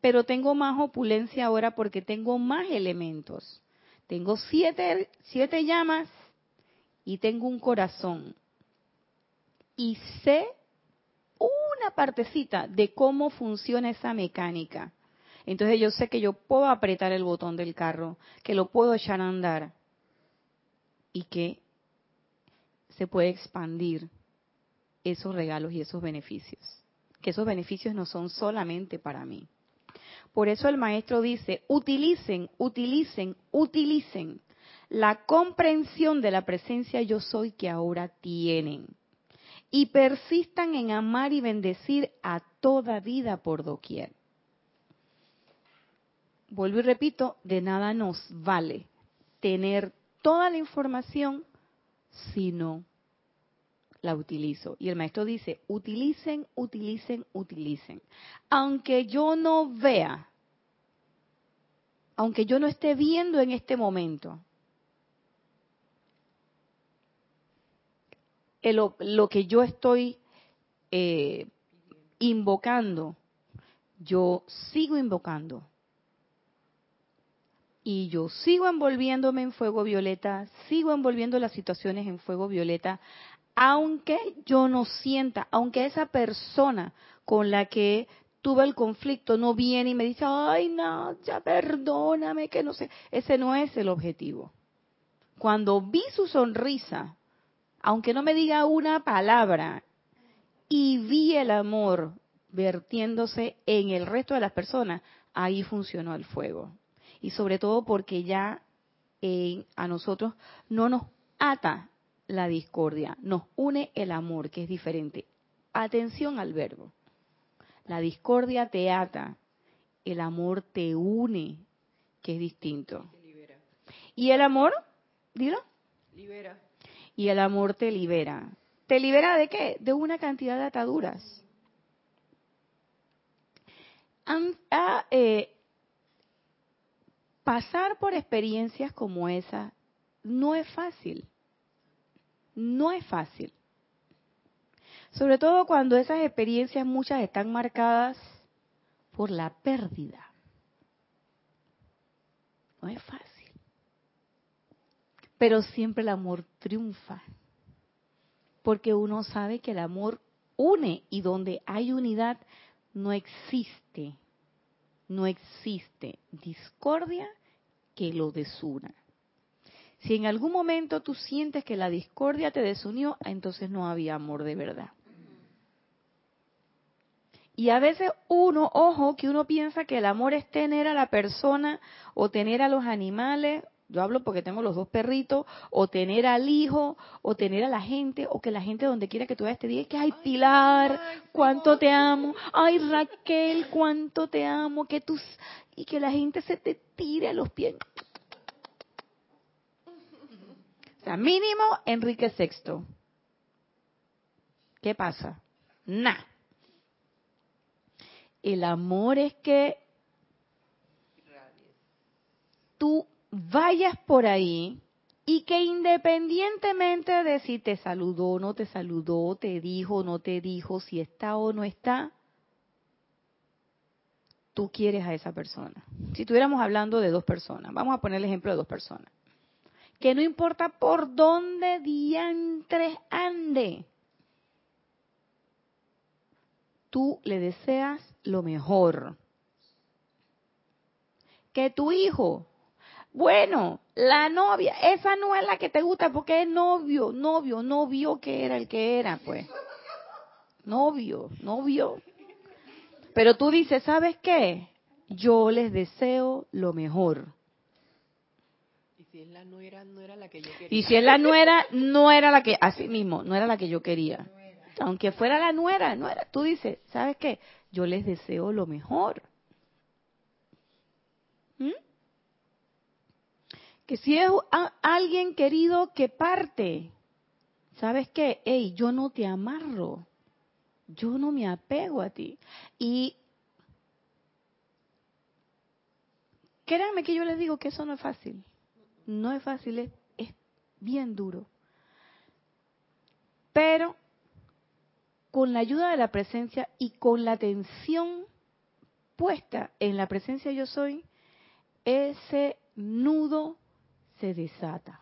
pero 0.00 0.24
tengo 0.24 0.54
más 0.54 0.78
opulencia 0.78 1.46
ahora 1.46 1.74
porque 1.74 2.02
tengo 2.02 2.38
más 2.38 2.70
elementos. 2.70 3.60
Tengo 4.06 4.36
siete, 4.36 5.08
siete 5.24 5.64
llamas 5.64 6.08
y 7.04 7.18
tengo 7.18 7.48
un 7.48 7.58
corazón. 7.58 8.34
Y 9.76 9.96
sé 10.22 10.46
una 11.38 11.90
partecita 11.94 12.66
de 12.66 12.94
cómo 12.94 13.30
funciona 13.30 13.90
esa 13.90 14.14
mecánica. 14.14 14.92
Entonces 15.44 15.78
yo 15.78 15.90
sé 15.90 16.08
que 16.08 16.20
yo 16.20 16.32
puedo 16.32 16.66
apretar 16.66 17.12
el 17.12 17.24
botón 17.24 17.56
del 17.56 17.74
carro, 17.74 18.16
que 18.42 18.54
lo 18.54 18.66
puedo 18.70 18.94
echar 18.94 19.20
a 19.20 19.28
andar 19.28 19.72
y 21.12 21.24
que 21.24 21.60
se 22.96 23.06
puede 23.06 23.28
expandir 23.28 24.08
esos 25.04 25.34
regalos 25.34 25.72
y 25.72 25.80
esos 25.80 26.02
beneficios. 26.02 26.82
Que 27.20 27.30
esos 27.30 27.46
beneficios 27.46 27.94
no 27.94 28.06
son 28.06 28.28
solamente 28.28 28.98
para 28.98 29.24
mí. 29.24 29.48
Por 30.32 30.48
eso 30.48 30.68
el 30.68 30.76
maestro 30.76 31.20
dice, 31.20 31.62
utilicen, 31.68 32.50
utilicen, 32.58 33.36
utilicen 33.50 34.40
la 34.88 35.24
comprensión 35.26 36.20
de 36.20 36.30
la 36.30 36.44
presencia 36.44 37.02
yo 37.02 37.20
soy 37.20 37.52
que 37.52 37.68
ahora 37.68 38.08
tienen. 38.08 38.86
Y 39.70 39.86
persistan 39.86 40.74
en 40.74 40.92
amar 40.92 41.32
y 41.32 41.40
bendecir 41.40 42.10
a 42.22 42.40
toda 42.60 43.00
vida 43.00 43.38
por 43.38 43.64
doquier. 43.64 44.12
Vuelvo 46.48 46.78
y 46.78 46.82
repito, 46.82 47.36
de 47.42 47.60
nada 47.60 47.92
nos 47.92 48.24
vale 48.30 48.86
tener 49.40 49.92
toda 50.22 50.50
la 50.50 50.58
información 50.58 51.44
si 52.32 52.52
no 52.52 52.84
la 54.02 54.14
utilizo. 54.14 54.76
Y 54.78 54.88
el 54.88 54.96
maestro 54.96 55.24
dice, 55.24 55.60
utilicen, 55.66 56.46
utilicen, 56.54 57.26
utilicen. 57.32 58.02
Aunque 58.50 59.06
yo 59.06 59.36
no 59.36 59.72
vea, 59.72 60.28
aunque 62.16 62.46
yo 62.46 62.58
no 62.58 62.66
esté 62.66 62.94
viendo 62.94 63.40
en 63.40 63.50
este 63.50 63.76
momento, 63.76 64.40
lo, 68.72 69.28
que 69.28 69.46
yo 69.46 69.62
estoy 69.62 70.18
eh, 70.90 71.46
invocando, 72.18 73.16
yo 73.98 74.44
sigo 74.46 74.96
invocando 74.96 75.68
y 77.88 78.08
yo 78.08 78.28
sigo 78.28 78.66
envolviéndome 78.66 79.42
en 79.42 79.52
fuego 79.52 79.84
violeta, 79.84 80.48
sigo 80.68 80.92
envolviendo 80.92 81.38
las 81.38 81.52
situaciones 81.52 82.08
en 82.08 82.18
fuego 82.18 82.48
violeta, 82.48 82.98
aunque 83.54 84.18
yo 84.44 84.66
no 84.66 84.84
sienta, 84.84 85.46
aunque 85.52 85.86
esa 85.86 86.06
persona 86.06 86.92
con 87.24 87.52
la 87.52 87.66
que 87.66 88.08
tuve 88.42 88.64
el 88.64 88.74
conflicto 88.74 89.38
no 89.38 89.54
viene 89.54 89.90
y 89.90 89.94
me 89.94 90.02
dice, 90.02 90.24
ay, 90.26 90.66
no, 90.66 91.16
ya 91.22 91.38
perdóname, 91.38 92.48
que 92.48 92.64
no 92.64 92.72
sé, 92.72 92.90
ese 93.12 93.38
no 93.38 93.54
es 93.54 93.76
el 93.76 93.88
objetivo. 93.88 94.52
Cuando 95.38 95.80
vi 95.80 96.02
su 96.12 96.26
sonrisa, 96.26 97.14
aunque 97.80 98.12
no 98.12 98.24
me 98.24 98.34
diga 98.34 98.64
una 98.64 99.04
palabra, 99.04 99.84
y 100.68 100.98
vi 100.98 101.36
el 101.36 101.52
amor 101.52 102.14
vertiéndose 102.48 103.54
en 103.64 103.90
el 103.90 104.06
resto 104.06 104.34
de 104.34 104.40
las 104.40 104.50
personas, 104.50 105.02
ahí 105.34 105.62
funcionó 105.62 106.16
el 106.16 106.24
fuego 106.24 106.72
y 107.26 107.30
sobre 107.30 107.58
todo 107.58 107.84
porque 107.84 108.22
ya 108.22 108.62
eh, 109.20 109.64
a 109.74 109.88
nosotros 109.88 110.34
no 110.68 110.88
nos 110.88 111.02
ata 111.40 111.90
la 112.28 112.46
discordia, 112.46 113.16
nos 113.20 113.42
une 113.56 113.90
el 113.96 114.12
amor, 114.12 114.48
que 114.48 114.62
es 114.62 114.68
diferente. 114.68 115.26
Atención 115.72 116.38
al 116.38 116.52
verbo. 116.52 116.92
La 117.86 117.98
discordia 117.98 118.68
te 118.68 118.92
ata, 118.92 119.38
el 120.04 120.20
amor 120.20 120.62
te 120.62 120.94
une, 120.94 121.66
que 122.22 122.34
es 122.34 122.38
distinto. 122.38 123.10
¿Y 124.14 124.30
el 124.30 124.40
amor? 124.40 124.72
Dilo. 125.34 125.58
Libera. 126.14 126.60
Y 127.16 127.26
el 127.26 127.40
amor 127.40 127.74
te 127.74 127.90
libera. 127.90 128.52
¿Te 128.86 129.00
libera 129.00 129.36
de 129.36 129.48
qué? 129.48 129.78
De 129.80 129.92
una 129.92 130.18
cantidad 130.18 130.56
de 130.58 130.64
ataduras. 130.66 131.44
Ah, 134.70 135.04
eh, 135.10 135.55
pasar 137.46 137.96
por 138.00 138.12
experiencias 138.12 138.92
como 138.92 139.28
esa 139.28 139.72
no 140.24 140.56
es 140.56 140.66
fácil. 140.70 141.28
No 142.56 142.90
es 142.90 143.06
fácil. 143.06 143.52
Sobre 145.12 145.38
todo 145.38 145.64
cuando 145.64 145.96
esas 145.96 146.24
experiencias 146.24 146.84
muchas 146.84 147.22
están 147.22 147.52
marcadas 147.52 148.18
por 149.12 149.30
la 149.30 149.50
pérdida. 149.62 150.32
No 152.82 152.88
es 152.88 153.00
fácil. 153.04 153.52
Pero 155.38 155.62
siempre 155.62 156.02
el 156.02 156.08
amor 156.08 156.44
triunfa. 156.58 157.22
Porque 158.64 158.92
uno 158.92 159.22
sabe 159.22 159.60
que 159.60 159.70
el 159.70 159.78
amor 159.78 160.20
une 160.56 161.04
y 161.10 161.20
donde 161.20 161.62
hay 161.64 161.92
unidad 161.92 162.38
no 162.92 163.12
existe 163.12 164.16
no 165.08 165.26
existe 165.26 166.18
discordia 166.30 167.28
que 167.94 168.12
lo 168.12 168.30
desuna. 168.30 168.94
Si 170.00 170.14
en 170.14 170.26
algún 170.26 170.52
momento 170.52 171.00
tú 171.00 171.14
sientes 171.14 171.64
que 171.64 171.76
la 171.76 171.90
discordia 171.90 172.50
te 172.50 172.60
desunió, 172.60 173.16
entonces 173.24 173.70
no 173.70 173.88
había 173.88 174.14
amor 174.14 174.44
de 174.44 174.54
verdad. 174.54 174.90
Y 177.56 177.70
a 177.70 177.78
veces 177.78 178.10
uno, 178.28 178.70
ojo, 178.74 179.16
que 179.16 179.30
uno 179.30 179.46
piensa 179.46 179.86
que 179.86 179.98
el 179.98 180.04
amor 180.04 180.34
es 180.34 180.48
tener 180.50 180.86
a 180.86 180.92
la 180.92 181.06
persona 181.06 181.80
o 182.12 182.30
tener 182.30 182.60
a 182.60 182.68
los 182.68 182.84
animales 182.84 183.64
yo 183.88 184.02
hablo 184.02 184.24
porque 184.24 184.42
tengo 184.42 184.62
los 184.62 184.74
dos 184.74 184.88
perritos, 184.88 185.46
o 185.70 185.86
tener 185.86 186.26
al 186.26 186.48
hijo, 186.48 186.96
o 187.22 187.36
tener 187.36 187.64
a 187.64 187.68
la 187.68 187.80
gente, 187.80 188.26
o 188.28 188.40
que 188.40 188.50
la 188.50 188.60
gente 188.60 188.86
donde 188.86 189.08
quiera 189.08 189.26
que 189.26 189.36
tú 189.36 189.44
vayas 189.44 189.60
te 189.60 189.68
diga 189.68 189.88
que, 189.88 189.96
ay 189.96 190.12
Pilar, 190.24 191.00
cuánto 191.32 191.78
te 191.78 191.90
amo, 191.90 192.34
ay 192.52 192.78
Raquel, 192.78 193.68
cuánto 193.68 194.26
te 194.28 194.44
amo, 194.44 194.86
que 194.86 195.00
tú, 195.00 195.18
y 195.76 195.84
que 195.84 196.00
la 196.00 196.10
gente 196.10 196.40
se 196.42 196.56
te 196.56 196.80
tire 196.96 197.28
a 197.28 197.32
los 197.32 197.50
pies. 197.50 197.76
O 201.00 201.04
sea, 201.04 201.16
mínimo 201.16 201.62
Enrique 201.84 202.32
VI. 202.36 202.84
¿Qué 204.80 204.94
pasa? 204.94 205.40
Nah. 205.84 206.16
El 208.42 208.64
amor 208.64 209.18
es 209.18 209.34
que 209.34 209.76
tú 212.78 213.06
vayas 213.36 213.96
por 214.06 214.26
ahí 214.26 214.80
y 215.26 215.42
que 215.42 215.62
independientemente 215.62 217.12
de 217.24 217.40
si 217.40 217.58
te 217.58 217.76
saludó 217.76 218.32
o 218.32 218.38
no 218.38 218.54
te 218.54 218.66
saludó, 218.66 219.36
te 219.36 219.60
dijo 219.60 219.96
o 219.96 220.04
no 220.04 220.20
te 220.20 220.40
dijo, 220.40 220.80
si 220.80 221.00
está 221.00 221.36
o 221.36 221.52
no 221.52 221.64
está, 221.64 222.12
tú 224.54 224.70
quieres 224.72 225.04
a 225.04 225.12
esa 225.12 225.32
persona. 225.32 225.84
Si 226.14 226.22
estuviéramos 226.22 226.60
hablando 226.60 227.00
de 227.00 227.10
dos 227.10 227.24
personas, 227.24 227.74
vamos 227.74 227.94
a 227.94 228.00
poner 228.00 228.18
el 228.18 228.24
ejemplo 228.24 228.52
de 228.52 228.56
dos 228.56 228.66
personas, 228.66 229.12
que 230.00 230.14
no 230.14 230.22
importa 230.22 230.68
por 230.68 231.14
dónde 231.14 231.80
diantres 231.80 232.96
ande, 233.10 233.84
tú 236.88 237.20
le 237.24 237.40
deseas 237.40 238.00
lo 238.22 238.42
mejor. 238.42 239.16
Que 241.52 241.70
tu 241.70 241.90
hijo 241.90 242.46
bueno, 243.16 243.80
la 243.94 244.28
novia, 244.28 244.74
esa 244.92 245.16
no 245.16 245.34
es 245.34 245.46
la 245.46 245.56
que 245.56 245.70
te 245.70 245.80
gusta 245.80 246.12
porque 246.12 246.42
es 246.42 246.48
novio, 246.48 247.12
novio, 247.12 247.62
novio 247.62 248.20
que 248.20 248.44
era 248.44 248.58
el 248.58 248.68
que 248.68 248.98
era, 249.00 249.18
pues. 249.24 249.48
Novio, 250.64 251.30
novio. 251.40 252.02
Pero 253.14 253.38
tú 253.38 253.50
dices, 253.50 253.82
¿sabes 253.84 254.18
qué? 254.18 254.68
Yo 255.08 255.50
les 255.50 255.72
deseo 255.72 256.44
lo 256.52 256.74
mejor. 256.74 257.28
Y 258.98 259.04
si 259.04 259.22
es 259.22 259.28
la 259.28 259.46
nuera, 259.46 259.82
no 259.82 260.02
era 260.02 260.14
la 260.14 260.28
que 260.28 260.42
yo 260.42 260.50
quería. 260.58 260.78
Y 260.78 260.82
si 260.82 260.94
es 260.94 261.02
la 261.02 261.16
nuera, 261.16 261.64
no 261.70 262.12
era 262.12 262.30
la 262.30 262.42
que, 262.42 262.58
así 262.60 262.86
mismo, 262.86 263.22
no 263.22 263.34
era 263.34 263.46
la 263.46 263.56
que 263.56 263.70
yo 263.70 263.82
quería. 263.82 264.26
Aunque 264.78 265.10
fuera 265.12 265.38
la 265.38 265.52
nuera, 265.52 265.96
no 265.96 266.06
era. 266.06 266.26
Tú 266.30 266.42
dices, 266.42 266.80
¿sabes 266.88 267.16
qué? 267.16 267.38
Yo 267.72 267.86
les 267.86 268.04
deseo 268.04 268.52
lo 268.52 268.66
mejor. 268.66 269.22
¿Mm? 271.56 271.85
Que 273.86 273.96
si 273.96 274.18
es 274.18 274.28
alguien 274.82 275.34
querido 275.34 275.92
que 275.94 276.08
parte, 276.08 276.90
¿sabes 277.76 278.08
qué? 278.08 278.42
Hey, 278.44 278.74
yo 278.74 278.90
no 278.90 279.10
te 279.10 279.26
amarro, 279.26 280.06
yo 280.88 281.18
no 281.18 281.30
me 281.30 281.46
apego 281.46 282.02
a 282.02 282.10
ti. 282.10 282.38
Y 282.78 283.16
créanme 286.64 287.04
que 287.04 287.14
yo 287.14 287.24
les 287.24 287.38
digo 287.38 287.58
que 287.58 287.68
eso 287.68 287.86
no 287.86 287.92
es 287.92 288.00
fácil, 288.00 288.44
no 289.06 289.32
es 289.32 289.42
fácil, 289.42 289.78
es, 289.78 289.92
es 290.16 290.34
bien 290.80 291.14
duro. 291.14 291.46
Pero 293.52 293.94
con 295.30 295.52
la 295.52 295.60
ayuda 295.60 295.90
de 295.90 295.96
la 295.96 296.10
presencia 296.10 296.68
y 296.78 296.90
con 296.90 297.24
la 297.24 297.32
atención 297.32 298.24
puesta 299.14 299.70
en 299.78 299.96
la 299.96 300.08
presencia 300.08 300.50
yo 300.50 300.66
soy, 300.66 301.04
ese 301.84 302.58
nudo 302.74 303.58
se 304.20 304.34
desata 304.34 305.00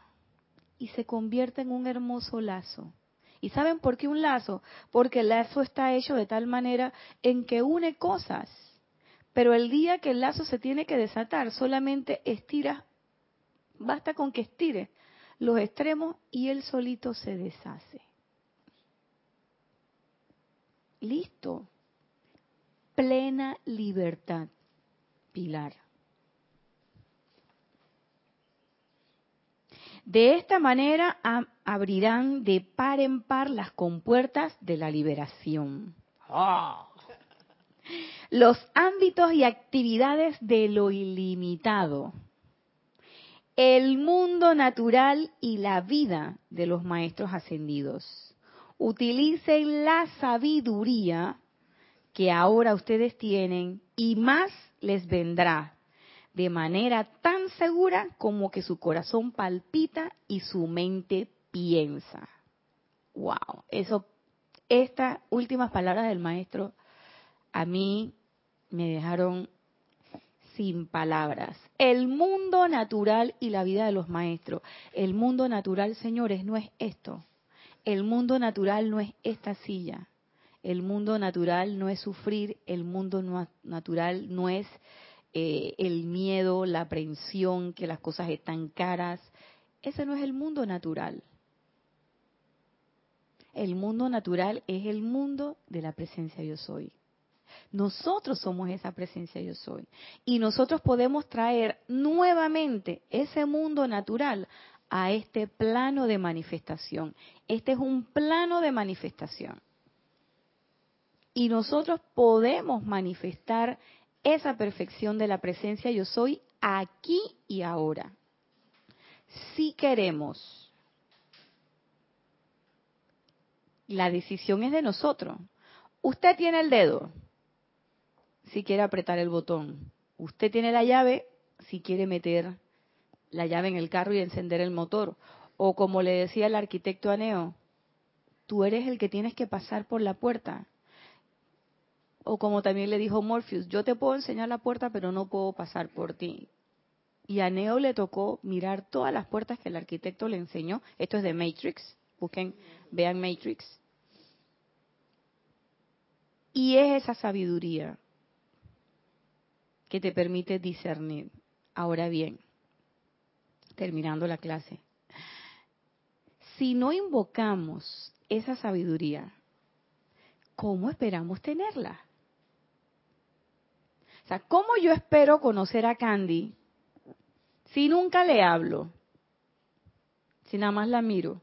y 0.78 0.88
se 0.88 1.04
convierte 1.04 1.62
en 1.62 1.70
un 1.70 1.86
hermoso 1.86 2.40
lazo. 2.40 2.92
¿Y 3.40 3.50
saben 3.50 3.78
por 3.78 3.96
qué 3.96 4.08
un 4.08 4.22
lazo? 4.22 4.62
Porque 4.90 5.20
el 5.20 5.28
lazo 5.28 5.60
está 5.60 5.94
hecho 5.94 6.14
de 6.14 6.26
tal 6.26 6.46
manera 6.46 6.92
en 7.22 7.44
que 7.44 7.62
une 7.62 7.96
cosas. 7.96 8.50
Pero 9.32 9.52
el 9.52 9.68
día 9.68 9.98
que 9.98 10.12
el 10.12 10.20
lazo 10.20 10.44
se 10.44 10.58
tiene 10.58 10.86
que 10.86 10.96
desatar, 10.96 11.50
solamente 11.50 12.22
estira, 12.24 12.86
basta 13.78 14.14
con 14.14 14.32
que 14.32 14.42
estire 14.42 14.90
los 15.38 15.58
extremos 15.58 16.16
y 16.30 16.48
él 16.48 16.62
solito 16.62 17.12
se 17.14 17.36
deshace. 17.36 18.00
Listo. 21.00 21.68
Plena 22.94 23.56
libertad, 23.64 24.48
Pilar. 25.32 25.83
De 30.04 30.34
esta 30.34 30.58
manera 30.58 31.18
abrirán 31.64 32.44
de 32.44 32.60
par 32.60 33.00
en 33.00 33.22
par 33.22 33.48
las 33.48 33.72
compuertas 33.72 34.54
de 34.60 34.76
la 34.76 34.90
liberación. 34.90 35.94
Ah. 36.28 36.88
Los 38.30 38.58
ámbitos 38.74 39.32
y 39.32 39.44
actividades 39.44 40.36
de 40.40 40.68
lo 40.68 40.90
ilimitado. 40.90 42.12
El 43.56 43.98
mundo 43.98 44.54
natural 44.54 45.30
y 45.40 45.58
la 45.58 45.80
vida 45.80 46.38
de 46.50 46.66
los 46.66 46.82
maestros 46.82 47.32
ascendidos. 47.32 48.36
Utilicen 48.78 49.84
la 49.84 50.06
sabiduría 50.20 51.38
que 52.12 52.30
ahora 52.30 52.74
ustedes 52.74 53.16
tienen 53.16 53.80
y 53.96 54.16
más 54.16 54.50
les 54.80 55.06
vendrá 55.06 55.73
de 56.34 56.50
manera 56.50 57.04
tan 57.22 57.48
segura 57.50 58.08
como 58.18 58.50
que 58.50 58.62
su 58.62 58.78
corazón 58.78 59.32
palpita 59.32 60.12
y 60.28 60.40
su 60.40 60.66
mente 60.66 61.28
piensa. 61.50 62.28
Wow, 63.14 63.64
eso 63.70 64.06
estas 64.68 65.18
últimas 65.30 65.70
palabras 65.70 66.08
del 66.08 66.18
maestro 66.18 66.72
a 67.52 67.64
mí 67.64 68.14
me 68.70 68.88
dejaron 68.88 69.48
sin 70.56 70.86
palabras. 70.86 71.56
El 71.78 72.08
mundo 72.08 72.66
natural 72.68 73.34
y 73.40 73.50
la 73.50 73.64
vida 73.64 73.86
de 73.86 73.92
los 73.92 74.08
maestros. 74.08 74.62
El 74.92 75.14
mundo 75.14 75.48
natural, 75.48 75.94
señores, 75.96 76.44
no 76.44 76.56
es 76.56 76.70
esto. 76.78 77.24
El 77.84 78.02
mundo 78.02 78.38
natural 78.38 78.90
no 78.90 79.00
es 79.00 79.12
esta 79.22 79.54
silla. 79.54 80.08
El 80.62 80.82
mundo 80.82 81.18
natural 81.18 81.78
no 81.78 81.88
es 81.88 82.00
sufrir. 82.00 82.56
El 82.66 82.84
mundo 82.84 83.22
natural 83.62 84.34
no 84.34 84.48
es 84.48 84.66
eh, 85.34 85.74
el 85.78 86.04
miedo, 86.04 86.64
la 86.64 86.82
aprensión, 86.82 87.72
que 87.72 87.88
las 87.88 87.98
cosas 87.98 88.30
están 88.30 88.68
caras. 88.68 89.20
Ese 89.82 90.06
no 90.06 90.14
es 90.14 90.22
el 90.22 90.32
mundo 90.32 90.64
natural. 90.64 91.22
El 93.52 93.74
mundo 93.74 94.08
natural 94.08 94.62
es 94.66 94.86
el 94.86 95.02
mundo 95.02 95.56
de 95.68 95.82
la 95.82 95.92
presencia 95.92 96.42
yo 96.42 96.56
soy. 96.56 96.92
Nosotros 97.72 98.40
somos 98.40 98.70
esa 98.70 98.92
presencia 98.92 99.40
yo 99.40 99.54
soy. 99.54 99.86
Y 100.24 100.38
nosotros 100.38 100.80
podemos 100.80 101.28
traer 101.28 101.78
nuevamente 101.88 103.02
ese 103.10 103.44
mundo 103.44 103.86
natural 103.88 104.46
a 104.88 105.10
este 105.10 105.48
plano 105.48 106.06
de 106.06 106.18
manifestación. 106.18 107.14
Este 107.48 107.72
es 107.72 107.78
un 107.78 108.04
plano 108.04 108.60
de 108.60 108.70
manifestación. 108.70 109.60
Y 111.32 111.48
nosotros 111.48 112.00
podemos 112.14 112.84
manifestar 112.84 113.78
esa 114.24 114.56
perfección 114.56 115.18
de 115.18 115.28
la 115.28 115.38
presencia 115.38 115.90
yo 115.90 116.04
soy 116.04 116.40
aquí 116.60 117.20
y 117.46 117.62
ahora. 117.62 118.12
Si 119.54 119.72
queremos, 119.74 120.72
la 123.86 124.10
decisión 124.10 124.62
es 124.62 124.72
de 124.72 124.82
nosotros. 124.82 125.38
Usted 126.00 126.36
tiene 126.36 126.60
el 126.60 126.70
dedo 126.70 127.12
si 128.52 128.64
quiere 128.64 128.82
apretar 128.82 129.18
el 129.18 129.28
botón. 129.28 129.92
Usted 130.16 130.50
tiene 130.50 130.72
la 130.72 130.84
llave 130.84 131.26
si 131.68 131.80
quiere 131.80 132.06
meter 132.06 132.56
la 133.30 133.46
llave 133.46 133.68
en 133.68 133.76
el 133.76 133.90
carro 133.90 134.14
y 134.14 134.18
encender 134.18 134.60
el 134.60 134.70
motor. 134.70 135.16
O 135.56 135.74
como 135.74 136.02
le 136.02 136.12
decía 136.12 136.46
el 136.46 136.54
arquitecto 136.54 137.10
Aneo, 137.10 137.54
tú 138.46 138.64
eres 138.64 138.86
el 138.86 138.98
que 138.98 139.08
tienes 139.08 139.34
que 139.34 139.46
pasar 139.46 139.86
por 139.86 140.00
la 140.00 140.14
puerta. 140.14 140.66
O 142.24 142.38
como 142.38 142.62
también 142.62 142.88
le 142.88 142.98
dijo 142.98 143.20
Morpheus, 143.20 143.68
yo 143.68 143.84
te 143.84 143.94
puedo 143.94 144.14
enseñar 144.14 144.48
la 144.48 144.58
puerta, 144.58 144.90
pero 144.90 145.12
no 145.12 145.28
puedo 145.28 145.52
pasar 145.52 145.90
por 145.90 146.14
ti. 146.14 146.48
Y 147.26 147.40
a 147.40 147.50
Neo 147.50 147.78
le 147.78 147.92
tocó 147.94 148.40
mirar 148.42 148.88
todas 148.90 149.12
las 149.12 149.26
puertas 149.26 149.58
que 149.58 149.68
el 149.68 149.76
arquitecto 149.76 150.28
le 150.28 150.38
enseñó. 150.38 150.82
Esto 150.98 151.18
es 151.18 151.22
de 151.22 151.34
Matrix. 151.34 151.96
Busquen, 152.18 152.54
vean 152.90 153.20
Matrix. 153.20 153.64
Y 156.54 156.76
es 156.76 157.02
esa 157.02 157.14
sabiduría 157.14 157.98
que 159.88 160.00
te 160.00 160.12
permite 160.12 160.58
discernir. 160.58 161.30
Ahora 161.74 162.08
bien, 162.08 162.40
terminando 163.74 164.26
la 164.26 164.38
clase, 164.38 164.78
si 166.56 166.74
no 166.74 166.92
invocamos 166.92 168.12
esa 168.28 168.56
sabiduría, 168.56 169.34
¿cómo 170.54 170.88
esperamos 170.88 171.40
tenerla? 171.40 172.00
O 174.24 174.26
sea, 174.26 174.38
¿cómo 174.40 174.68
yo 174.80 174.92
espero 174.92 175.38
conocer 175.40 175.84
a 175.84 175.96
Candy 175.96 176.54
si 177.66 177.88
nunca 177.88 178.24
le 178.24 178.42
hablo? 178.42 178.90
Si 180.46 180.56
nada 180.56 180.72
más 180.72 180.88
la 180.88 181.02
miro. 181.02 181.42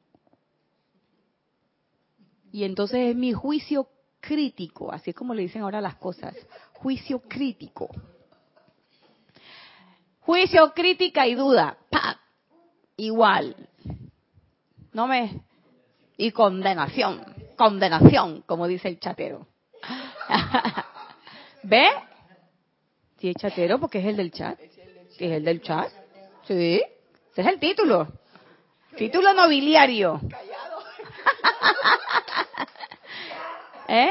Y 2.51 2.63
entonces 2.63 3.09
es 3.11 3.15
mi 3.15 3.33
juicio 3.33 3.87
crítico, 4.19 4.91
así 4.91 5.11
es 5.11 5.15
como 5.15 5.33
le 5.33 5.43
dicen 5.43 5.61
ahora 5.61 5.79
las 5.79 5.95
cosas, 5.95 6.35
juicio 6.73 7.19
crítico. 7.21 7.89
Juicio, 10.21 10.73
crítica 10.73 11.27
y 11.27 11.35
duda, 11.35 11.77
¡pa! 11.89 12.19
Igual. 12.97 13.55
No 14.93 15.07
me... 15.07 15.41
Y 16.17 16.31
condenación, 16.31 17.23
condenación, 17.57 18.41
como 18.45 18.67
dice 18.67 18.87
el 18.87 18.99
chatero. 18.99 19.47
¿Ve? 21.63 21.87
Sí, 23.21 23.29
es 23.29 23.35
chatero 23.35 23.79
porque 23.79 23.99
es 23.99 24.05
el 24.05 24.17
del 24.17 24.31
chat. 24.31 24.59
Es 24.59 25.31
el 25.31 25.45
del 25.45 25.61
chat. 25.61 25.91
Sí. 26.47 26.81
Ese 27.31 27.41
es 27.41 27.47
el 27.47 27.59
título. 27.59 28.07
Título 28.97 29.31
nobiliario. 29.35 30.19
¿Eh? 33.87 34.09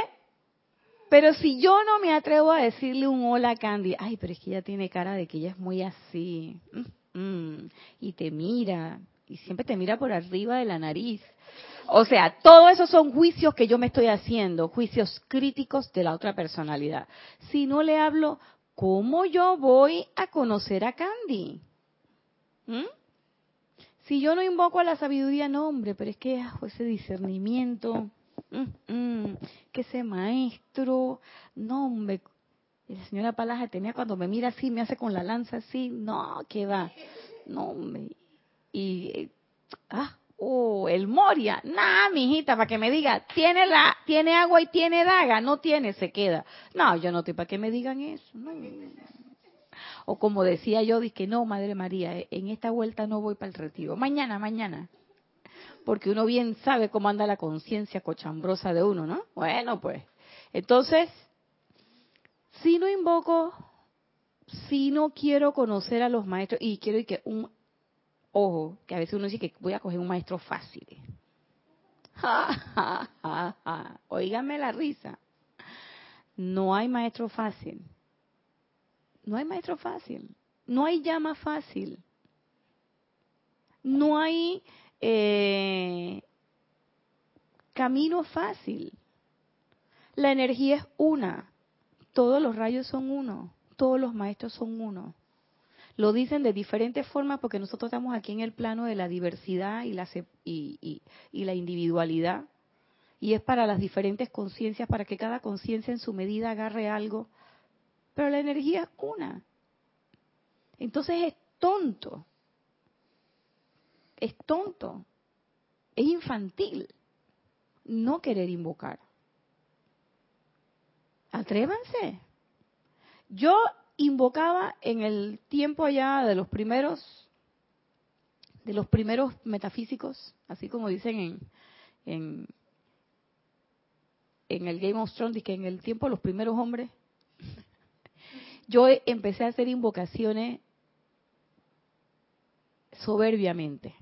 Pero 1.08 1.34
si 1.34 1.60
yo 1.60 1.82
no 1.82 1.98
me 1.98 2.14
atrevo 2.14 2.52
a 2.52 2.62
decirle 2.62 3.08
un 3.08 3.24
hola 3.24 3.50
a 3.50 3.56
Candy, 3.56 3.96
ay, 3.98 4.16
pero 4.16 4.32
es 4.32 4.38
que 4.38 4.50
ella 4.50 4.62
tiene 4.62 4.88
cara 4.88 5.14
de 5.14 5.26
que 5.26 5.38
ella 5.38 5.50
es 5.50 5.58
muy 5.58 5.82
así. 5.82 6.60
Mm, 6.72 7.18
mm, 7.18 7.68
y 7.98 8.12
te 8.12 8.30
mira, 8.30 9.00
y 9.26 9.38
siempre 9.38 9.64
te 9.64 9.76
mira 9.76 9.98
por 9.98 10.12
arriba 10.12 10.58
de 10.58 10.66
la 10.66 10.78
nariz. 10.78 11.20
O 11.88 12.04
sea, 12.04 12.36
todo 12.44 12.68
eso 12.68 12.86
son 12.86 13.10
juicios 13.10 13.56
que 13.56 13.66
yo 13.66 13.76
me 13.76 13.86
estoy 13.86 14.06
haciendo, 14.06 14.68
juicios 14.68 15.20
críticos 15.26 15.92
de 15.92 16.04
la 16.04 16.14
otra 16.14 16.36
personalidad. 16.36 17.08
Si 17.50 17.66
no 17.66 17.82
le 17.82 17.98
hablo, 17.98 18.38
¿cómo 18.74 19.24
yo 19.24 19.56
voy 19.56 20.06
a 20.16 20.28
conocer 20.28 20.84
a 20.84 20.92
Candy? 20.92 21.60
¿Mm? 22.66 22.84
Si 24.02 24.20
yo 24.20 24.34
no 24.34 24.42
invoco 24.42 24.80
a 24.80 24.84
la 24.84 24.96
sabiduría, 24.96 25.48
no, 25.48 25.68
hombre, 25.68 25.94
pero 25.94 26.10
es 26.10 26.16
que 26.16 26.40
ah, 26.40 26.58
ese 26.66 26.84
discernimiento, 26.84 28.10
mm, 28.50 28.92
mm, 28.92 29.36
que 29.72 29.82
ese 29.82 30.02
maestro, 30.02 31.20
no, 31.54 31.86
hombre, 31.86 32.20
la 32.88 33.04
señora 33.06 33.32
Palaja 33.32 33.68
tenía 33.68 33.92
cuando 33.92 34.16
me 34.16 34.26
mira 34.26 34.48
así, 34.48 34.70
me 34.70 34.80
hace 34.80 34.96
con 34.96 35.12
la 35.12 35.22
lanza 35.22 35.58
así, 35.58 35.90
no, 35.90 36.42
que 36.48 36.66
va, 36.66 36.90
no, 37.46 37.70
hombre, 37.70 38.08
y, 38.72 39.12
eh, 39.14 39.30
ah, 39.90 40.16
oh, 40.40 40.88
el 40.88 41.06
Moria, 41.06 41.60
nah, 41.64 42.08
mijita, 42.12 42.56
para 42.56 42.66
que 42.66 42.78
me 42.78 42.90
diga, 42.90 43.26
tiene 43.34 43.66
la, 43.66 43.96
tiene 44.06 44.34
agua 44.34 44.60
y 44.62 44.66
tiene 44.66 45.04
daga, 45.04 45.40
no 45.40 45.58
tiene, 45.58 45.92
se 45.92 46.10
queda. 46.10 46.44
No, 46.74 46.96
yo 46.96 47.12
no 47.12 47.20
estoy 47.20 47.34
para 47.34 47.46
que 47.46 47.58
me 47.58 47.70
digan 47.70 48.00
eso, 48.00 48.26
no. 48.34 48.50
O 50.06 50.18
como 50.18 50.42
decía 50.42 50.82
yo, 50.82 50.98
dije, 50.98 51.26
no, 51.26 51.44
Madre 51.44 51.74
María, 51.74 52.24
en 52.30 52.48
esta 52.48 52.70
vuelta 52.70 53.06
no 53.06 53.20
voy 53.20 53.34
para 53.34 53.48
el 53.48 53.54
retiro. 53.54 53.96
Mañana, 53.96 54.38
mañana. 54.38 54.88
Porque 55.84 56.10
uno 56.10 56.24
bien 56.24 56.56
sabe 56.64 56.88
cómo 56.88 57.08
anda 57.08 57.26
la 57.26 57.36
conciencia 57.36 58.00
cochambrosa 58.00 58.72
de 58.72 58.82
uno, 58.82 59.06
¿no? 59.06 59.22
Bueno, 59.34 59.80
pues. 59.80 60.02
Entonces, 60.52 61.08
si 62.62 62.78
no 62.78 62.88
invoco, 62.88 63.52
si 64.68 64.90
no 64.90 65.10
quiero 65.10 65.52
conocer 65.52 66.02
a 66.02 66.08
los 66.08 66.26
maestros, 66.26 66.60
y 66.60 66.78
quiero 66.78 67.04
que 67.06 67.20
un 67.24 67.50
ojo, 68.32 68.78
que 68.86 68.94
a 68.94 68.98
veces 68.98 69.14
uno 69.14 69.24
dice 69.24 69.38
que 69.38 69.54
voy 69.60 69.72
a 69.72 69.80
coger 69.80 69.98
un 69.98 70.08
maestro 70.08 70.38
fácil. 70.38 70.86
Oígame 74.08 74.58
la 74.58 74.72
risa. 74.72 75.18
No 76.36 76.74
hay 76.74 76.88
maestro 76.88 77.28
fácil. 77.28 77.84
No 79.24 79.36
hay 79.36 79.44
maestro 79.44 79.76
fácil. 79.76 80.34
No 80.66 80.84
hay 80.84 81.02
llama 81.02 81.34
fácil. 81.34 81.98
No 83.82 84.18
hay 84.18 84.62
eh, 85.00 86.22
camino 87.72 88.24
fácil. 88.24 88.92
La 90.14 90.32
energía 90.32 90.76
es 90.76 90.86
una. 90.96 91.50
Todos 92.12 92.42
los 92.42 92.56
rayos 92.56 92.86
son 92.86 93.10
uno. 93.10 93.54
Todos 93.76 93.98
los 93.98 94.14
maestros 94.14 94.52
son 94.52 94.80
uno. 94.80 95.14
Lo 96.00 96.12
dicen 96.12 96.42
de 96.42 96.52
diferentes 96.52 97.06
formas 97.08 97.40
porque 97.40 97.58
nosotros 97.58 97.88
estamos 97.88 98.16
aquí 98.16 98.32
en 98.32 98.40
el 98.40 98.52
plano 98.52 98.84
de 98.84 98.94
la 98.94 99.08
diversidad 99.08 99.84
y 99.84 99.92
la, 99.92 100.08
y 100.44 101.02
la 101.32 101.54
individualidad. 101.54 102.44
Y 103.20 103.34
es 103.34 103.42
para 103.42 103.66
las 103.66 103.78
diferentes 103.78 104.30
conciencias, 104.30 104.88
para 104.88 105.04
que 105.04 105.18
cada 105.18 105.40
conciencia 105.40 105.92
en 105.92 105.98
su 105.98 106.14
medida 106.14 106.50
agarre 106.50 106.88
algo 106.88 107.28
pero 108.14 108.28
la 108.28 108.38
energía 108.38 108.82
es 108.82 108.88
una. 108.98 109.42
Entonces 110.78 111.22
es 111.22 111.34
tonto. 111.58 112.26
Es 114.16 114.36
tonto. 114.44 115.04
Es 115.96 116.04
infantil 116.04 116.86
no 117.84 118.20
querer 118.20 118.48
invocar. 118.50 119.00
Atrévanse. 121.32 122.20
Yo 123.28 123.56
invocaba 124.00 124.76
en 124.80 125.02
el 125.02 125.38
tiempo 125.48 125.84
allá 125.84 126.24
de 126.24 126.34
los 126.34 126.48
primeros 126.48 127.28
de 128.64 128.74
los 128.74 128.86
primeros 128.88 129.34
metafísicos, 129.44 130.34
así 130.46 130.68
como 130.68 130.88
dicen 130.88 131.18
en, 131.18 131.40
en, 132.04 132.46
en 134.48 134.68
el 134.68 134.78
Game 134.78 135.00
of 135.00 135.12
Thrones, 135.14 135.42
que 135.42 135.54
en 135.54 135.64
el 135.64 135.80
tiempo 135.80 136.06
de 136.06 136.10
los 136.10 136.20
primeros 136.20 136.58
hombres, 136.58 136.90
yo 138.68 138.86
empecé 139.06 139.44
a 139.44 139.48
hacer 139.48 139.66
invocaciones 139.66 140.60
soberbiamente. 142.92 143.94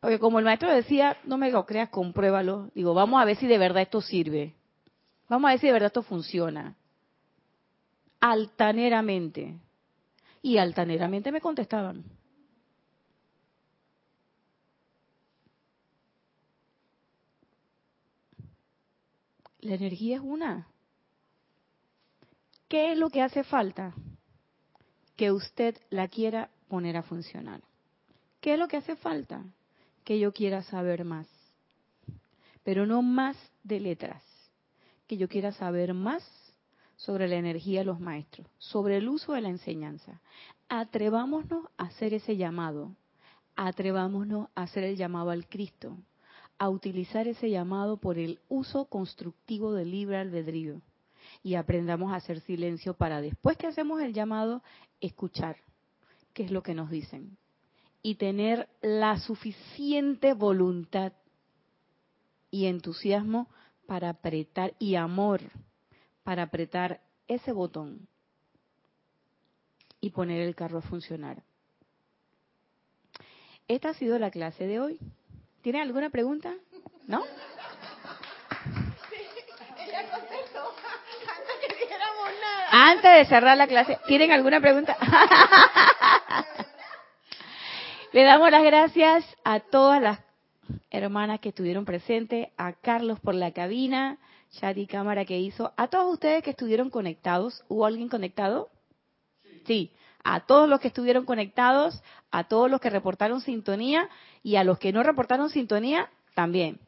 Porque 0.00 0.18
como 0.18 0.38
el 0.38 0.44
maestro 0.44 0.70
decía, 0.70 1.18
no 1.24 1.36
me 1.36 1.50
lo 1.50 1.66
creas, 1.66 1.90
compruébalo. 1.90 2.70
Digo, 2.74 2.94
vamos 2.94 3.20
a 3.20 3.24
ver 3.24 3.36
si 3.36 3.46
de 3.46 3.58
verdad 3.58 3.82
esto 3.82 4.00
sirve. 4.00 4.54
Vamos 5.28 5.48
a 5.48 5.52
ver 5.52 5.60
si 5.60 5.66
de 5.66 5.72
verdad 5.72 5.88
esto 5.88 6.02
funciona. 6.02 6.74
Altaneramente. 8.20 9.58
Y 10.42 10.58
altaneramente 10.58 11.32
me 11.32 11.40
contestaban. 11.40 12.04
La 19.60 19.74
energía 19.74 20.16
es 20.16 20.22
una. 20.22 20.68
¿Qué 22.68 22.92
es 22.92 22.98
lo 22.98 23.10
que 23.10 23.22
hace 23.22 23.42
falta? 23.42 23.94
Que 25.16 25.32
usted 25.32 25.76
la 25.90 26.08
quiera 26.08 26.50
poner 26.68 26.96
a 26.96 27.02
funcionar. 27.02 27.62
¿Qué 28.40 28.54
es 28.54 28.58
lo 28.58 28.68
que 28.68 28.76
hace 28.76 28.94
falta? 28.94 29.44
Que 30.04 30.20
yo 30.20 30.32
quiera 30.32 30.62
saber 30.62 31.04
más. 31.04 31.26
Pero 32.62 32.86
no 32.86 33.02
más 33.02 33.36
de 33.64 33.80
letras. 33.80 34.22
Que 35.08 35.16
yo 35.16 35.28
quiera 35.28 35.50
saber 35.50 35.94
más 35.94 36.22
sobre 36.96 37.28
la 37.28 37.36
energía 37.36 37.80
de 37.80 37.84
los 37.84 38.00
maestros, 38.00 38.48
sobre 38.58 38.96
el 38.96 39.08
uso 39.08 39.32
de 39.32 39.42
la 39.42 39.48
enseñanza. 39.48 40.20
Atrevámonos 40.68 41.66
a 41.76 41.84
hacer 41.84 42.14
ese 42.14 42.36
llamado. 42.36 42.96
Atrevámonos 43.54 44.48
a 44.54 44.62
hacer 44.62 44.84
el 44.84 44.96
llamado 44.96 45.30
al 45.30 45.46
Cristo. 45.46 45.96
A 46.58 46.68
utilizar 46.70 47.28
ese 47.28 47.50
llamado 47.50 47.98
por 47.98 48.18
el 48.18 48.40
uso 48.48 48.86
constructivo 48.86 49.74
del 49.74 49.90
libre 49.90 50.16
albedrío 50.16 50.80
y 51.42 51.54
aprendamos 51.54 52.12
a 52.12 52.16
hacer 52.16 52.40
silencio 52.40 52.94
para 52.94 53.20
después 53.20 53.56
que 53.56 53.66
hacemos 53.66 54.00
el 54.00 54.14
llamado, 54.14 54.62
escuchar 55.00 55.56
qué 56.32 56.44
es 56.44 56.50
lo 56.50 56.62
que 56.62 56.74
nos 56.74 56.90
dicen 56.90 57.36
y 58.02 58.14
tener 58.14 58.68
la 58.82 59.18
suficiente 59.18 60.32
voluntad 60.32 61.12
y 62.50 62.66
entusiasmo 62.66 63.48
para 63.86 64.10
apretar 64.10 64.74
y 64.78 64.94
amor 64.94 65.40
para 66.26 66.42
apretar 66.42 67.00
ese 67.28 67.52
botón 67.52 68.08
y 70.00 70.10
poner 70.10 70.40
el 70.40 70.56
carro 70.56 70.78
a 70.78 70.82
funcionar. 70.82 71.44
Esta 73.68 73.90
ha 73.90 73.94
sido 73.94 74.18
la 74.18 74.32
clase 74.32 74.66
de 74.66 74.80
hoy. 74.80 74.98
¿Tiene 75.62 75.80
alguna 75.80 76.10
pregunta? 76.10 76.52
¿No? 77.06 77.22
Antes 82.72 83.12
de 83.18 83.24
cerrar 83.26 83.56
la 83.56 83.68
clase, 83.68 83.96
¿tienen 84.08 84.32
alguna 84.32 84.60
pregunta? 84.60 84.96
Le 88.12 88.24
damos 88.24 88.50
las 88.50 88.64
gracias 88.64 89.24
a 89.44 89.60
todas 89.60 90.02
las 90.02 90.18
hermanas 90.90 91.38
que 91.38 91.50
estuvieron 91.50 91.84
presentes, 91.84 92.48
a 92.56 92.72
Carlos 92.72 93.20
por 93.20 93.36
la 93.36 93.52
cabina, 93.52 94.18
Shadi 94.52 94.86
Cámara 94.86 95.24
que 95.24 95.38
hizo, 95.38 95.72
a 95.76 95.88
todos 95.88 96.14
ustedes 96.14 96.42
que 96.42 96.50
estuvieron 96.50 96.90
conectados. 96.90 97.64
¿Hubo 97.68 97.86
alguien 97.86 98.08
conectado? 98.08 98.68
Sí. 99.66 99.92
A 100.24 100.40
todos 100.40 100.68
los 100.68 100.80
que 100.80 100.88
estuvieron 100.88 101.24
conectados, 101.24 102.02
a 102.30 102.44
todos 102.44 102.70
los 102.70 102.80
que 102.80 102.90
reportaron 102.90 103.40
sintonía 103.40 104.08
y 104.42 104.56
a 104.56 104.64
los 104.64 104.78
que 104.78 104.92
no 104.92 105.02
reportaron 105.02 105.50
sintonía 105.50 106.10
también. 106.34 106.80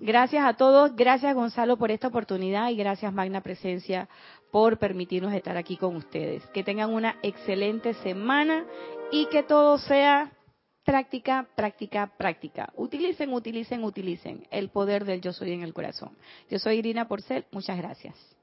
Gracias 0.00 0.44
a 0.44 0.54
todos, 0.54 0.94
gracias 0.96 1.34
Gonzalo 1.34 1.76
por 1.76 1.90
esta 1.90 2.08
oportunidad 2.08 2.70
y 2.70 2.76
gracias 2.76 3.12
Magna 3.12 3.40
Presencia 3.40 4.08
por 4.50 4.78
permitirnos 4.78 5.32
estar 5.32 5.56
aquí 5.56 5.76
con 5.76 5.96
ustedes. 5.96 6.44
Que 6.48 6.64
tengan 6.64 6.92
una 6.92 7.16
excelente 7.22 7.94
semana 7.94 8.64
y 9.10 9.26
que 9.26 9.42
todo 9.42 9.78
sea 9.78 10.32
práctica, 10.84 11.46
práctica, 11.54 12.06
práctica. 12.16 12.72
Utilicen, 12.76 13.32
utilicen, 13.32 13.84
utilicen 13.84 14.46
el 14.50 14.68
poder 14.68 15.04
del 15.04 15.20
yo 15.20 15.32
soy 15.32 15.52
en 15.52 15.62
el 15.62 15.72
corazón. 15.72 16.16
Yo 16.50 16.58
soy 16.58 16.78
Irina 16.78 17.08
Porcel, 17.08 17.44
muchas 17.50 17.76
gracias. 17.78 18.33